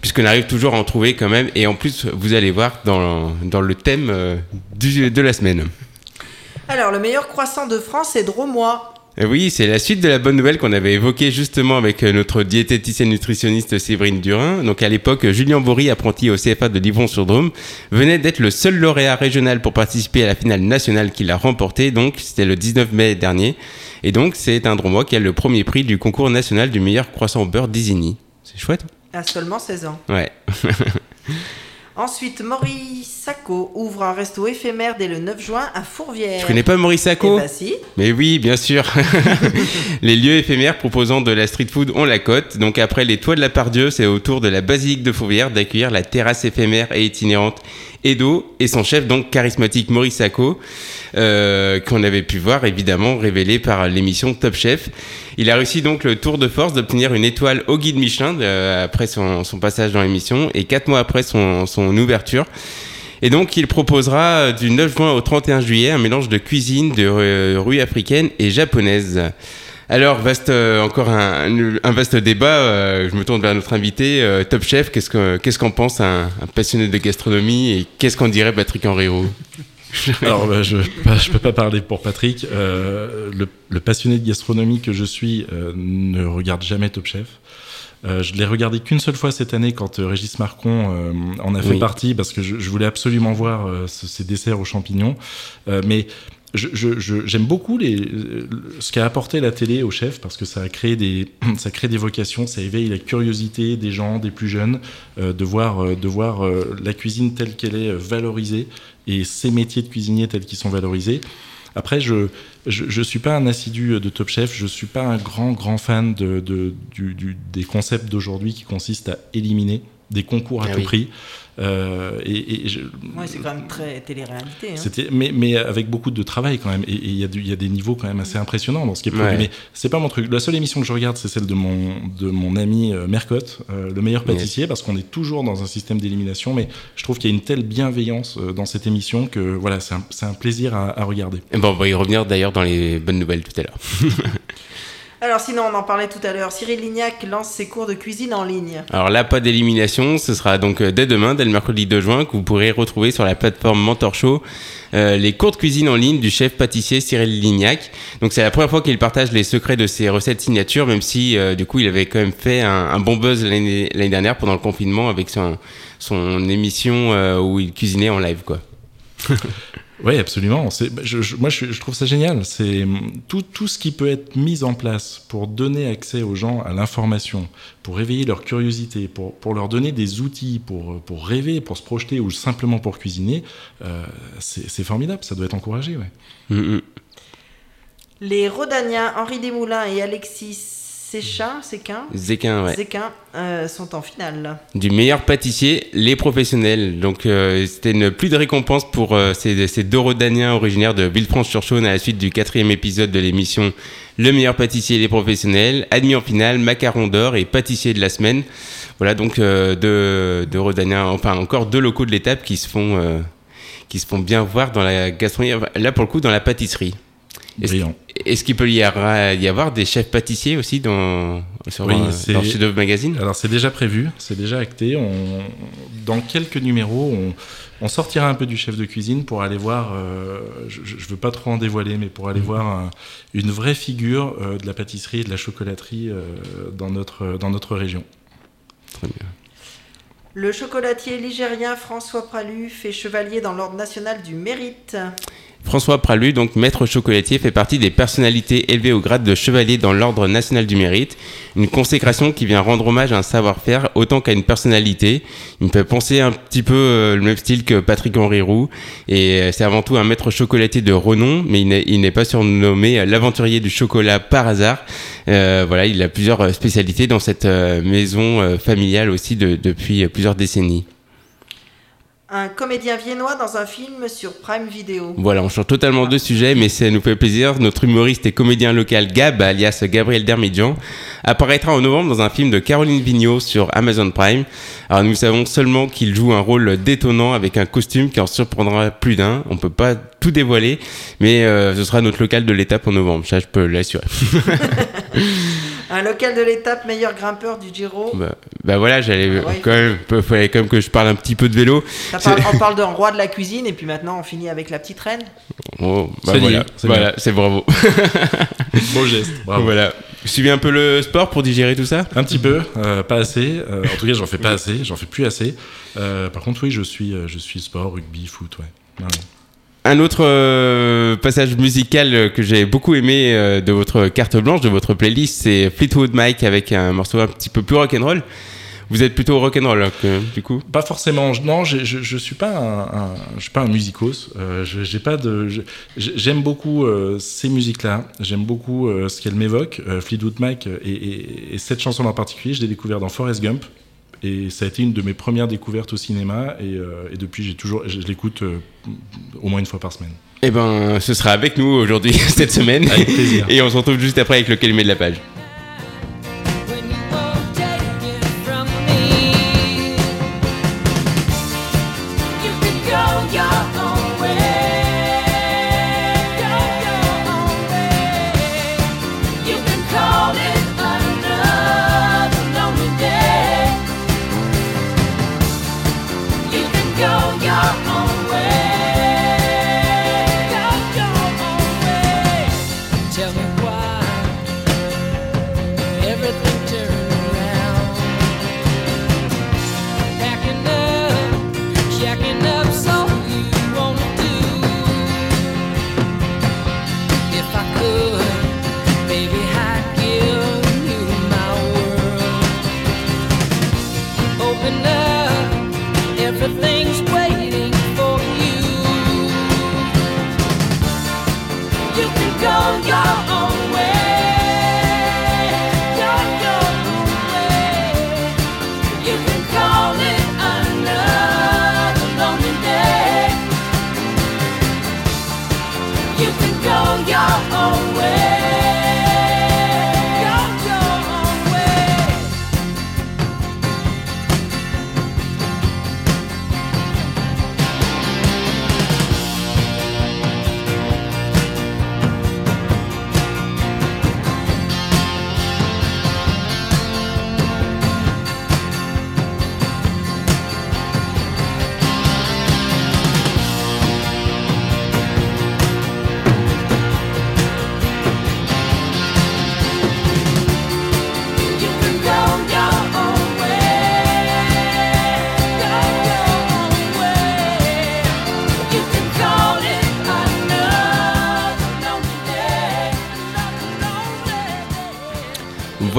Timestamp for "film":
273.66-274.06, 282.30-282.50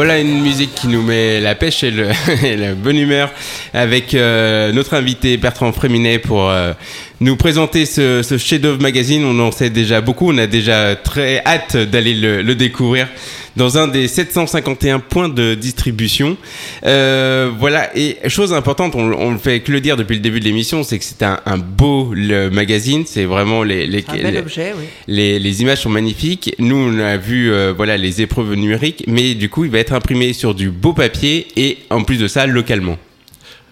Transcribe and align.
Voilà 0.03 0.17
une 0.17 0.41
musique 0.41 0.73
qui 0.73 0.87
nous 0.87 1.03
met 1.03 1.39
la 1.39 1.53
pêche 1.53 1.83
et, 1.83 1.91
la 1.91 2.73
bonne 2.73 2.97
humeur 2.97 3.31
avec 3.71 4.15
euh, 4.15 4.71
notre 4.71 4.95
invité 4.95 5.37
Bertrand 5.37 5.71
Fréminet 5.71 6.17
pour 6.17 6.49
euh, 6.49 6.73
nous 7.21 7.35
présenter 7.37 7.85
ce, 7.85 8.21
ce 8.23 8.37
chef-d'œuvre 8.37 8.81
magazine. 8.81 9.23
On 9.23 9.39
en 9.39 9.51
sait 9.51 9.69
déjà 9.69 10.01
beaucoup, 10.01 10.31
on 10.31 10.37
a 10.37 10.47
déjà 10.47 10.95
très 10.95 11.41
hâte 11.45 11.77
d'aller 11.77 12.13
le, 12.15 12.41
le 12.41 12.55
découvrir 12.55 13.07
dans 13.57 13.77
un 13.77 13.87
des 13.89 14.07
751 14.07 14.99
points 14.99 15.27
de 15.29 15.55
distribution. 15.55 16.37
Euh, 16.85 17.51
voilà, 17.59 17.95
et 17.97 18.17
chose 18.27 18.53
importante, 18.53 18.95
on, 18.95 19.11
on 19.11 19.31
le 19.31 19.37
fait 19.37 19.59
que 19.59 19.71
le 19.71 19.81
dire 19.81 19.97
depuis 19.97 20.15
le 20.15 20.21
début 20.21 20.39
de 20.39 20.45
l'émission, 20.45 20.83
c'est 20.83 20.97
que 20.97 21.03
c'est 21.05 21.21
un, 21.23 21.39
un 21.45 21.57
beau 21.57 22.11
le 22.15 22.49
magazine, 22.49 23.03
c'est 23.05 23.25
vraiment 23.25 23.63
les, 23.63 23.85
les, 23.87 24.03
Un 24.07 24.13
bel 24.17 24.33
les- 24.33 24.39
objet, 24.39 24.73
oui. 24.77 24.85
les, 25.07 25.37
les 25.37 25.61
images 25.61 25.79
sont 25.81 25.89
magnifiques. 25.89 26.55
Nous, 26.59 26.75
on 26.75 26.97
a 26.99 27.17
vu 27.17 27.51
euh, 27.51 27.73
voilà 27.75 27.97
les 27.97 28.21
épreuves 28.21 28.53
numériques, 28.55 29.03
mais 29.07 29.35
du 29.35 29.49
coup, 29.49 29.65
il 29.65 29.71
va 29.71 29.79
être 29.79 29.93
imprimé 29.93 30.31
sur 30.33 30.55
du 30.55 30.69
beau 30.71 30.93
papier 30.93 31.47
et 31.57 31.77
en 31.89 32.03
plus 32.03 32.17
de 32.17 32.27
ça, 32.29 32.47
localement. 32.47 32.97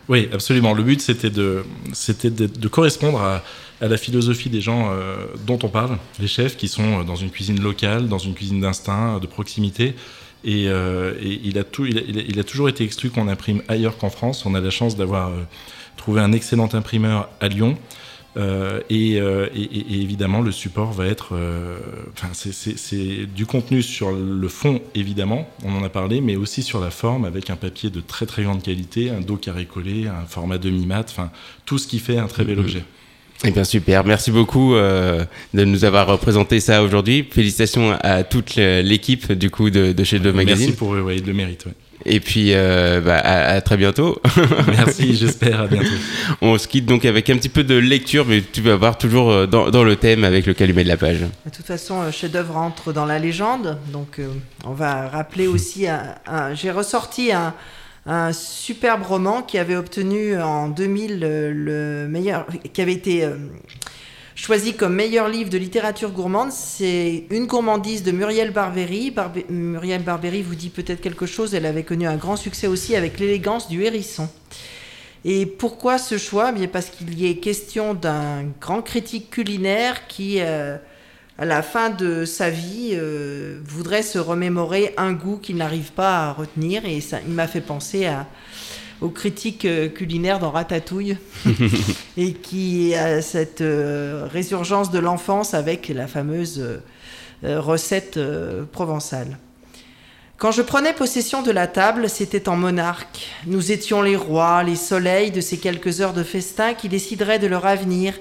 Oui, 0.10 0.28
absolument. 0.34 0.74
Le 0.74 0.84
but, 0.84 1.02
c'était 1.02 1.30
de, 1.30 1.64
c'était 1.94 2.32
de, 2.32 2.48
de 2.48 2.68
correspondre 2.68 3.22
à, 3.22 3.44
à 3.80 3.88
la 3.88 3.96
philosophie 3.98 4.50
des 4.50 4.60
gens 4.62 4.90
euh, 4.92 5.16
dont 5.46 5.60
on 5.64 5.70
parle, 5.70 5.98
les 6.20 6.28
chefs 6.28 6.58
qui 6.58 6.68
sont 6.68 7.04
dans 7.04 7.16
une 7.16 7.30
cuisine 7.30 7.62
locale, 7.62 8.08
dans 8.08 8.18
une 8.18 8.34
cuisine 8.34 8.60
d'instinct, 8.60 9.20
de 9.20 9.28
proximité. 9.28 9.94
Et, 10.44 10.68
euh, 10.68 11.14
et 11.22 11.40
il, 11.44 11.60
a 11.60 11.64
tout, 11.64 11.86
il, 11.86 11.98
a, 11.98 12.02
il 12.08 12.18
a- 12.18 12.24
il 12.28 12.40
a 12.40 12.44
toujours 12.44 12.70
été 12.70 12.84
exclu 12.84 13.10
qu'on 13.12 13.28
imprime 13.28 13.62
ailleurs 13.68 13.98
qu'en 13.98 14.10
France. 14.10 14.46
On 14.46 14.56
a 14.56 14.62
la 14.62 14.70
chance 14.72 14.96
d'avoir 14.98 15.28
euh, 15.30 15.44
trouvé 15.96 16.22
un 16.22 16.32
excellent 16.32 16.70
imprimeur 16.74 17.30
à 17.40 17.48
Lyon. 17.50 17.78
Euh, 18.38 18.80
et, 18.90 19.20
euh, 19.20 19.48
et- 19.56 20.02
évidemment, 20.02 20.42
le 20.42 20.52
support 20.52 20.92
va 20.94 21.08
être. 21.08 21.30
euh, 21.34 21.78
Enfin, 22.14 22.30
c'est- 22.34 23.26
du 23.26 23.46
contenu 23.46 23.82
sur 23.82 24.12
le 24.12 24.48
fond, 24.50 24.82
évidemment, 24.94 25.50
on 25.64 25.74
en 25.76 25.84
a 25.84 25.90
parlé, 25.90 26.22
mais 26.22 26.36
aussi 26.36 26.62
sur 26.62 26.80
la 26.80 26.92
forme, 26.92 27.26
avec 27.26 27.50
un 27.50 27.56
papier 27.56 27.90
de 27.90 28.02
très 28.02 28.26
très 28.26 28.44
grande 28.44 28.62
qualité, 28.62 29.10
un 29.10 29.22
dos 29.22 29.38
carré 29.38 29.66
collé, 29.66 30.08
un 30.08 30.26
format 30.28 30.58
demi-mat, 30.58 31.06
enfin, 31.10 31.32
tout 31.66 31.78
ce 31.78 31.88
qui 31.88 32.00
fait 32.00 32.18
un 32.18 32.28
très 32.28 32.44
bel 32.44 32.58
Mhm. 32.58 32.64
objet. 32.66 32.84
Eh 33.46 33.52
bien 33.52 33.64
super, 33.64 34.04
merci 34.06 34.32
beaucoup 34.32 34.76
euh, 34.76 35.24
de 35.54 35.64
nous 35.64 35.86
avoir 35.86 36.08
représenté 36.08 36.60
ça 36.60 36.84
aujourd'hui. 36.84 37.26
Félicitations 37.32 37.94
à 38.02 38.24
toute 38.24 38.56
l'équipe 38.58 39.32
du 39.32 39.50
coup 39.50 39.70
de, 39.70 39.94
de 39.94 40.04
chez 40.04 40.20
Le 40.20 40.34
Magazine. 40.34 40.66
Merci 40.68 40.78
pour 40.78 40.94
eux, 40.94 41.02
ouais, 41.02 41.18
ils 41.18 41.26
le 41.26 41.34
méritent. 41.34 41.66
ouais. 41.66 41.72
Et 42.06 42.20
puis 42.20 42.54
euh, 42.54 43.02
bah, 43.02 43.18
à, 43.18 43.54
à 43.56 43.62
très 43.62 43.76
bientôt. 43.78 44.22
Merci, 44.68 45.16
j'espère, 45.16 45.62
à 45.62 45.68
bientôt. 45.68 45.88
On 46.42 46.58
se 46.58 46.68
quitte 46.68 46.86
donc 46.86 47.04
avec 47.06 47.30
un 47.30 47.38
petit 47.38 47.50
peu 47.50 47.64
de 47.64 47.76
lecture, 47.76 48.26
mais 48.26 48.42
tu 48.42 48.62
vas 48.62 48.76
voir 48.76 48.98
toujours 48.98 49.32
euh, 49.32 49.46
dans, 49.48 49.70
dans 49.70 49.84
le 49.84 49.96
thème 49.96 50.24
avec 50.24 50.46
le 50.46 50.54
calumet 50.54 50.84
de 50.84 50.90
la 50.90 50.98
page. 50.98 51.20
De 51.20 51.52
toute 51.56 51.66
façon, 51.66 52.04
le 52.04 52.12
chef-d'œuvre 52.12 52.58
entre 52.58 52.94
dans 52.94 53.06
la 53.06 53.20
légende. 53.20 53.78
Donc, 53.92 54.20
euh, 54.20 54.28
on 54.66 54.72
va 54.74 55.08
rappeler 55.10 55.48
aussi. 55.48 55.88
Un, 55.88 56.16
un- 56.26 56.54
J'ai 56.54 56.72
ressorti 56.72 57.32
un, 57.34 57.54
un 58.06 58.32
superbe 58.34 59.04
roman 59.04 59.42
qui 59.42 59.58
avait 59.58 59.76
obtenu 59.76 60.40
en 60.42 60.70
2000 60.70 61.20
euh, 61.24 61.52
le 61.54 62.08
meilleur. 62.10 62.46
qui 62.74 62.82
avait 62.82 62.94
été. 62.94 63.24
euh, 63.26 63.36
Choisi 64.42 64.74
comme 64.74 64.96
meilleur 64.96 65.28
livre 65.28 65.50
de 65.50 65.58
littérature 65.58 66.12
gourmande, 66.12 66.52
c'est 66.54 67.26
Une 67.30 67.46
gourmandise 67.46 68.04
de 68.04 68.12
Muriel 68.12 68.52
Barbery. 68.52 69.12
Barbe- 69.12 69.44
Muriel 69.50 70.02
Barbery 70.02 70.42
vous 70.44 70.56
dit 70.56 70.70
peut-être 70.70 71.02
quelque 71.02 71.26
chose, 71.26 71.54
elle 71.54 71.66
avait 71.66 71.84
connu 71.84 72.08
un 72.08 72.16
grand 72.16 72.38
succès 72.38 72.66
aussi 72.68 72.96
avec 72.96 73.20
l'élégance 73.20 73.68
du 73.68 73.84
hérisson. 73.84 74.30
Et 75.26 75.46
pourquoi 75.46 75.98
ce 75.98 76.18
choix? 76.18 76.52
Eh 76.52 76.58
Bien 76.58 76.68
Parce 76.68 76.90
qu'il 76.90 77.20
y 77.20 77.30
est 77.30 77.36
question 77.36 77.94
d'un 77.94 78.46
grand 78.62 78.82
critique 78.82 79.30
culinaire 79.30 80.08
qui, 80.08 80.38
euh, 80.40 80.78
à 81.38 81.44
la 81.46 81.62
fin 81.62 81.90
de 81.90 82.24
sa 82.24 82.50
vie, 82.50 82.92
euh, 82.94 83.60
voudrait 83.66 84.04
se 84.04 84.20
remémorer 84.20 84.94
un 84.96 85.12
goût 85.12 85.36
qu'il 85.38 85.58
n'arrive 85.58 85.92
pas 85.92 86.28
à 86.30 86.32
retenir. 86.32 86.86
Et 86.86 87.02
ça, 87.02 87.18
il 87.28 87.34
m'a 87.34 87.48
fait 87.48 87.60
penser 87.62 88.06
à, 88.06 88.26
aux 89.02 89.10
critiques 89.10 89.66
euh, 89.66 89.88
culinaires 89.88 90.40
dans 90.40 90.52
Ratatouille, 90.52 91.18
et 92.18 92.34
qui 92.34 92.94
a 92.96 93.22
cette 93.22 93.62
euh, 93.62 94.28
résurgence 94.32 94.92
de 94.92 95.00
l'enfance 95.00 95.54
avec 95.54 95.88
la 95.90 96.08
fameuse 96.08 96.60
euh, 97.44 97.62
recette 97.62 98.20
provençale. 98.72 99.38
Quand 100.38 100.52
je 100.52 100.62
prenais 100.62 100.94
possession 100.94 101.42
de 101.42 101.52
la 101.52 101.68
table, 101.68 102.10
c'était 102.10 102.50
en 102.50 102.56
monarque. 102.56 103.28
Nous 103.46 103.72
étions 103.72 104.02
les 104.02 104.16
rois, 104.16 104.64
les 104.64 104.76
soleils 104.76 105.32
de 105.32 105.42
ces 105.42 105.58
quelques 105.58 106.02
heures 106.02 106.14
de 106.14 106.24
festin 106.24 106.74
qui 106.74 106.90
décideraient 106.90 107.40
de 107.40 107.48
leur 107.48 107.66
avenir, 107.66 108.14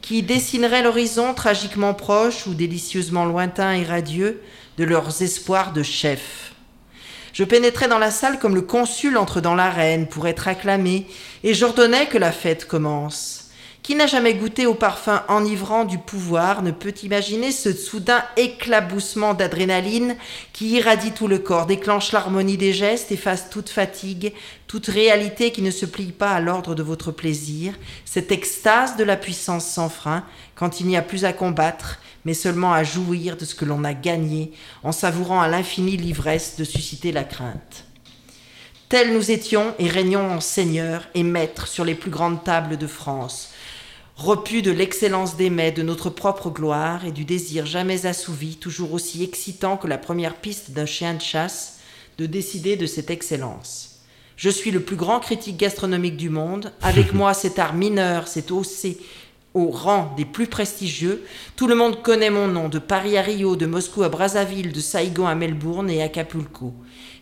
qui 0.00 0.22
dessineraient 0.22 0.82
l'horizon 0.82 1.34
tragiquement 1.34 1.94
proche 1.94 2.46
ou 2.46 2.54
délicieusement 2.54 3.24
lointain 3.26 3.72
et 3.72 3.84
radieux 3.84 4.40
de 4.78 4.84
leurs 4.84 5.22
espoirs 5.22 5.72
de 5.72 5.82
chefs. 5.82 6.53
Je 7.34 7.42
pénétrais 7.42 7.88
dans 7.88 7.98
la 7.98 8.12
salle 8.12 8.38
comme 8.38 8.54
le 8.54 8.62
consul 8.62 9.16
entre 9.18 9.40
dans 9.40 9.56
l'arène 9.56 10.06
pour 10.06 10.28
être 10.28 10.46
acclamé, 10.46 11.04
et 11.42 11.52
j'ordonnais 11.52 12.06
que 12.06 12.16
la 12.16 12.30
fête 12.30 12.64
commence. 12.64 13.43
Qui 13.84 13.96
n'a 13.96 14.06
jamais 14.06 14.32
goûté 14.32 14.64
au 14.64 14.72
parfum 14.72 15.22
enivrant 15.28 15.84
du 15.84 15.98
pouvoir 15.98 16.62
ne 16.62 16.70
peut 16.70 16.94
imaginer 17.02 17.52
ce 17.52 17.70
soudain 17.74 18.24
éclaboussement 18.38 19.34
d'adrénaline 19.34 20.16
qui 20.54 20.70
irradie 20.70 21.12
tout 21.12 21.28
le 21.28 21.38
corps, 21.38 21.66
déclenche 21.66 22.10
l'harmonie 22.10 22.56
des 22.56 22.72
gestes, 22.72 23.12
efface 23.12 23.50
toute 23.50 23.68
fatigue, 23.68 24.32
toute 24.68 24.86
réalité 24.86 25.52
qui 25.52 25.60
ne 25.60 25.70
se 25.70 25.84
plie 25.84 26.12
pas 26.12 26.30
à 26.30 26.40
l'ordre 26.40 26.74
de 26.74 26.82
votre 26.82 27.12
plaisir, 27.12 27.74
cette 28.06 28.32
extase 28.32 28.96
de 28.96 29.04
la 29.04 29.18
puissance 29.18 29.66
sans 29.66 29.90
frein, 29.90 30.24
quand 30.54 30.80
il 30.80 30.86
n'y 30.86 30.96
a 30.96 31.02
plus 31.02 31.26
à 31.26 31.34
combattre, 31.34 31.98
mais 32.24 32.32
seulement 32.32 32.72
à 32.72 32.84
jouir 32.84 33.36
de 33.36 33.44
ce 33.44 33.54
que 33.54 33.66
l'on 33.66 33.84
a 33.84 33.92
gagné, 33.92 34.52
en 34.82 34.92
savourant 34.92 35.42
à 35.42 35.48
l'infini 35.48 35.98
l'ivresse 35.98 36.56
de 36.56 36.64
susciter 36.64 37.12
la 37.12 37.24
crainte. 37.24 37.84
Tels 38.88 39.12
nous 39.12 39.30
étions 39.30 39.74
et 39.78 39.88
régnions 39.88 40.30
en 40.30 40.40
seigneurs 40.40 41.06
et 41.14 41.22
maîtres 41.22 41.66
sur 41.66 41.84
les 41.84 41.94
plus 41.94 42.10
grandes 42.10 42.44
tables 42.44 42.78
de 42.78 42.86
France, 42.86 43.50
repus 44.16 44.62
de 44.62 44.70
l'excellence 44.70 45.36
des 45.36 45.50
mets, 45.50 45.72
de 45.72 45.82
notre 45.82 46.10
propre 46.10 46.50
gloire 46.50 47.04
et 47.04 47.12
du 47.12 47.24
désir 47.24 47.66
jamais 47.66 48.06
assouvi, 48.06 48.56
toujours 48.56 48.92
aussi 48.92 49.22
excitant 49.22 49.76
que 49.76 49.88
la 49.88 49.98
première 49.98 50.36
piste 50.36 50.70
d'un 50.70 50.86
chien 50.86 51.14
de 51.14 51.20
chasse, 51.20 51.80
de 52.18 52.26
décider 52.26 52.76
de 52.76 52.86
cette 52.86 53.10
excellence. 53.10 54.00
Je 54.36 54.50
suis 54.50 54.70
le 54.70 54.80
plus 54.80 54.96
grand 54.96 55.20
critique 55.20 55.56
gastronomique 55.56 56.16
du 56.16 56.30
monde. 56.30 56.72
Avec 56.82 57.12
moi, 57.14 57.34
cet 57.34 57.58
art 57.58 57.74
mineur 57.74 58.28
s'est 58.28 58.52
haussé 58.52 58.98
au 59.52 59.70
rang 59.70 60.12
des 60.16 60.24
plus 60.24 60.48
prestigieux. 60.48 61.24
Tout 61.56 61.68
le 61.68 61.76
monde 61.76 62.02
connaît 62.02 62.30
mon 62.30 62.48
nom, 62.48 62.68
de 62.68 62.80
Paris 62.80 63.16
à 63.16 63.22
Rio, 63.22 63.56
de 63.56 63.66
Moscou 63.66 64.02
à 64.02 64.08
Brazzaville, 64.08 64.72
de 64.72 64.80
Saigon 64.80 65.26
à 65.26 65.34
Melbourne 65.34 65.90
et 65.90 66.02
Acapulco. 66.02 66.74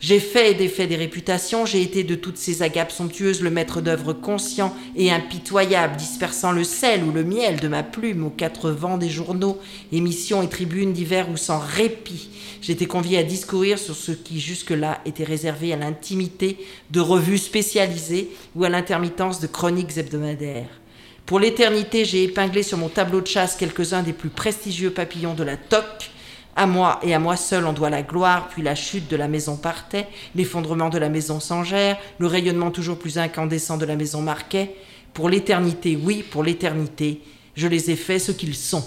J'ai 0.02 0.18
fait 0.18 0.50
et 0.50 0.54
défait 0.54 0.88
des 0.88 0.96
réputations, 0.96 1.64
j'ai 1.64 1.80
été 1.80 2.02
de 2.02 2.16
toutes 2.16 2.36
ces 2.36 2.62
agapes 2.62 2.90
somptueuses 2.90 3.40
le 3.40 3.50
maître 3.50 3.80
d'œuvre 3.80 4.12
conscient 4.12 4.74
et 4.96 5.12
impitoyable, 5.12 5.96
dispersant 5.96 6.50
le 6.50 6.64
sel 6.64 7.04
ou 7.04 7.12
le 7.12 7.22
miel 7.22 7.60
de 7.60 7.68
ma 7.68 7.84
plume 7.84 8.26
aux 8.26 8.30
quatre 8.30 8.72
vents 8.72 8.98
des 8.98 9.08
journaux, 9.08 9.60
émissions 9.92 10.42
et 10.42 10.48
tribunes 10.48 10.92
divers 10.92 11.30
ou 11.30 11.36
sans 11.36 11.60
répit. 11.60 12.30
J'étais 12.60 12.86
convié 12.86 13.16
à 13.18 13.22
discourir 13.22 13.78
sur 13.78 13.94
ce 13.94 14.10
qui 14.10 14.40
jusque-là 14.40 15.00
était 15.06 15.22
réservé 15.22 15.72
à 15.72 15.76
l'intimité 15.76 16.58
de 16.90 16.98
revues 16.98 17.38
spécialisées 17.38 18.28
ou 18.56 18.64
à 18.64 18.68
l'intermittence 18.68 19.38
de 19.38 19.46
chroniques 19.46 19.96
hebdomadaires. 19.96 20.80
Pour 21.26 21.38
l'éternité, 21.38 22.04
j'ai 22.04 22.24
épinglé 22.24 22.64
sur 22.64 22.76
mon 22.76 22.88
tableau 22.88 23.20
de 23.20 23.28
chasse 23.28 23.54
quelques-uns 23.54 24.02
des 24.02 24.12
plus 24.12 24.30
prestigieux 24.30 24.90
papillons 24.90 25.34
de 25.34 25.44
la 25.44 25.56
toque. 25.56 26.10
À 26.54 26.66
moi 26.66 27.00
et 27.02 27.14
à 27.14 27.18
moi 27.18 27.36
seul 27.36 27.64
on 27.64 27.72
doit 27.72 27.90
la 27.90 28.02
gloire, 28.02 28.48
puis 28.48 28.62
la 28.62 28.74
chute 28.74 29.08
de 29.08 29.16
la 29.16 29.26
maison 29.26 29.56
Partais, 29.56 30.06
l'effondrement 30.34 30.90
de 30.90 30.98
la 30.98 31.08
maison 31.08 31.40
Sangère, 31.40 31.96
le 32.18 32.26
rayonnement 32.26 32.70
toujours 32.70 32.98
plus 32.98 33.18
incandescent 33.18 33.78
de 33.78 33.86
la 33.86 33.96
maison 33.96 34.20
Marquet. 34.20 34.74
Pour 35.14 35.28
l'éternité, 35.28 35.98
oui, 36.02 36.22
pour 36.22 36.42
l'éternité, 36.42 37.20
je 37.54 37.68
les 37.68 37.90
ai 37.90 37.96
faits 37.96 38.20
ce 38.20 38.32
qu'ils 38.32 38.54
sont. 38.54 38.84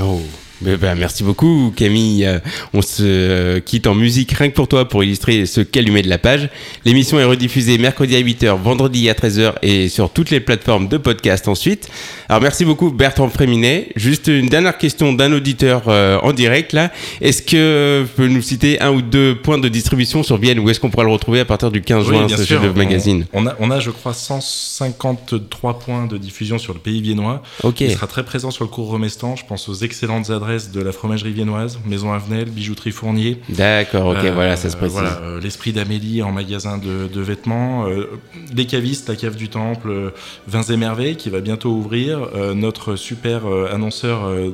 Oh, 0.00 0.20
ben, 0.60 0.76
ben, 0.76 0.94
merci 0.94 1.22
beaucoup 1.24 1.72
Camille. 1.74 2.26
Euh, 2.26 2.38
On 2.74 2.82
se 2.82 3.02
euh, 3.02 3.60
quitte 3.60 3.86
en 3.86 3.94
musique 3.94 4.32
rien 4.32 4.50
que 4.50 4.54
pour 4.54 4.68
toi 4.68 4.88
pour 4.88 5.02
illustrer 5.02 5.46
ce 5.46 5.60
calumet 5.60 6.02
de 6.02 6.08
la 6.08 6.18
page. 6.18 6.48
L'émission 6.84 7.18
est 7.18 7.24
rediffusée 7.24 7.78
mercredi 7.78 8.14
à 8.16 8.20
8h, 8.20 8.60
vendredi 8.60 9.08
à 9.08 9.14
13h 9.14 9.54
et 9.62 9.88
sur 9.88 10.10
toutes 10.10 10.30
les 10.30 10.40
plateformes 10.40 10.88
de 10.88 10.98
podcast 10.98 11.48
ensuite. 11.48 11.88
Alors 12.28 12.42
merci 12.42 12.64
beaucoup 12.64 12.90
Bertrand 12.90 13.28
Fréminet. 13.28 13.88
Juste 13.96 14.26
une 14.28 14.48
dernière 14.48 14.76
question 14.78 15.12
d'un 15.12 15.32
auditeur 15.32 15.84
euh, 15.88 16.18
en 16.22 16.32
direct 16.32 16.72
là. 16.72 16.92
Est-ce 17.20 17.42
que 17.42 18.02
vous 18.02 18.08
pouvez 18.14 18.28
nous 18.28 18.42
citer 18.42 18.80
un 18.80 18.90
ou 18.90 19.02
deux 19.02 19.34
points 19.36 19.58
de 19.58 19.68
distribution 19.68 20.22
sur 20.22 20.36
Vienne? 20.36 20.58
Où 20.58 20.68
est-ce 20.68 20.78
qu'on 20.80 20.90
pourra 20.90 21.04
le 21.04 21.10
retrouver 21.10 21.40
à 21.40 21.44
partir 21.44 21.70
du 21.70 21.80
15 21.80 22.06
Oui, 22.08 22.16
juin 22.16 22.28
ce 22.28 22.36
sûr. 22.36 22.46
chef-d'œuvre 22.46 22.76
magazine? 22.76 23.24
On, 23.32 23.44
on 23.44 23.46
a, 23.48 23.56
on 23.60 23.70
a, 23.70 23.80
je 23.80 23.90
crois, 23.90 24.12
153 24.14 25.78
points 25.78 26.06
de 26.06 26.18
diffusion 26.18 26.58
sur 26.58 26.74
le 26.74 26.80
pays 26.80 27.00
viennois. 27.00 27.42
Ok. 27.62 27.80
Il 27.80 27.90
sera 27.92 28.06
très 28.06 28.24
présent 28.24 28.50
sur 28.50 28.64
le 28.64 28.70
cours 28.70 28.88
Romestan. 28.88 29.36
Je 29.36 29.44
pense 29.46 29.68
aux 29.68 29.74
excellentes 29.74 30.30
adresses 30.30 30.49
de 30.50 30.80
la 30.82 30.92
fromagerie 30.92 31.32
viennoise, 31.32 31.78
Maison 31.86 32.12
Avenel, 32.12 32.50
Bijouterie 32.50 32.90
Fournier. 32.90 33.38
D'accord, 33.48 34.08
ok, 34.08 34.24
Euh, 34.24 34.32
voilà, 34.32 34.56
ça 34.56 34.68
se 34.68 34.76
précise. 34.76 34.92
Voilà, 34.94 35.20
euh, 35.22 35.40
l'esprit 35.40 35.72
d'Amélie 35.72 36.22
en 36.22 36.32
magasin 36.32 36.78
de, 36.78 37.06
de 37.12 37.20
vêtements, 37.20 37.86
euh, 37.86 38.10
les 38.54 38.66
cavistes, 38.66 39.08
la 39.08 39.16
cave 39.16 39.36
du 39.36 39.48
Temple, 39.48 39.88
euh, 39.90 40.10
Vins 40.48 40.62
et 40.62 40.76
Merveilles 40.76 41.16
qui 41.16 41.30
va 41.30 41.40
bientôt 41.40 41.70
ouvrir, 41.70 42.28
euh, 42.34 42.54
notre 42.54 42.96
super 42.96 43.46
euh, 43.46 43.72
annonceur 43.72 44.24
euh, 44.26 44.50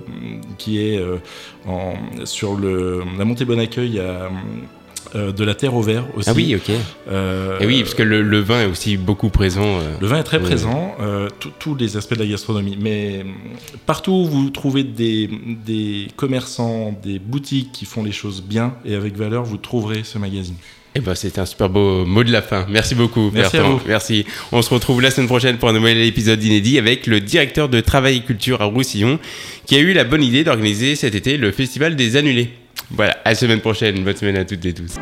qui 0.58 0.78
est 0.80 0.98
euh, 0.98 1.16
en, 1.66 1.94
sur 2.24 2.56
le, 2.56 3.02
la 3.18 3.24
montée 3.24 3.44
Bon 3.44 3.58
Accueil 3.58 3.98
à, 4.00 4.28
euh, 5.14 5.32
de 5.32 5.44
la 5.44 5.54
terre 5.54 5.74
au 5.74 5.82
verre 5.82 6.04
aussi. 6.16 6.28
Ah 6.28 6.32
oui, 6.34 6.54
ok. 6.56 6.74
Euh, 7.10 7.58
Et 7.60 7.66
oui, 7.66 7.82
parce 7.82 7.94
que 7.94 8.02
le, 8.02 8.22
le 8.22 8.40
vin 8.40 8.62
est 8.62 8.66
aussi 8.66 8.96
beaucoup 8.96 9.28
présent. 9.30 9.62
euh. 9.80 9.96
Le 10.00 10.06
vin 10.06 10.18
est 10.18 10.24
très 10.24 10.40
présent, 10.40 10.94
tous- 11.60 11.74
les 11.76 11.96
aspects 11.96 12.14
de 12.14 12.20
la 12.20 12.26
gastronomie. 12.26 12.76
Mais 12.80 13.24
partout 13.86 14.12
où 14.12 14.24
vous 14.26 14.50
trouvez 14.50 14.82
des, 14.84 15.28
des 15.64 16.08
commerçants, 16.16 16.98
des 17.02 17.18
boutiques 17.18 17.72
qui 17.72 17.84
font 17.84 18.02
les 18.02 18.12
choses 18.12 18.42
bien 18.42 18.74
et 18.84 18.94
avec 18.94 19.16
valeur, 19.16 19.44
vous 19.44 19.56
trouverez 19.58 20.02
ce 20.04 20.18
magazine. 20.18 20.54
Eh 20.98 21.00
ben, 21.00 21.14
c'était 21.14 21.40
un 21.40 21.44
super 21.46 21.68
beau 21.68 22.06
mot 22.06 22.24
de 22.24 22.32
la 22.32 22.40
fin. 22.40 22.64
Merci 22.70 22.94
beaucoup, 22.94 23.30
Merci 23.34 23.56
à 23.56 23.60
Bertrand. 23.60 23.76
vous. 23.76 23.82
Merci. 23.86 24.24
On 24.50 24.62
se 24.62 24.70
retrouve 24.72 25.02
la 25.02 25.10
semaine 25.10 25.26
prochaine 25.28 25.58
pour 25.58 25.68
un 25.68 25.74
nouvel 25.74 25.98
épisode 25.98 26.42
inédit 26.42 26.78
avec 26.78 27.06
le 27.06 27.20
directeur 27.20 27.68
de 27.68 27.80
Travail 27.82 28.16
et 28.16 28.20
Culture 28.20 28.62
à 28.62 28.64
Roussillon, 28.64 29.18
qui 29.66 29.76
a 29.76 29.80
eu 29.80 29.92
la 29.92 30.04
bonne 30.04 30.22
idée 30.22 30.42
d'organiser 30.42 30.96
cet 30.96 31.14
été 31.14 31.36
le 31.36 31.52
Festival 31.52 31.96
des 31.96 32.16
Annulés. 32.16 32.48
Voilà, 32.90 33.12
à 33.26 33.30
la 33.30 33.34
semaine 33.34 33.60
prochaine. 33.60 34.02
Bonne 34.04 34.16
semaine 34.16 34.36
à 34.38 34.46
toutes 34.46 34.64
et 34.64 34.72
tous. 34.72 34.90